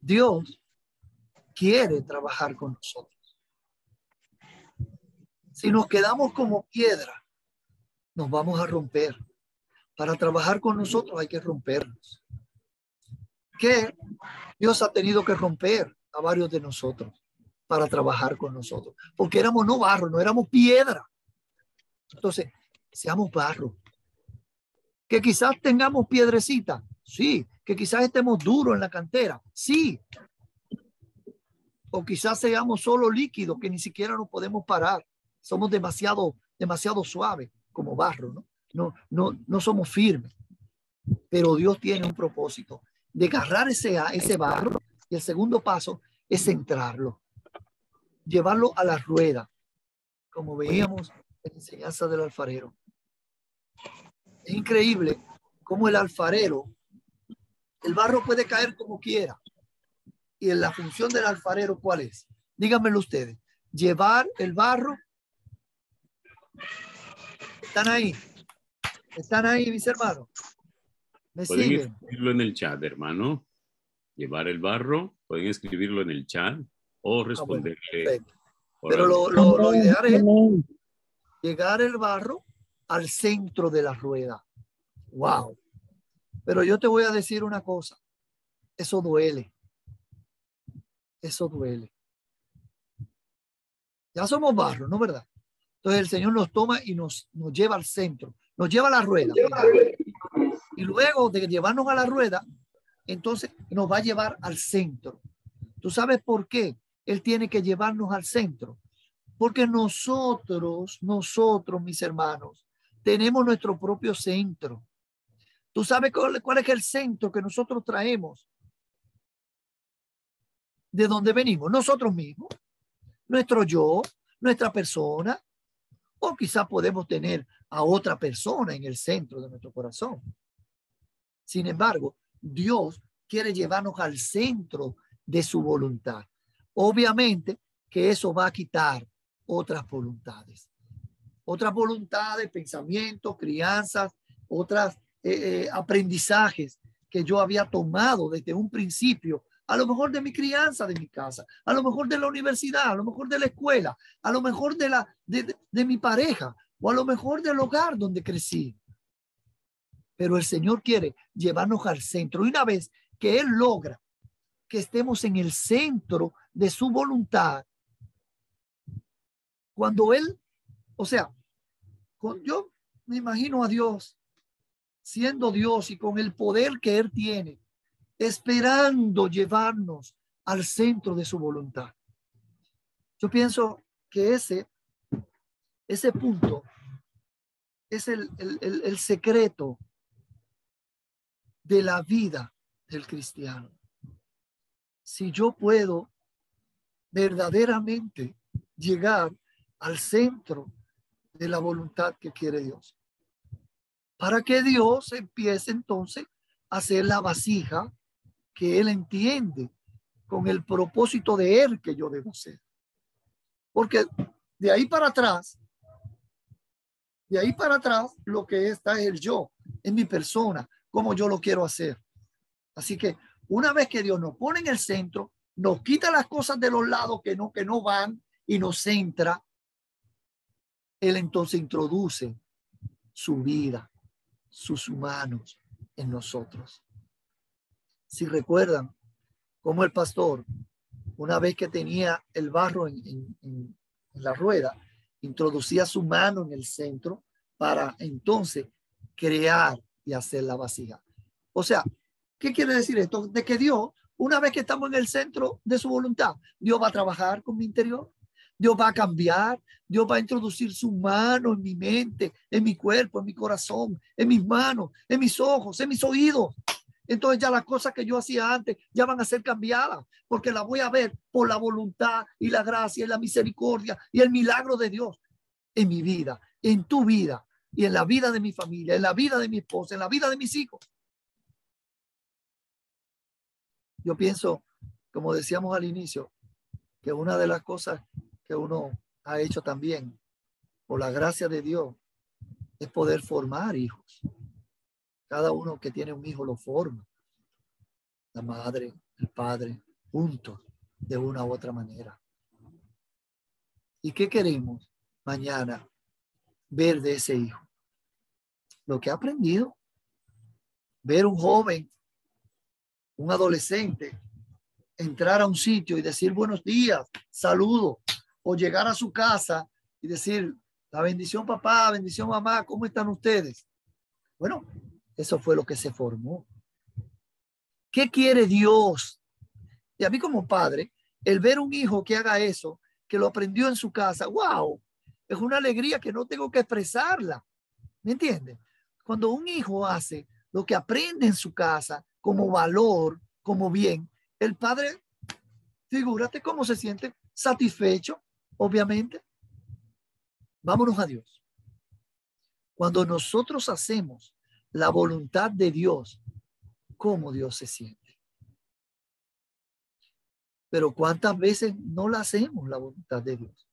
Dios 0.00 0.60
quiere 1.60 2.00
trabajar 2.00 2.56
con 2.56 2.72
nosotros. 2.72 3.19
Si 5.60 5.70
nos 5.70 5.88
quedamos 5.88 6.32
como 6.32 6.62
piedra, 6.70 7.22
nos 8.14 8.30
vamos 8.30 8.58
a 8.58 8.66
romper. 8.66 9.14
Para 9.94 10.14
trabajar 10.14 10.58
con 10.58 10.78
nosotros 10.78 11.20
hay 11.20 11.28
que 11.28 11.38
rompernos. 11.38 12.24
¿Qué 13.58 13.94
Dios 14.58 14.80
ha 14.80 14.90
tenido 14.90 15.22
que 15.22 15.34
romper 15.34 15.94
a 16.14 16.22
varios 16.22 16.48
de 16.48 16.60
nosotros 16.60 17.12
para 17.66 17.86
trabajar 17.88 18.38
con 18.38 18.54
nosotros? 18.54 18.94
Porque 19.14 19.38
éramos 19.38 19.66
no 19.66 19.78
barro, 19.78 20.08
no 20.08 20.18
éramos 20.18 20.48
piedra. 20.48 21.06
Entonces, 22.10 22.50
seamos 22.90 23.30
barro. 23.30 23.76
Que 25.06 25.20
quizás 25.20 25.60
tengamos 25.60 26.06
piedrecita, 26.08 26.82
sí. 27.02 27.46
Que 27.66 27.76
quizás 27.76 28.04
estemos 28.04 28.38
duros 28.42 28.72
en 28.76 28.80
la 28.80 28.88
cantera, 28.88 29.42
sí. 29.52 30.00
O 31.90 32.02
quizás 32.02 32.40
seamos 32.40 32.80
solo 32.80 33.10
líquidos 33.10 33.58
que 33.60 33.68
ni 33.68 33.78
siquiera 33.78 34.16
nos 34.16 34.30
podemos 34.30 34.64
parar. 34.66 35.04
Somos 35.40 35.70
demasiado, 35.70 36.36
demasiado 36.58 37.04
suaves 37.04 37.50
como 37.72 37.96
barro, 37.96 38.32
¿no? 38.32 38.46
No, 38.72 38.94
no, 39.10 39.38
no 39.46 39.60
somos 39.60 39.88
firmes. 39.88 40.34
Pero 41.28 41.56
Dios 41.56 41.80
tiene 41.80 42.06
un 42.06 42.14
propósito 42.14 42.82
de 43.12 43.26
agarrar 43.26 43.68
ese, 43.68 43.98
ese 44.12 44.36
barro 44.36 44.80
y 45.08 45.16
el 45.16 45.20
segundo 45.20 45.60
paso 45.60 46.00
es 46.28 46.44
centrarlo, 46.44 47.20
llevarlo 48.24 48.72
a 48.76 48.84
la 48.84 48.96
rueda, 48.98 49.50
como 50.30 50.56
veíamos 50.56 51.10
en 51.42 51.52
la 51.52 51.56
enseñanza 51.56 52.06
del 52.06 52.20
alfarero. 52.20 52.74
Es 54.44 54.54
increíble 54.54 55.18
cómo 55.64 55.88
el 55.88 55.96
alfarero, 55.96 56.64
el 57.82 57.94
barro 57.94 58.22
puede 58.24 58.44
caer 58.44 58.76
como 58.76 59.00
quiera. 59.00 59.40
Y 60.38 60.50
en 60.50 60.60
la 60.60 60.72
función 60.72 61.10
del 61.10 61.26
alfarero, 61.26 61.78
¿cuál 61.78 62.00
es? 62.00 62.26
Díganmelo 62.56 62.98
ustedes. 62.98 63.36
Llevar 63.72 64.28
el 64.38 64.52
barro. 64.52 64.96
Están 67.62 67.88
ahí. 67.88 68.14
Están 69.16 69.46
ahí, 69.46 69.70
mis 69.70 69.86
hermanos. 69.86 70.28
Me 71.34 71.46
Pueden 71.46 71.64
siguen? 71.64 71.80
escribirlo 71.92 72.30
en 72.30 72.40
el 72.40 72.54
chat, 72.54 72.82
hermano. 72.82 73.46
Llevar 74.16 74.48
el 74.48 74.58
barro. 74.58 75.16
Pueden 75.26 75.46
escribirlo 75.46 76.02
en 76.02 76.10
el 76.10 76.26
chat 76.26 76.58
o 77.02 77.24
responderle. 77.24 77.78
Ah, 78.06 78.18
bueno, 78.80 78.96
Pero 78.96 79.06
lo, 79.06 79.30
lo, 79.30 79.58
lo 79.58 79.74
ideal 79.74 80.06
es 80.06 80.22
llegar 81.42 81.80
el 81.82 81.96
barro 81.96 82.44
al 82.88 83.08
centro 83.08 83.70
de 83.70 83.82
la 83.82 83.94
rueda. 83.94 84.44
Wow. 85.12 85.56
Pero 86.44 86.64
yo 86.64 86.78
te 86.78 86.86
voy 86.86 87.04
a 87.04 87.10
decir 87.10 87.44
una 87.44 87.60
cosa. 87.62 87.96
Eso 88.76 89.00
duele. 89.00 89.52
Eso 91.20 91.48
duele. 91.48 91.92
Ya 94.14 94.26
somos 94.26 94.54
barro, 94.54 94.88
¿no 94.88 94.98
verdad? 94.98 95.26
Entonces 95.80 96.00
el 96.00 96.08
Señor 96.08 96.34
nos 96.34 96.52
toma 96.52 96.78
y 96.84 96.94
nos, 96.94 97.28
nos 97.32 97.52
lleva 97.52 97.74
al 97.74 97.84
centro, 97.84 98.34
nos 98.56 98.68
lleva 98.68 98.88
a 98.88 98.90
la 98.90 99.00
rueda. 99.00 99.32
Y 100.76 100.82
luego 100.82 101.30
de 101.30 101.46
llevarnos 101.48 101.88
a 101.88 101.94
la 101.94 102.04
rueda, 102.04 102.44
entonces 103.06 103.50
nos 103.70 103.90
va 103.90 103.96
a 103.96 104.02
llevar 104.02 104.36
al 104.42 104.58
centro. 104.58 105.22
¿Tú 105.80 105.90
sabes 105.90 106.22
por 106.22 106.46
qué? 106.46 106.76
Él 107.06 107.22
tiene 107.22 107.48
que 107.48 107.62
llevarnos 107.62 108.12
al 108.12 108.24
centro. 108.24 108.78
Porque 109.38 109.66
nosotros, 109.66 110.98
nosotros, 111.00 111.80
mis 111.80 112.02
hermanos, 112.02 112.66
tenemos 113.02 113.42
nuestro 113.42 113.78
propio 113.78 114.14
centro. 114.14 114.84
¿Tú 115.72 115.82
sabes 115.82 116.12
cuál, 116.12 116.58
es 116.58 116.68
el 116.68 116.82
centro 116.82 117.32
que 117.32 117.40
nosotros 117.40 117.82
traemos? 117.82 118.46
¿De 120.92 121.08
dónde 121.08 121.32
venimos? 121.32 121.70
Nosotros 121.70 122.14
mismos, 122.14 122.48
nuestro 123.28 123.62
yo, 123.62 124.02
nuestra 124.40 124.70
persona, 124.70 125.40
o 126.20 126.36
quizá 126.36 126.66
podemos 126.66 127.06
tener 127.06 127.46
a 127.68 127.82
otra 127.82 128.18
persona 128.18 128.74
en 128.74 128.84
el 128.84 128.96
centro 128.96 129.40
de 129.40 129.48
nuestro 129.48 129.72
corazón. 129.72 130.22
Sin 131.44 131.66
embargo, 131.66 132.16
Dios 132.40 133.02
quiere 133.28 133.52
llevarnos 133.52 133.98
al 133.98 134.16
centro 134.18 134.96
de 135.26 135.42
su 135.42 135.62
voluntad. 135.62 136.24
Obviamente 136.74 137.58
que 137.88 138.10
eso 138.10 138.32
va 138.32 138.46
a 138.46 138.52
quitar 138.52 139.06
otras 139.46 139.86
voluntades 139.86 140.70
otras 141.52 141.74
voluntades, 141.74 142.48
pensamientos, 142.48 143.36
crianzas, 143.36 144.12
otras 144.46 144.96
eh, 145.20 145.64
eh, 145.64 145.68
aprendizajes 145.72 146.78
que 147.10 147.24
yo 147.24 147.40
había 147.40 147.64
tomado 147.64 148.30
desde 148.30 148.54
un 148.54 148.70
principio, 148.70 149.42
a 149.70 149.76
lo 149.76 149.86
mejor 149.86 150.10
de 150.10 150.20
mi 150.20 150.32
crianza, 150.32 150.84
de 150.84 150.98
mi 150.98 151.06
casa, 151.06 151.46
a 151.64 151.72
lo 151.72 151.84
mejor 151.84 152.08
de 152.08 152.18
la 152.18 152.26
universidad, 152.26 152.90
a 152.90 152.94
lo 152.96 153.04
mejor 153.04 153.28
de 153.28 153.38
la 153.38 153.46
escuela, 153.46 153.96
a 154.20 154.32
lo 154.32 154.42
mejor 154.42 154.76
de, 154.76 154.88
la, 154.88 155.16
de, 155.26 155.84
mi 155.84 155.96
pareja 155.96 156.56
o 156.80 156.90
a 156.90 156.94
lo 156.94 157.04
mejor 157.04 157.40
del 157.40 157.60
hogar 157.60 157.96
donde 157.96 158.20
crecí. 158.20 158.76
Pero 160.16 160.36
el 160.36 160.42
Señor 160.42 160.82
quiere 160.82 161.14
llevarnos 161.34 161.86
al 161.86 162.02
centro. 162.02 162.44
Y 162.44 162.48
una 162.48 162.64
vez 162.64 162.90
que 163.16 163.38
Él 163.38 163.46
logra 163.46 164.00
que 164.66 164.78
estemos 164.78 165.22
en 165.22 165.36
el 165.36 165.52
centro 165.52 166.34
de 166.52 166.68
su 166.68 166.90
voluntad, 166.90 167.64
cuando 169.72 170.12
Él, 170.12 170.36
o 170.96 171.06
sea, 171.06 171.32
yo 172.42 172.72
me 173.06 173.18
imagino 173.18 173.62
a 173.62 173.68
Dios 173.68 174.18
siendo 175.00 175.52
Dios 175.52 175.92
y 175.92 175.96
con 175.96 176.18
el 176.18 176.34
poder 176.34 176.80
que 176.80 176.98
Él 176.98 177.12
tiene, 177.12 177.60
esperando 178.20 179.28
llevarnos 179.28 180.14
al 180.44 180.62
centro 180.62 181.14
de 181.14 181.24
su 181.24 181.38
voluntad. 181.38 181.94
Yo 183.18 183.30
pienso 183.30 183.82
que 184.10 184.34
ese, 184.34 184.68
ese 185.88 186.12
punto 186.12 186.62
es 187.88 188.08
el, 188.08 188.28
el, 188.36 188.82
el 188.84 188.98
secreto 188.98 189.78
de 191.62 191.82
la 191.82 192.02
vida 192.02 192.52
del 192.88 193.06
cristiano. 193.06 193.72
Si 195.02 195.30
yo 195.30 195.52
puedo 195.52 196.10
verdaderamente 197.10 198.36
llegar 198.76 199.32
al 199.78 199.98
centro 199.98 200.70
de 201.32 201.48
la 201.48 201.58
voluntad 201.58 202.14
que 202.20 202.32
quiere 202.32 202.60
Dios. 202.60 202.94
Para 204.18 204.42
que 204.42 204.62
Dios 204.62 205.10
empiece 205.12 205.70
entonces 205.70 206.26
a 206.68 206.76
hacer 206.76 207.06
la 207.06 207.20
vasija 207.22 207.90
que 208.54 208.78
Él 208.78 208.88
entiende 208.88 209.70
con 210.26 210.46
el 210.46 210.64
propósito 210.64 211.36
de 211.36 211.62
Él 211.62 211.80
que 211.80 211.94
yo 211.94 212.08
debo 212.08 212.32
ser. 212.32 212.60
Porque 213.72 214.04
de 214.58 214.70
ahí 214.70 214.86
para 214.86 215.08
atrás, 215.08 215.58
de 217.28 217.38
ahí 217.38 217.52
para 217.52 217.76
atrás, 217.76 218.14
lo 218.24 218.46
que 218.46 218.68
está 218.68 219.00
es 219.00 219.06
el 219.06 219.20
yo, 219.20 219.50
en 219.82 219.94
mi 219.94 220.04
persona, 220.04 220.68
como 220.90 221.14
yo 221.14 221.28
lo 221.28 221.40
quiero 221.40 221.64
hacer. 221.64 222.00
Así 222.74 222.96
que 222.96 223.16
una 223.48 223.72
vez 223.72 223.88
que 223.88 224.02
Dios 224.02 224.20
nos 224.20 224.36
pone 224.36 224.60
en 224.60 224.68
el 224.68 224.78
centro, 224.78 225.32
nos 225.56 225.82
quita 225.82 226.10
las 226.10 226.26
cosas 226.26 226.58
de 226.58 226.70
los 226.70 226.86
lados 226.88 227.20
que 227.22 227.36
no, 227.36 227.52
que 227.52 227.64
no 227.64 227.82
van 227.82 228.22
y 228.46 228.58
nos 228.58 228.78
centra, 228.78 229.42
Él 231.00 231.16
entonces 231.16 231.60
introduce 231.60 232.36
su 233.12 233.42
vida, 233.42 233.90
sus 234.48 234.88
humanos 234.88 235.60
en 235.96 236.10
nosotros. 236.10 236.82
Si 238.10 238.26
recuerdan 238.26 238.92
cómo 239.60 239.84
el 239.84 239.92
pastor, 239.92 240.44
una 241.16 241.38
vez 241.38 241.54
que 241.54 241.68
tenía 241.68 242.20
el 242.34 242.50
barro 242.50 242.88
en 242.88 243.76
la 244.14 244.34
rueda, 244.34 244.76
introducía 245.20 245.86
su 245.86 246.02
mano 246.02 246.44
en 246.44 246.52
el 246.52 246.64
centro 246.64 247.22
para 247.56 247.94
entonces 248.00 248.66
crear 249.14 249.80
y 250.04 250.12
hacer 250.12 250.42
la 250.42 250.56
vasija. 250.56 251.00
O 251.52 251.62
sea, 251.62 251.84
¿qué 252.36 252.52
quiere 252.52 252.74
decir 252.74 252.98
esto? 252.98 253.28
De 253.28 253.44
que 253.44 253.56
Dios, 253.56 253.90
una 254.16 254.40
vez 254.40 254.50
que 254.50 254.60
estamos 254.60 254.88
en 254.88 254.96
el 254.96 255.06
centro 255.06 255.60
de 255.62 255.78
su 255.78 255.88
voluntad, 255.88 256.34
Dios 256.58 256.82
va 256.82 256.88
a 256.88 256.92
trabajar 256.92 257.44
con 257.44 257.56
mi 257.56 257.64
interior. 257.64 258.10
Dios 258.58 258.76
va 258.78 258.88
a 258.88 258.92
cambiar, 258.92 259.58
Dios 259.86 260.04
va 260.10 260.16
a 260.16 260.20
introducir 260.20 260.74
su 260.74 260.90
mano 260.90 261.52
en 261.52 261.62
mi 261.62 261.76
mente, 261.76 262.32
en 262.50 262.64
mi 262.64 262.74
cuerpo, 262.74 263.20
en 263.20 263.24
mi 263.26 263.34
corazón, 263.34 264.00
en 264.16 264.28
mis 264.28 264.44
manos, 264.44 264.90
en 265.08 265.20
mis 265.20 265.38
ojos, 265.38 265.78
en 265.78 265.88
mis 265.88 266.02
oídos. 266.02 266.54
Entonces 267.10 267.40
ya 267.40 267.50
las 267.50 267.64
cosas 267.64 267.92
que 267.92 268.06
yo 268.06 268.16
hacía 268.18 268.54
antes 268.54 268.76
ya 268.92 269.04
van 269.04 269.20
a 269.20 269.24
ser 269.24 269.42
cambiadas, 269.42 270.06
porque 270.28 270.52
las 270.52 270.64
voy 270.64 270.78
a 270.78 270.88
ver 270.88 271.18
por 271.32 271.48
la 271.48 271.56
voluntad 271.56 272.24
y 272.38 272.50
la 272.50 272.62
gracia 272.62 273.04
y 273.04 273.08
la 273.08 273.18
misericordia 273.18 273.98
y 274.12 274.20
el 274.20 274.30
milagro 274.30 274.76
de 274.76 274.90
Dios 274.90 275.18
en 275.74 275.88
mi 275.88 276.02
vida, 276.02 276.40
en 276.62 276.84
tu 276.84 277.04
vida 277.04 277.44
y 277.72 277.84
en 277.84 277.94
la 277.94 278.04
vida 278.04 278.30
de 278.30 278.38
mi 278.38 278.52
familia, 278.52 278.94
en 278.94 279.02
la 279.02 279.12
vida 279.12 279.38
de 279.38 279.48
mi 279.48 279.58
esposa, 279.58 279.96
en 279.96 279.98
la 279.98 280.08
vida 280.08 280.30
de 280.30 280.36
mis 280.36 280.54
hijos. 280.54 280.88
Yo 284.04 284.16
pienso, 284.16 284.62
como 285.12 285.34
decíamos 285.34 285.76
al 285.76 285.82
inicio, 285.82 286.30
que 287.02 287.12
una 287.12 287.36
de 287.38 287.48
las 287.48 287.64
cosas 287.64 288.02
que 288.46 288.54
uno 288.54 288.96
ha 289.24 289.40
hecho 289.40 289.62
también 289.62 290.16
por 290.86 291.00
la 291.00 291.10
gracia 291.10 291.48
de 291.48 291.60
Dios 291.60 291.92
es 292.78 292.88
poder 292.88 293.20
formar 293.20 293.74
hijos. 293.74 294.22
Cada 295.30 295.52
uno 295.52 295.78
que 295.78 295.92
tiene 295.92 296.12
un 296.12 296.26
hijo 296.26 296.44
lo 296.44 296.56
forma. 296.56 297.06
La 298.32 298.42
madre, 298.42 298.92
el 299.16 299.28
padre, 299.28 299.80
juntos, 300.10 300.60
de 300.98 301.16
una 301.16 301.44
u 301.44 301.52
otra 301.52 301.70
manera. 301.70 302.20
¿Y 304.02 304.10
qué 304.10 304.28
queremos 304.28 304.90
mañana 305.24 305.88
ver 306.68 307.00
de 307.00 307.12
ese 307.12 307.36
hijo? 307.36 307.64
Lo 308.86 308.98
que 308.98 309.08
ha 309.08 309.14
aprendido. 309.14 309.76
Ver 311.00 311.24
un 311.24 311.36
joven, 311.36 311.88
un 313.16 313.30
adolescente, 313.30 314.20
entrar 314.96 315.40
a 315.40 315.46
un 315.46 315.54
sitio 315.54 315.96
y 315.96 316.02
decir 316.02 316.32
buenos 316.32 316.64
días, 316.64 317.06
saludo, 317.30 318.00
o 318.42 318.56
llegar 318.56 318.88
a 318.88 318.94
su 318.94 319.12
casa 319.12 319.66
y 320.02 320.08
decir 320.08 320.56
la 320.90 321.02
bendición 321.02 321.46
papá, 321.46 321.92
bendición 321.92 322.28
mamá, 322.28 322.64
¿cómo 322.64 322.84
están 322.84 323.06
ustedes? 323.08 323.64
Bueno, 324.36 324.66
eso 325.20 325.38
fue 325.38 325.56
lo 325.56 325.64
que 325.64 325.76
se 325.76 325.92
formó. 325.92 326.46
¿Qué 327.90 328.10
quiere 328.10 328.46
Dios? 328.46 329.20
Y 329.98 330.04
a 330.04 330.10
mí 330.10 330.18
como 330.18 330.46
padre, 330.46 330.92
el 331.24 331.40
ver 331.40 331.58
un 331.58 331.72
hijo 331.74 332.02
que 332.04 332.16
haga 332.16 332.38
eso, 332.38 332.80
que 333.08 333.18
lo 333.18 333.26
aprendió 333.26 333.68
en 333.68 333.76
su 333.76 333.90
casa, 333.92 334.26
wow, 334.26 334.80
es 335.28 335.38
una 335.38 335.58
alegría 335.58 335.98
que 335.98 336.12
no 336.12 336.26
tengo 336.26 336.50
que 336.50 336.60
expresarla. 336.60 337.44
¿Me 338.02 338.12
entiende? 338.12 338.58
Cuando 339.04 339.30
un 339.30 339.46
hijo 339.48 339.86
hace 339.86 340.26
lo 340.52 340.64
que 340.64 340.74
aprende 340.74 341.26
en 341.26 341.34
su 341.34 341.52
casa 341.52 342.04
como 342.20 342.48
valor, 342.50 343.20
como 343.42 343.70
bien, 343.70 344.08
el 344.38 344.56
padre, 344.56 345.02
figúrate 345.90 346.40
cómo 346.40 346.64
se 346.64 346.76
siente 346.76 347.14
satisfecho, 347.34 348.22
obviamente. 348.56 349.22
Vámonos 350.62 350.98
a 350.98 351.06
Dios. 351.06 351.42
Cuando 352.74 353.04
nosotros 353.04 353.68
hacemos 353.68 354.34
la 354.72 354.88
voluntad 354.90 355.50
de 355.50 355.70
Dios, 355.70 356.20
¿cómo 356.96 357.32
Dios 357.32 357.56
se 357.56 357.66
siente? 357.66 358.18
Pero 360.68 360.92
¿cuántas 360.92 361.36
veces 361.36 361.74
no 361.76 362.08
la 362.08 362.20
hacemos 362.20 362.68
la 362.68 362.78
voluntad 362.78 363.22
de 363.22 363.36
Dios? 363.36 363.68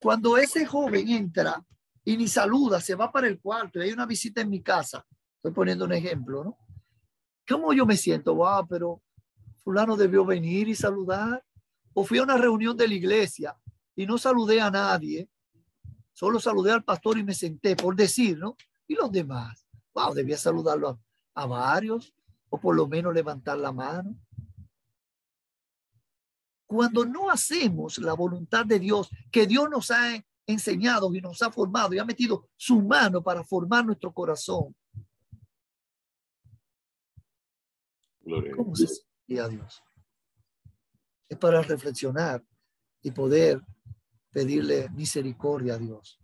Cuando 0.00 0.38
ese 0.38 0.64
joven 0.64 1.08
entra 1.08 1.64
y 2.04 2.16
ni 2.16 2.28
saluda, 2.28 2.80
se 2.80 2.94
va 2.94 3.10
para 3.10 3.26
el 3.26 3.40
cuarto 3.40 3.78
y 3.78 3.82
hay 3.82 3.92
una 3.92 4.06
visita 4.06 4.40
en 4.40 4.50
mi 4.50 4.62
casa, 4.62 5.04
estoy 5.36 5.52
poniendo 5.52 5.84
un 5.84 5.92
ejemplo, 5.92 6.44
¿no? 6.44 6.58
¿Cómo 7.48 7.72
yo 7.72 7.86
me 7.86 7.96
siento? 7.96 8.34
Wow, 8.34 8.66
pero 8.68 9.02
fulano 9.62 9.96
debió 9.96 10.24
venir 10.24 10.68
y 10.68 10.74
saludar. 10.74 11.44
O 11.94 12.04
fui 12.04 12.18
a 12.18 12.24
una 12.24 12.36
reunión 12.36 12.76
de 12.76 12.88
la 12.88 12.94
iglesia 12.94 13.56
y 13.94 14.06
no 14.06 14.18
saludé 14.18 14.60
a 14.60 14.70
nadie. 14.70 15.28
Solo 16.12 16.40
saludé 16.40 16.72
al 16.72 16.84
pastor 16.84 17.18
y 17.18 17.24
me 17.24 17.34
senté, 17.34 17.76
por 17.76 17.94
decir, 17.94 18.38
¿no? 18.38 18.56
Y 18.86 18.94
los 18.94 19.10
demás. 19.10 19.66
Wow, 19.94 20.14
debía 20.14 20.36
saludarlo 20.36 20.88
a, 20.88 21.42
a 21.42 21.46
varios 21.46 22.14
o 22.48 22.60
por 22.60 22.76
lo 22.76 22.86
menos 22.86 23.14
levantar 23.14 23.58
la 23.58 23.72
mano. 23.72 24.16
Cuando 26.66 27.04
no 27.04 27.30
hacemos 27.30 27.98
la 27.98 28.12
voluntad 28.14 28.66
de 28.66 28.78
Dios, 28.78 29.08
que 29.30 29.46
Dios 29.46 29.70
nos 29.70 29.90
ha 29.90 30.24
enseñado 30.46 31.12
y 31.14 31.20
nos 31.20 31.42
ha 31.42 31.50
formado 31.50 31.94
y 31.94 31.98
ha 31.98 32.04
metido 32.04 32.48
su 32.56 32.82
mano 32.82 33.22
para 33.22 33.44
formar 33.44 33.84
nuestro 33.84 34.12
corazón, 34.12 34.74
Gloria 38.20 38.52
a 38.52 38.56
¿Cómo 38.56 38.74
Dios. 38.74 38.90
se 38.90 38.96
sentiría 38.96 39.44
a 39.44 39.48
Dios? 39.48 39.82
Es 41.28 41.38
para 41.38 41.62
reflexionar 41.62 42.44
y 43.00 43.12
poder 43.12 43.62
pedirle 44.30 44.88
misericordia 44.90 45.74
a 45.74 45.78
Dios 45.78 46.20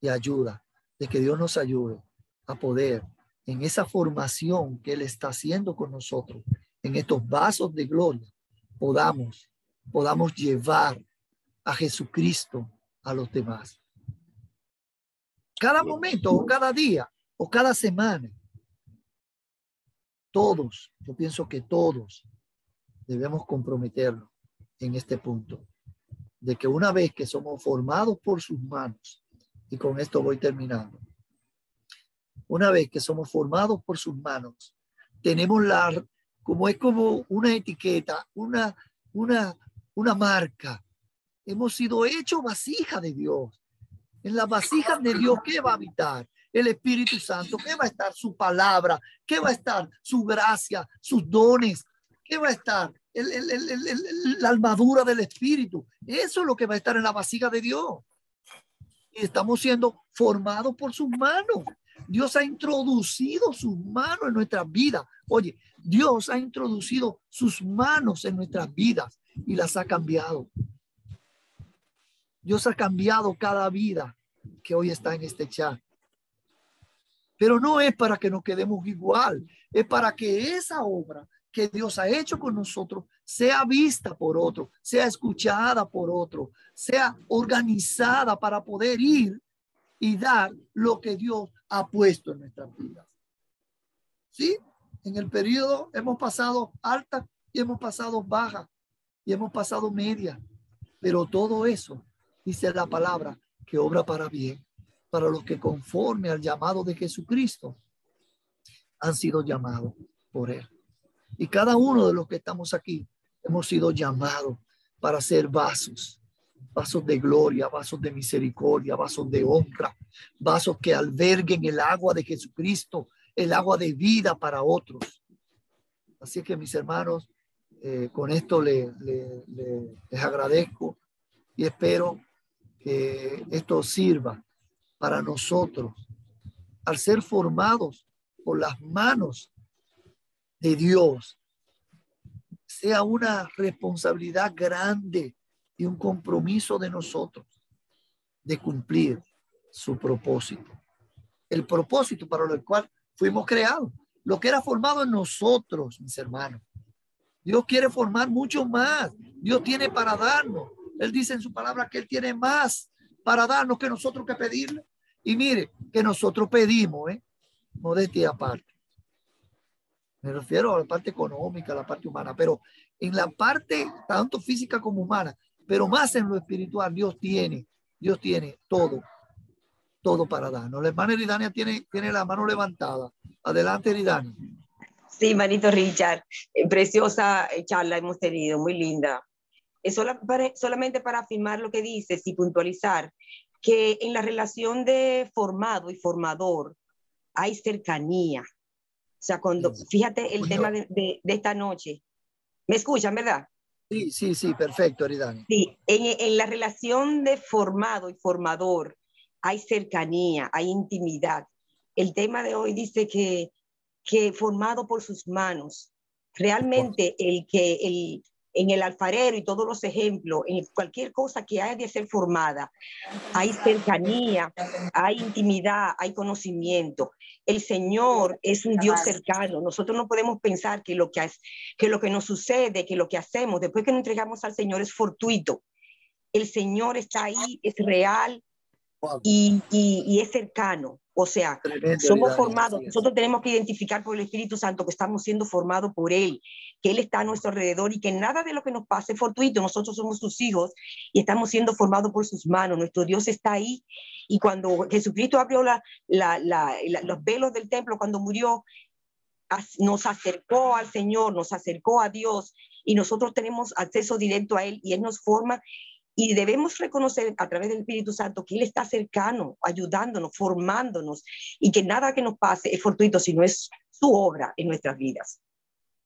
y 0.00 0.08
ayuda, 0.08 0.64
de 1.00 1.08
que 1.08 1.18
Dios 1.18 1.38
nos 1.38 1.56
ayude 1.56 2.00
a 2.46 2.54
poder 2.54 3.02
en 3.46 3.62
esa 3.62 3.86
formación 3.86 4.78
que 4.82 4.92
Él 4.92 5.02
está 5.02 5.28
haciendo 5.28 5.74
con 5.74 5.90
nosotros, 5.90 6.44
en 6.82 6.94
estos 6.94 7.26
vasos 7.26 7.74
de 7.74 7.86
gloria, 7.86 8.28
podamos, 8.78 9.50
podamos 9.90 10.34
llevar 10.34 11.02
a 11.64 11.74
Jesucristo 11.74 12.70
a 13.02 13.14
los 13.14 13.32
demás. 13.32 13.80
Cada 15.58 15.82
momento 15.82 16.32
o 16.32 16.44
cada 16.44 16.70
día 16.72 17.10
o 17.38 17.48
cada 17.48 17.72
semana 17.72 18.30
todos, 20.30 20.92
yo 21.00 21.14
pienso 21.14 21.48
que 21.48 21.62
todos 21.62 22.24
debemos 23.06 23.46
comprometernos 23.46 24.28
en 24.78 24.94
este 24.94 25.16
punto, 25.18 25.66
de 26.38 26.56
que 26.56 26.68
una 26.68 26.92
vez 26.92 27.12
que 27.14 27.26
somos 27.26 27.62
formados 27.62 28.18
por 28.20 28.40
sus 28.40 28.60
manos, 28.60 29.24
y 29.70 29.76
con 29.76 29.98
esto 30.00 30.22
voy 30.22 30.36
terminando, 30.36 30.98
una 32.48 32.70
vez 32.70 32.90
que 32.90 33.00
somos 33.00 33.30
formados 33.30 33.82
por 33.84 33.96
sus 33.96 34.16
manos, 34.16 34.74
tenemos 35.22 35.62
la, 35.62 36.04
como 36.42 36.68
es 36.68 36.76
como 36.78 37.24
una 37.28 37.54
etiqueta, 37.54 38.26
una, 38.34 38.74
una, 39.12 39.56
una 39.94 40.14
marca. 40.14 40.82
Hemos 41.46 41.74
sido 41.76 42.04
hechos 42.04 42.42
vasija 42.42 43.00
de 43.00 43.12
Dios. 43.12 43.60
En 44.22 44.34
las 44.34 44.48
vasijas 44.48 45.02
de 45.02 45.14
Dios, 45.14 45.38
¿qué 45.44 45.60
va 45.60 45.72
a 45.72 45.74
habitar? 45.74 46.28
el 46.52 46.66
Espíritu 46.66 47.20
Santo, 47.20 47.56
¿qué 47.58 47.76
va 47.76 47.84
a 47.84 47.86
estar? 47.86 48.12
Su 48.12 48.34
palabra, 48.34 49.00
¿qué 49.24 49.38
va 49.38 49.50
a 49.50 49.52
estar? 49.52 49.88
Su 50.02 50.24
gracia, 50.24 50.84
sus 51.00 51.22
dones, 51.30 51.84
¿qué 52.24 52.38
va 52.38 52.48
a 52.48 52.50
estar? 52.50 52.92
El- 53.14 53.30
el- 53.30 53.50
el- 53.50 54.36
la 54.40 54.48
armadura 54.48 55.04
del 55.04 55.20
Espíritu. 55.20 55.86
Eso 56.04 56.40
es 56.40 56.46
lo 56.48 56.56
que 56.56 56.66
va 56.66 56.74
a 56.74 56.76
estar 56.76 56.96
en 56.96 57.04
la 57.04 57.12
vasija 57.12 57.48
de 57.50 57.60
Dios. 57.60 58.00
Estamos 59.22 59.60
siendo 59.60 60.02
formados 60.12 60.74
por 60.76 60.92
sus 60.92 61.08
manos. 61.08 61.64
Dios 62.08 62.34
ha 62.36 62.44
introducido 62.44 63.52
sus 63.52 63.76
manos 63.78 64.28
en 64.28 64.34
nuestras 64.34 64.70
vidas. 64.70 65.04
Oye, 65.28 65.56
Dios 65.76 66.28
ha 66.30 66.38
introducido 66.38 67.20
sus 67.28 67.62
manos 67.62 68.24
en 68.24 68.36
nuestras 68.36 68.74
vidas 68.74 69.20
y 69.46 69.54
las 69.54 69.76
ha 69.76 69.84
cambiado. 69.84 70.48
Dios 72.42 72.66
ha 72.66 72.74
cambiado 72.74 73.34
cada 73.34 73.68
vida 73.68 74.16
que 74.62 74.74
hoy 74.74 74.90
está 74.90 75.14
en 75.14 75.22
este 75.22 75.48
chat. 75.48 75.78
Pero 77.36 77.60
no 77.60 77.80
es 77.80 77.94
para 77.94 78.16
que 78.16 78.30
nos 78.30 78.42
quedemos 78.42 78.86
igual, 78.86 79.46
es 79.72 79.86
para 79.86 80.14
que 80.14 80.54
esa 80.54 80.82
obra 80.82 81.28
que 81.52 81.68
Dios 81.68 81.98
ha 81.98 82.08
hecho 82.08 82.38
con 82.38 82.54
nosotros 82.54 83.04
sea 83.30 83.64
vista 83.64 84.18
por 84.18 84.36
otro, 84.36 84.72
sea 84.82 85.06
escuchada 85.06 85.88
por 85.88 86.10
otro, 86.10 86.50
sea 86.74 87.16
organizada 87.28 88.36
para 88.36 88.62
poder 88.64 89.00
ir 89.00 89.40
y 90.00 90.16
dar 90.16 90.52
lo 90.74 91.00
que 91.00 91.14
Dios 91.16 91.48
ha 91.68 91.86
puesto 91.86 92.32
en 92.32 92.40
nuestras 92.40 92.76
vidas. 92.76 93.06
¿Sí? 94.30 94.58
En 95.04 95.14
el 95.16 95.30
periodo 95.30 95.90
hemos 95.94 96.18
pasado 96.18 96.72
alta 96.82 97.24
y 97.52 97.60
hemos 97.60 97.78
pasado 97.78 98.20
baja 98.20 98.68
y 99.24 99.32
hemos 99.32 99.52
pasado 99.52 99.92
media, 99.92 100.40
pero 100.98 101.24
todo 101.24 101.66
eso 101.66 102.04
dice 102.44 102.74
la 102.74 102.86
palabra 102.86 103.38
que 103.64 103.78
obra 103.78 104.04
para 104.04 104.28
bien, 104.28 104.66
para 105.08 105.28
los 105.28 105.44
que 105.44 105.60
conforme 105.60 106.30
al 106.30 106.40
llamado 106.40 106.82
de 106.82 106.96
Jesucristo 106.96 107.76
han 108.98 109.14
sido 109.14 109.44
llamados 109.44 109.94
por 110.32 110.50
Él. 110.50 110.68
Y 111.38 111.46
cada 111.46 111.76
uno 111.76 112.08
de 112.08 112.12
los 112.12 112.26
que 112.26 112.36
estamos 112.36 112.74
aquí 112.74 113.06
hemos 113.42 113.66
sido 113.66 113.90
llamados 113.90 114.58
para 115.00 115.20
ser 115.20 115.48
vasos, 115.48 116.20
vasos 116.72 117.04
de 117.04 117.18
gloria, 117.18 117.68
vasos 117.68 118.00
de 118.00 118.10
misericordia, 118.10 118.96
vasos 118.96 119.30
de 119.30 119.42
honra, 119.44 119.96
vasos 120.38 120.78
que 120.78 120.94
alberguen 120.94 121.64
el 121.64 121.80
agua 121.80 122.14
de 122.14 122.22
Jesucristo, 122.22 123.08
el 123.34 123.52
agua 123.52 123.76
de 123.76 123.92
vida 123.92 124.34
para 124.34 124.62
otros. 124.62 125.22
Así 126.20 126.42
que 126.42 126.56
mis 126.56 126.74
hermanos, 126.74 127.28
eh, 127.82 128.10
con 128.12 128.30
esto 128.30 128.60
le, 128.60 128.92
les 130.10 130.22
agradezco 130.22 130.98
y 131.56 131.64
espero 131.64 132.20
que 132.78 133.44
esto 133.50 133.82
sirva 133.82 134.42
para 134.98 135.22
nosotros 135.22 135.92
al 136.84 136.98
ser 136.98 137.22
formados 137.22 138.06
por 138.44 138.58
las 138.60 138.80
manos 138.80 139.52
de 140.58 140.76
Dios 140.76 141.39
sea 142.70 143.02
una 143.02 143.48
responsabilidad 143.56 144.52
grande 144.54 145.34
y 145.76 145.84
un 145.84 145.96
compromiso 145.96 146.78
de 146.78 146.88
nosotros 146.88 147.44
de 148.44 148.58
cumplir 148.58 149.20
su 149.72 149.98
propósito. 149.98 150.70
El 151.48 151.66
propósito 151.66 152.28
para 152.28 152.44
el 152.44 152.62
cual 152.62 152.88
fuimos 153.16 153.44
creados, 153.44 153.90
lo 154.22 154.38
que 154.38 154.48
era 154.48 154.62
formado 154.62 155.02
en 155.02 155.10
nosotros, 155.10 156.00
mis 156.00 156.16
hermanos. 156.16 156.62
Dios 157.42 157.64
quiere 157.66 157.90
formar 157.90 158.30
mucho 158.30 158.64
más. 158.64 159.10
Dios 159.18 159.64
tiene 159.64 159.90
para 159.90 160.16
darnos. 160.16 160.70
Él 161.00 161.10
dice 161.10 161.34
en 161.34 161.40
su 161.40 161.52
palabra 161.52 161.88
que 161.88 161.98
Él 161.98 162.06
tiene 162.06 162.32
más 162.34 162.88
para 163.24 163.48
darnos 163.48 163.78
que 163.78 163.88
nosotros 163.88 164.24
que 164.24 164.36
pedirle. 164.36 164.86
Y 165.24 165.36
mire, 165.36 165.72
que 165.92 166.04
nosotros 166.04 166.48
pedimos, 166.48 167.10
¿eh? 167.10 167.22
Modestia 167.72 168.30
aparte. 168.30 168.69
Me 170.22 170.32
refiero 170.32 170.74
a 170.74 170.78
la 170.80 170.84
parte 170.84 171.10
económica, 171.10 171.72
a 171.72 171.76
la 171.76 171.86
parte 171.86 172.08
humana, 172.08 172.34
pero 172.36 172.60
en 172.98 173.14
la 173.14 173.28
parte 173.28 173.86
tanto 174.06 174.40
física 174.40 174.80
como 174.80 175.02
humana, 175.02 175.34
pero 175.66 175.88
más 175.88 176.14
en 176.14 176.28
lo 176.28 176.36
espiritual, 176.36 176.92
Dios 176.92 177.18
tiene, 177.18 177.66
Dios 177.98 178.20
tiene 178.20 178.58
todo, 178.68 179.02
todo 180.02 180.26
para 180.26 180.50
darnos. 180.50 180.82
La 180.82 180.88
hermana 180.88 181.14
Eridania 181.14 181.50
tiene, 181.50 181.86
tiene 181.90 182.12
la 182.12 182.24
mano 182.24 182.44
levantada. 182.44 183.10
Adelante, 183.42 183.90
Eridania. 183.90 184.34
Sí, 185.08 185.34
manito 185.34 185.70
Richard, 185.70 186.24
eh, 186.54 186.68
preciosa 186.68 187.46
eh, 187.46 187.64
charla 187.64 187.98
hemos 187.98 188.18
tenido, 188.18 188.58
muy 188.58 188.74
linda. 188.74 189.22
Es 189.82 189.94
solamente 189.94 191.00
para 191.00 191.20
afirmar 191.20 191.60
lo 191.60 191.70
que 191.70 191.82
dices 191.82 192.22
y 192.26 192.34
puntualizar 192.34 193.12
que 193.62 193.98
en 194.00 194.12
la 194.12 194.22
relación 194.22 194.84
de 194.84 195.30
formado 195.34 195.90
y 195.90 195.96
formador 195.96 196.76
hay 197.34 197.54
cercanía, 197.54 198.42
o 199.20 199.22
sea, 199.22 199.38
cuando, 199.38 199.74
fíjate 199.74 200.34
el 200.34 200.48
tema 200.48 200.70
de, 200.70 200.86
de, 200.88 201.20
esta 201.24 201.52
noche. 201.52 202.02
¿Me 202.66 202.76
escuchan, 202.76 203.14
verdad? 203.14 203.46
Sí, 203.90 204.10
sí, 204.10 204.34
sí, 204.34 204.54
perfecto, 204.54 205.04
Aridani. 205.04 205.44
Sí, 205.46 205.76
en, 205.86 206.16
en 206.18 206.36
la 206.38 206.46
relación 206.46 207.22
de 207.22 207.36
formado 207.36 208.08
y 208.08 208.14
formador 208.14 208.96
hay 209.42 209.58
cercanía, 209.58 210.48
hay 210.54 210.70
intimidad. 210.70 211.44
El 211.94 212.14
tema 212.14 212.42
de 212.42 212.54
hoy 212.54 212.72
dice 212.72 213.06
que, 213.06 213.50
que 214.04 214.32
formado 214.32 214.86
por 214.86 215.02
sus 215.02 215.28
manos. 215.28 215.92
Realmente 216.32 217.14
el 217.18 217.46
que 217.46 217.74
el, 217.82 218.24
en 218.52 218.70
el 218.70 218.82
alfarero 218.82 219.36
y 219.36 219.44
todos 219.44 219.66
los 219.66 219.84
ejemplos, 219.84 220.42
en 220.46 220.64
cualquier 220.74 221.12
cosa 221.12 221.44
que 221.44 221.62
haya 221.62 221.76
de 221.76 221.88
ser 221.88 222.06
formada, 222.06 222.72
hay 223.32 223.52
cercanía, 223.52 224.52
hay 224.92 225.18
intimidad, 225.18 225.90
hay 225.98 226.14
conocimiento. 226.14 227.12
El 227.46 227.60
Señor 227.60 228.38
es 228.42 228.66
un 228.66 228.76
Dios 228.76 229.00
cercano. 229.02 229.60
Nosotros 229.60 229.96
no 229.96 230.06
podemos 230.06 230.40
pensar 230.40 230.82
que 230.82 230.94
lo 230.94 231.10
que, 231.10 231.24
es, 231.24 231.40
que 231.76 231.88
lo 231.88 232.00
que 232.00 232.10
nos 232.10 232.24
sucede, 232.24 232.86
que 232.86 232.96
lo 232.96 233.08
que 233.08 233.18
hacemos 233.18 233.60
después 233.60 233.84
que 233.84 233.92
nos 233.92 233.98
entregamos 234.00 234.44
al 234.44 234.54
Señor 234.54 234.80
es 234.80 234.92
fortuito. 234.92 235.62
El 236.32 236.46
Señor 236.46 236.96
está 236.96 237.24
ahí, 237.24 237.58
es 237.62 237.74
real 237.78 238.42
y, 239.22 239.62
y, 239.70 240.04
y 240.06 240.20
es 240.20 240.30
cercano. 240.30 241.00
O 241.12 241.26
sea, 241.26 241.60
somos 241.98 242.34
formados, 242.34 242.80
nosotros 242.82 243.12
tenemos 243.14 243.42
que 243.42 243.50
identificar 243.50 244.02
por 244.02 244.16
el 244.16 244.22
Espíritu 244.22 244.56
Santo 244.56 244.86
que 244.86 244.90
estamos 244.90 245.22
siendo 245.22 245.44
formados 245.44 245.92
por 245.94 246.14
Él, 246.14 246.40
que 246.80 246.92
Él 246.92 246.98
está 246.98 247.20
a 247.20 247.24
nuestro 247.24 247.50
alrededor 247.50 247.92
y 247.92 248.00
que 248.00 248.10
nada 248.12 248.42
de 248.42 248.54
lo 248.54 248.62
que 248.62 248.70
nos 248.70 248.86
pase 248.86 249.12
es 249.12 249.18
fortuito. 249.18 249.60
Nosotros 249.60 249.96
somos 249.96 250.18
sus 250.18 250.40
hijos 250.40 250.72
y 251.12 251.20
estamos 251.20 251.50
siendo 251.50 251.74
formados 251.74 252.12
por 252.12 252.24
sus 252.24 252.46
manos. 252.46 252.78
Nuestro 252.78 253.04
Dios 253.04 253.28
está 253.28 253.52
ahí. 253.52 253.84
Y 254.28 254.38
cuando 254.38 254.88
Jesucristo 254.90 255.38
abrió 255.38 255.62
la, 255.62 255.82
los 256.08 257.24
velos 257.24 257.52
del 257.52 257.68
templo, 257.68 257.98
cuando 257.98 258.18
murió, 258.18 258.64
nos 259.78 260.06
acercó 260.06 260.76
al 260.76 260.90
Señor, 260.90 261.34
nos 261.34 261.52
acercó 261.52 262.00
a 262.00 262.08
Dios 262.08 262.54
y 262.84 262.94
nosotros 262.94 263.34
tenemos 263.34 263.74
acceso 263.76 264.16
directo 264.16 264.56
a 264.56 264.64
Él 264.64 264.80
y 264.82 264.94
Él 264.94 265.02
nos 265.02 265.20
forma 265.20 265.60
y 266.22 266.34
debemos 266.34 266.76
reconocer 266.76 267.32
a 267.38 267.48
través 267.48 267.70
del 267.70 267.78
Espíritu 267.78 268.12
Santo 268.12 268.44
que 268.44 268.56
Él 268.56 268.62
está 268.62 268.84
cercano, 268.84 269.56
ayudándonos, 269.62 270.36
formándonos 270.36 271.24
y 271.58 271.72
que 271.72 271.82
nada 271.82 272.12
que 272.12 272.20
nos 272.20 272.36
pase 272.36 272.74
es 272.74 272.82
fortuito, 272.82 273.18
sino 273.18 273.42
es 273.42 273.70
su 273.90 274.12
obra 274.12 274.52
en 274.58 274.68
nuestras 274.68 274.98
vidas. 274.98 275.40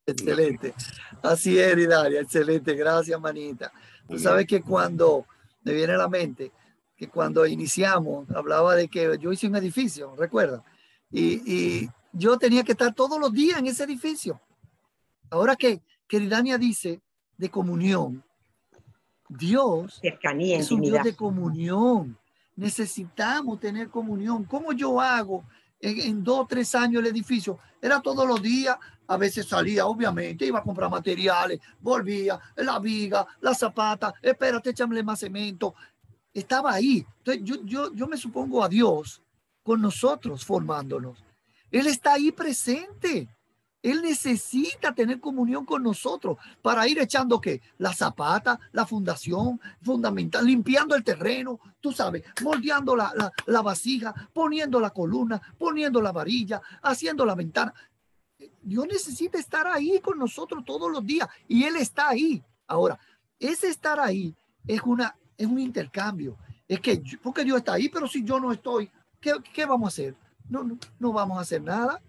Excelente. 0.06 0.72
Así 1.20 1.58
es, 1.58 1.76
Hilaria. 1.76 2.20
Excelente. 2.20 2.74
Gracias, 2.74 3.20
manita. 3.20 3.72
Tú 4.08 4.16
sabes 4.16 4.46
que 4.46 4.62
cuando 4.62 5.26
me 5.64 5.72
viene 5.72 5.94
a 5.94 5.98
la 5.98 6.08
mente 6.08 6.52
que 6.96 7.08
cuando 7.08 7.44
iniciamos 7.44 8.30
hablaba 8.30 8.76
de 8.76 8.86
que 8.86 9.18
yo 9.18 9.32
hice 9.32 9.48
un 9.48 9.56
edificio, 9.56 10.14
recuerda, 10.14 10.62
y, 11.10 11.42
y 11.44 11.90
yo 12.12 12.38
tenía 12.38 12.62
que 12.62 12.72
estar 12.72 12.94
todos 12.94 13.18
los 13.18 13.32
días 13.32 13.58
en 13.58 13.66
ese 13.66 13.82
edificio. 13.82 14.40
Ahora 15.28 15.56
que, 15.56 15.82
que 16.06 16.20
dice 16.20 17.00
de 17.36 17.50
comunión, 17.50 18.22
Dios 19.28 20.00
es 20.02 20.70
un 20.70 20.80
Dios 20.80 21.02
de 21.02 21.14
comunión. 21.14 22.18
Necesitamos 22.56 23.58
tener 23.58 23.88
comunión. 23.88 24.44
¿Cómo 24.44 24.72
yo 24.72 25.00
hago 25.00 25.44
en, 25.80 26.22
dos 26.22 26.40
o 26.40 26.46
tres 26.46 26.74
años 26.74 27.02
el 27.02 27.08
edificio? 27.08 27.58
Era 27.80 28.00
todos 28.00 28.26
los 28.26 28.40
días. 28.40 28.76
A 29.06 29.16
veces 29.16 29.46
salía, 29.46 29.86
obviamente, 29.86 30.46
iba 30.46 30.60
a 30.60 30.62
comprar 30.62 30.90
materiales, 30.90 31.60
volvía, 31.80 32.40
la 32.56 32.78
viga, 32.78 33.26
la 33.40 33.54
zapata, 33.54 34.14
espérate, 34.22 34.70
échame 34.70 35.02
más 35.02 35.20
cemento. 35.20 35.74
Estaba 36.32 36.72
ahí. 36.72 37.06
Entonces, 37.18 37.44
yo, 37.44 37.56
yo, 37.64 37.92
yo 37.92 38.06
me 38.06 38.16
supongo 38.16 38.64
a 38.64 38.68
Dios 38.68 39.20
con 39.62 39.82
nosotros 39.82 40.44
formándonos. 40.44 41.22
Él 41.70 41.86
está 41.86 42.14
ahí 42.14 42.32
presente. 42.32 43.28
Él 43.84 44.00
necesita 44.00 44.94
tener 44.94 45.20
comunión 45.20 45.66
con 45.66 45.82
nosotros 45.82 46.38
para 46.62 46.88
ir 46.88 46.98
echando 46.98 47.38
que 47.38 47.60
la 47.76 47.92
zapata, 47.92 48.58
la 48.72 48.86
fundación 48.86 49.60
fundamental, 49.82 50.46
limpiando 50.46 50.94
el 50.94 51.04
terreno, 51.04 51.60
tú 51.82 51.92
sabes, 51.92 52.24
moldeando 52.42 52.96
la, 52.96 53.12
la, 53.44 53.60
vasija, 53.60 54.14
poniendo 54.32 54.80
la 54.80 54.88
columna, 54.88 55.38
poniendo 55.58 56.00
la 56.00 56.12
varilla, 56.12 56.62
haciendo 56.80 57.26
la 57.26 57.34
ventana. 57.34 57.74
Dios 58.62 58.86
necesita 58.86 59.38
estar 59.38 59.66
ahí 59.66 60.00
con 60.00 60.18
nosotros 60.18 60.64
todos 60.64 60.90
los 60.90 61.04
días 61.04 61.28
y 61.46 61.64
Él 61.64 61.76
está 61.76 62.08
ahí. 62.08 62.42
Ahora, 62.66 62.98
ese 63.38 63.68
estar 63.68 64.00
ahí 64.00 64.34
es, 64.66 64.80
una, 64.80 65.14
es 65.36 65.46
un 65.46 65.58
intercambio. 65.58 66.38
Es 66.66 66.80
que, 66.80 67.02
porque 67.22 67.44
Dios 67.44 67.58
está 67.58 67.74
ahí, 67.74 67.90
pero 67.90 68.08
si 68.08 68.24
yo 68.24 68.40
no 68.40 68.50
estoy, 68.50 68.90
¿qué, 69.20 69.34
qué 69.52 69.66
vamos 69.66 69.88
a 69.88 69.92
hacer? 69.92 70.16
No, 70.48 70.64
no, 70.64 70.78
no 70.98 71.12
vamos 71.12 71.36
a 71.36 71.42
hacer 71.42 71.60
nada. 71.60 72.00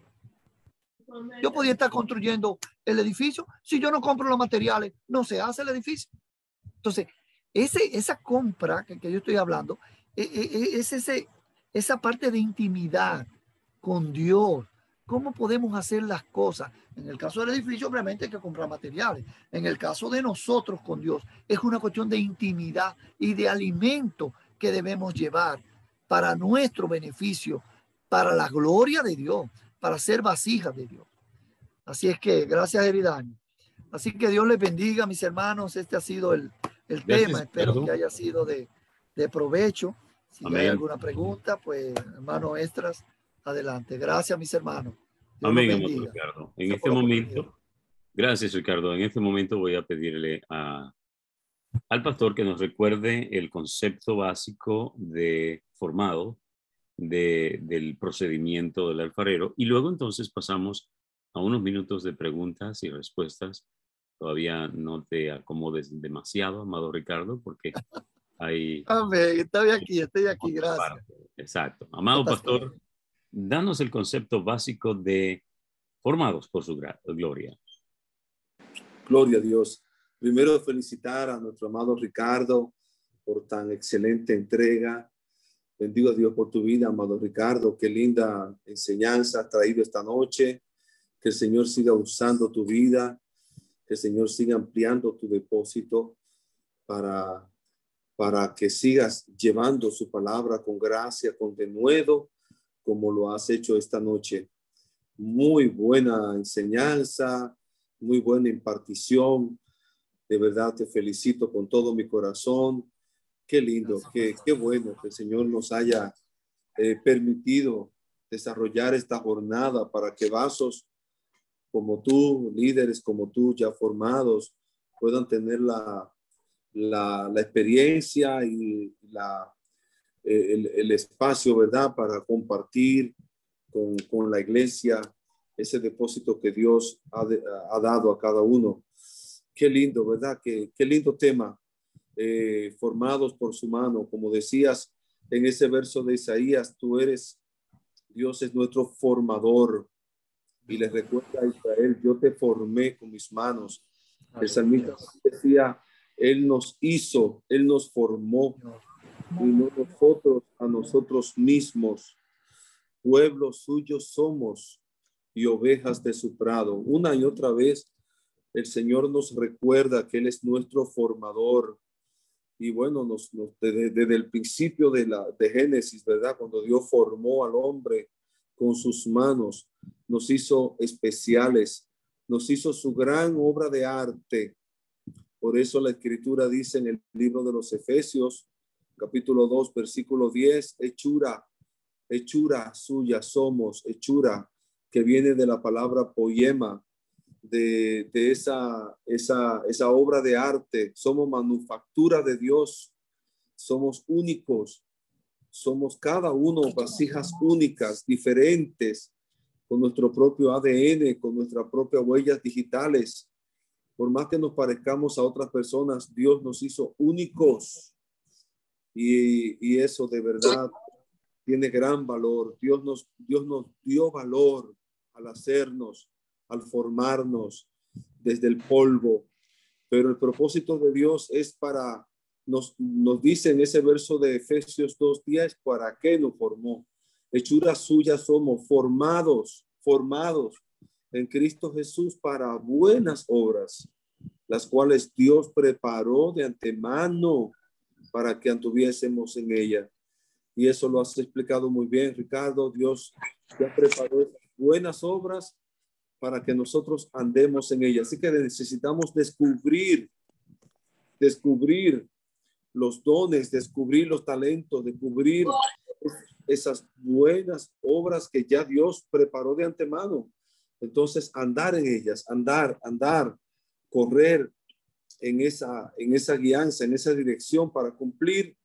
Yo 1.42 1.52
podía 1.52 1.74
estar 1.74 1.90
construyendo 1.90 2.58
el 2.84 3.00
edificio. 3.00 3.48
Si 3.62 3.80
yo 3.80 3.92
no 3.92 4.02
compro 4.02 4.28
los 4.28 4.38
materiales, 4.38 4.94
no 5.08 5.24
se 5.24 5.40
hace 5.40 5.62
el 5.62 5.70
edificio. 5.70 6.10
Entonces, 6.78 7.08
ese, 7.54 7.98
esa 7.98 8.18
compra 8.18 8.84
que, 8.84 9.00
que 9.00 9.12
yo 9.12 9.20
estoy 9.20 9.38
hablando 9.38 9.80
e, 10.16 10.24
e, 10.24 10.58
e, 10.58 10.80
es, 10.80 10.94
ese, 10.94 11.28
esa 11.74 11.98
parte 11.98 12.32
de 12.32 12.38
intimidad 12.38 13.28
con 13.82 14.14
Dios. 14.14 14.66
¿Cómo 15.06 15.34
podemos 15.34 15.78
hacer 15.78 16.04
las 16.04 16.24
cosas? 16.24 16.72
En 16.96 17.08
el 17.10 17.18
caso 17.18 17.42
del 17.42 17.50
edificio, 17.50 17.88
obviamente 17.88 18.26
hay 18.26 18.32
que 18.32 18.40
comprar 18.40 18.68
materiales. 18.68 19.24
En 19.52 19.66
el 19.66 19.78
caso 19.78 20.10
de 20.10 20.22
nosotros 20.22 20.82
con 20.82 21.00
Dios, 21.00 21.22
es 21.48 21.60
una 21.60 21.80
cuestión 21.80 22.10
de 22.10 22.18
intimidad 22.18 22.96
y 23.20 23.34
de 23.34 23.48
alimento 23.48 24.34
que 24.58 24.72
debemos 24.72 25.14
llevar 25.14 25.60
para 26.08 26.36
nuestro 26.36 26.88
beneficio, 26.88 27.62
para 28.10 28.34
la 28.34 28.48
gloria 28.48 29.04
de 29.04 29.16
Dios 29.16 29.46
para 29.86 30.00
ser 30.00 30.24
vasijas 30.24 30.76
de 30.76 30.88
Dios. 30.88 31.06
Así 31.86 32.10
es 32.10 32.20
que, 32.20 32.46
gracias, 32.46 32.84
Eridani. 32.84 33.38
Así 33.92 34.18
que 34.18 34.30
Dios 34.30 34.48
les 34.48 34.58
bendiga, 34.58 35.06
mis 35.06 35.22
hermanos. 35.22 35.76
Este 35.76 35.96
ha 35.96 36.02
sido 36.02 36.34
el, 36.34 36.52
el 36.88 37.04
Gracias, 37.04 37.28
tema. 37.28 37.44
Espero 37.44 37.86
que 37.86 37.92
haya 37.92 38.10
sido 38.10 38.46
de, 38.46 38.68
de 39.16 39.30
provecho. 39.30 39.96
Si 40.32 40.44
hay 40.56 40.66
alguna 40.66 40.98
pregunta, 40.98 41.62
pues, 41.62 41.94
hermano 42.16 42.58
Estras, 42.58 43.06
adelante. 43.44 44.00
Gracias, 44.00 44.40
mis 44.40 44.52
hermanos. 44.56 44.96
Dios 45.40 45.52
Amén, 45.52 45.68
bendiga. 45.68 46.12
Ricardo. 46.12 46.52
En 46.58 46.72
este 46.72 46.90
momento, 46.90 47.56
gracias 48.12 48.54
Ricardo. 48.54 48.96
En 48.96 49.02
este 49.02 49.20
momento 49.20 49.60
voy 49.60 49.76
a 49.76 49.84
pedirle 49.84 50.42
a, 50.50 50.92
al 51.90 52.02
pastor 52.02 52.34
que 52.34 52.44
nos 52.44 52.60
recuerde 52.60 53.30
el 53.38 53.52
concepto 53.52 54.16
básico 54.16 54.96
de 54.98 55.62
formado 55.76 56.40
de, 56.98 57.60
del 57.62 57.98
procedimiento 57.98 58.90
del 58.90 59.02
alfarero 59.02 59.54
y 59.58 59.66
luego 59.66 59.90
entonces 59.90 60.30
pasamos 60.32 60.90
a 61.34 61.42
unos 61.42 61.62
minutos 61.62 62.04
de 62.04 62.14
preguntas 62.14 62.82
y 62.84 62.90
respuestas. 62.90 63.66
Todavía 64.18 64.70
no 64.70 65.04
te 65.04 65.32
acomodes 65.32 66.02
demasiado, 66.02 66.62
amado 66.62 66.92
Ricardo, 66.92 67.42
porque 67.44 67.74
hay... 68.40 68.84
Amén. 68.88 69.40
Estoy 69.42 69.70
aquí, 69.70 70.00
estoy 70.00 70.28
aquí. 70.28 70.54
Gracias. 70.54 70.78
parte. 70.78 71.14
Exacto. 71.36 71.90
Amado 71.92 72.24
pastor, 72.24 72.78
danos 73.30 73.82
el 73.82 73.92
concepto 73.92 74.44
básico 74.44 74.94
de 74.94 75.44
formados 76.02 76.48
por 76.48 76.64
su 76.64 76.78
gloria. 76.78 77.58
Gloria 79.10 79.40
a 79.40 79.42
Dios. 79.42 79.84
Primero 80.20 80.60
felicitar 80.62 81.30
a 81.30 81.40
nuestro 81.40 81.68
amado 81.68 81.96
Ricardo 81.96 82.74
por 83.24 83.46
tan 83.48 83.72
excelente 83.72 84.34
entrega. 84.34 85.12
Bendigo 85.78 86.10
a 86.10 86.14
Dios 86.14 86.34
por 86.34 86.50
tu 86.50 86.64
vida, 86.64 86.88
amado 86.88 87.20
Ricardo. 87.20 87.78
Qué 87.78 87.90
linda 87.90 88.58
enseñanza 88.66 89.42
has 89.42 89.50
traído 89.50 89.82
esta 89.82 90.02
noche. 90.02 90.64
Que 91.20 91.30
el 91.30 91.36
Señor 91.36 91.68
siga 91.68 91.92
usando 91.92 92.50
tu 92.50 92.64
vida. 92.64 93.20
Que 93.86 93.96
el 93.96 93.98
Señor 93.98 94.30
siga 94.30 94.56
ampliando 94.56 95.14
tu 95.16 95.28
depósito 95.28 96.16
para, 96.86 97.46
para 98.16 98.56
que 98.56 98.70
sigas 98.70 99.26
llevando 99.38 99.92
su 99.92 100.10
palabra 100.10 100.64
con 100.64 100.80
gracia, 100.80 101.36
con 101.38 101.54
denuedo, 101.54 102.30
como 102.82 103.12
lo 103.12 103.34
has 103.34 103.50
hecho 103.50 103.76
esta 103.76 104.00
noche. 104.00 104.48
Muy 105.18 105.68
buena 105.68 106.36
enseñanza, 106.36 107.54
muy 108.00 108.22
buena 108.22 108.48
impartición. 108.48 109.60
De 110.30 110.38
verdad 110.38 110.74
te 110.74 110.86
felicito 110.86 111.52
con 111.52 111.68
todo 111.68 111.94
mi 111.94 112.08
corazón. 112.08 112.90
Qué 113.48 113.62
lindo, 113.62 114.02
qué, 114.14 114.36
qué 114.44 114.54
bueno 114.54 114.96
que 115.00 115.08
el 115.08 115.14
Señor 115.14 115.46
nos 115.46 115.72
haya 115.72 116.14
eh, 116.78 116.96
permitido 117.04 117.92
desarrollar 118.30 118.94
esta 118.94 119.20
jornada 119.20 119.90
para 119.90 120.14
que 120.16 120.30
vasos 120.30 120.88
como 121.72 122.02
tú, 122.02 122.52
líderes 122.56 123.02
como 123.02 123.30
tú, 123.30 123.54
ya 123.56 123.72
formados, 123.72 124.56
puedan 125.00 125.28
tener 125.28 125.60
la, 125.60 126.12
la, 126.74 127.30
la 127.34 127.42
experiencia 127.42 128.44
y 128.46 128.96
la, 129.12 129.54
eh, 130.24 130.54
el, 130.54 130.66
el 130.68 130.92
espacio, 130.92 131.56
¿verdad?, 131.58 131.94
para 131.94 132.22
compartir 132.22 133.14
con, 133.72 133.96
con 134.10 134.32
la 134.32 134.40
iglesia 134.40 135.02
ese 135.58 135.80
depósito 135.80 136.40
que 136.40 136.52
Dios 136.52 137.00
ha, 137.12 137.26
de- 137.26 137.44
ha 137.72 137.80
dado 137.80 138.12
a 138.12 138.18
cada 138.18 138.42
uno. 138.42 138.84
Qué 139.54 139.70
lindo, 139.70 140.06
¿verdad? 140.06 140.40
Qué, 140.44 140.72
qué 140.76 140.86
lindo 140.86 141.16
tema. 141.16 141.58
Eh, 142.16 142.76
formados 142.80 143.34
por 143.34 143.54
su 143.54 143.68
mano, 143.68 144.08
como 144.10 144.32
decías 144.32 144.92
en 145.30 145.46
ese 145.46 145.68
verso 145.68 146.04
de 146.04 146.14
Isaías, 146.14 146.76
tú 146.78 147.00
eres, 147.00 147.40
Dios 148.10 148.42
es 148.42 148.54
nuestro 148.54 148.86
formador. 148.86 149.88
Y 150.68 150.78
les 150.78 150.92
recuerda 150.92 151.42
a 151.42 151.46
Israel, 151.46 152.00
yo 152.04 152.18
te 152.18 152.32
formé 152.32 152.98
con 152.98 153.12
mis 153.12 153.32
manos. 153.32 153.84
El 154.42 154.50
salmista 154.50 154.96
decía, 155.24 155.82
Él 156.18 156.48
nos 156.48 156.78
hizo, 156.82 157.44
Él 157.50 157.66
nos 157.66 157.92
formó 157.92 158.56
y 159.40 159.44
no 159.44 159.70
nosotros 159.76 160.44
a 160.60 160.68
nosotros 160.68 161.38
mismos. 161.38 162.18
Pueblo 163.02 163.52
suyo 163.54 164.00
somos 164.00 164.82
y 165.34 165.46
ovejas 165.46 166.02
de 166.04 166.14
su 166.14 166.36
prado. 166.36 166.74
Una 166.74 167.14
y 167.14 167.24
otra 167.24 167.52
vez 167.52 167.92
el 168.54 168.66
Señor 168.66 169.10
nos 169.10 169.36
recuerda 169.36 170.08
que 170.08 170.18
Él 170.18 170.28
es 170.28 170.44
nuestro 170.44 170.86
formador. 170.86 171.78
Y 172.58 172.72
bueno, 172.72 173.04
nos, 173.04 173.30
desde 173.60 174.16
el 174.16 174.30
principio 174.30 174.90
de, 174.90 175.08
la, 175.08 175.26
de 175.38 175.50
Génesis, 175.50 176.06
¿verdad? 176.06 176.38
Cuando 176.38 176.62
Dios 176.62 176.90
formó 176.90 177.46
al 177.46 177.52
hombre 177.56 178.10
con 178.56 178.76
sus 178.76 179.06
manos, 179.08 179.68
nos 180.08 180.30
hizo 180.30 180.76
especiales, 180.80 181.88
nos 182.28 182.50
hizo 182.50 182.72
su 182.72 182.94
gran 182.94 183.36
obra 183.38 183.70
de 183.70 183.86
arte. 183.86 184.56
Por 185.40 185.58
eso 185.58 185.82
la 185.82 185.92
escritura 185.92 186.48
dice 186.48 186.78
en 186.78 186.88
el 186.88 187.02
libro 187.14 187.44
de 187.44 187.52
los 187.52 187.74
Efesios, 187.74 188.48
capítulo 188.98 189.48
2, 189.48 189.74
versículo 189.74 190.30
10, 190.30 190.76
hechura, 190.80 191.46
hechura 192.08 192.74
suya 192.74 193.22
somos, 193.22 193.82
hechura 193.86 194.50
que 194.90 195.04
viene 195.04 195.34
de 195.34 195.46
la 195.46 195.62
palabra 195.62 196.14
poema, 196.14 196.82
de, 197.50 198.10
de 198.14 198.32
esa, 198.32 198.96
esa, 199.06 199.62
esa 199.68 199.92
obra 199.92 200.22
de 200.22 200.36
arte. 200.36 200.92
Somos 200.96 201.30
manufactura 201.30 202.22
de 202.22 202.38
Dios, 202.38 202.94
somos 203.56 204.04
únicos, 204.08 204.84
somos 205.50 205.98
cada 205.98 206.32
uno 206.32 206.62
vasijas 206.74 207.32
únicas, 207.42 208.06
diferentes, 208.06 209.12
con 209.68 209.80
nuestro 209.80 210.12
propio 210.12 210.52
ADN, 210.52 211.20
con 211.20 211.36
nuestras 211.36 211.68
propias 211.72 212.04
huellas 212.06 212.42
digitales. 212.42 213.30
Por 213.96 214.10
más 214.10 214.28
que 214.28 214.38
nos 214.38 214.54
parezcamos 214.54 215.18
a 215.18 215.24
otras 215.24 215.50
personas, 215.50 216.14
Dios 216.14 216.44
nos 216.44 216.62
hizo 216.62 216.94
únicos. 216.98 217.96
Y, 218.94 219.58
y 219.66 219.80
eso 219.80 220.08
de 220.08 220.22
verdad 220.22 220.70
tiene 221.46 221.70
gran 221.70 222.06
valor. 222.06 222.58
Dios 222.62 222.84
nos, 222.84 223.08
Dios 223.18 223.46
nos 223.46 223.68
dio 223.84 224.12
valor 224.12 224.76
al 225.14 225.28
hacernos, 225.28 226.10
al 226.48 226.62
formarnos 226.64 227.68
desde 228.22 228.48
el 228.48 228.58
polvo. 228.58 229.26
Pero 229.90 230.10
el 230.10 230.18
propósito 230.18 230.78
de 230.78 230.92
Dios 230.92 231.30
es 231.32 231.54
para, 231.54 232.08
nos, 232.46 232.76
nos 232.78 233.22
dice 233.22 233.52
en 233.52 233.62
ese 233.62 233.82
verso 233.82 234.18
de 234.18 234.36
Efesios 234.38 234.98
2.10, 234.98 235.58
¿para 235.64 235.98
qué 236.00 236.18
nos 236.20 236.36
formó? 236.38 236.86
Hechura 237.32 237.76
suya 237.76 238.18
somos, 238.18 238.68
formados, 238.68 239.66
formados 239.82 240.56
en 241.12 241.28
Cristo 241.28 241.74
Jesús 241.74 242.18
para 242.18 242.56
buenas 242.58 243.26
obras, 243.28 243.88
las 244.48 244.68
cuales 244.68 245.14
Dios 245.16 245.52
preparó 245.54 246.34
de 246.34 246.44
antemano 246.44 247.52
para 248.12 248.40
que 248.40 248.50
anduviésemos 248.50 249.38
en 249.38 249.52
ella. 249.52 249.90
Y 250.56 250.68
eso 250.68 250.88
lo 250.88 251.02
has 251.02 251.18
explicado 251.18 251.70
muy 251.70 251.86
bien, 251.86 252.16
Ricardo. 252.16 252.72
Dios 252.72 253.14
ya 253.60 253.74
preparó 253.76 254.32
buenas 254.58 255.04
obras 255.04 255.56
para 256.20 256.44
que 256.44 256.54
nosotros 256.54 257.10
andemos 257.14 257.72
en 257.72 257.84
ellas. 257.84 258.08
Así 258.08 258.20
que 258.20 258.32
necesitamos 258.32 259.14
descubrir, 259.14 260.10
descubrir 261.20 262.08
los 262.74 263.04
dones, 263.04 263.52
descubrir 263.52 264.08
los 264.08 264.26
talentos, 264.26 264.84
descubrir 264.84 265.48
esas 266.48 266.86
buenas 266.96 267.72
obras 267.82 268.30
que 268.30 268.44
ya 268.44 268.64
Dios 268.64 269.06
preparó 269.10 269.56
de 269.56 269.66
antemano. 269.66 270.30
Entonces, 270.82 271.32
andar 271.34 271.76
en 271.76 271.88
ellas, 271.88 272.26
andar, 272.30 272.78
andar, 272.84 273.36
correr 273.90 274.52
en 275.22 275.42
esa, 275.42 275.94
en 275.98 276.14
esa 276.14 276.36
guianza, 276.36 276.84
en 276.84 276.94
esa 276.94 277.14
dirección 277.14 277.72
para 277.72 277.92
cumplir 277.92 278.56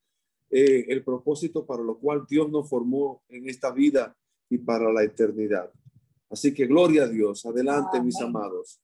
eh, 0.51 0.87
el 0.89 1.05
propósito 1.05 1.65
para 1.65 1.83
lo 1.83 1.99
cual 1.99 2.27
Dios 2.29 2.51
nos 2.51 2.69
formó 2.69 3.23
en 3.29 3.49
esta 3.49 3.71
vida 3.71 4.17
y 4.49 4.59
para 4.59 4.93
la 4.93 5.05
eternidad. 5.05 5.71
Así 6.31 6.55
que 6.55 6.67
gloria 6.67 7.05
a 7.05 7.09
Dios. 7.09 7.45
Adelante, 7.45 8.01
mis 8.01 8.21
amados. 8.21 8.81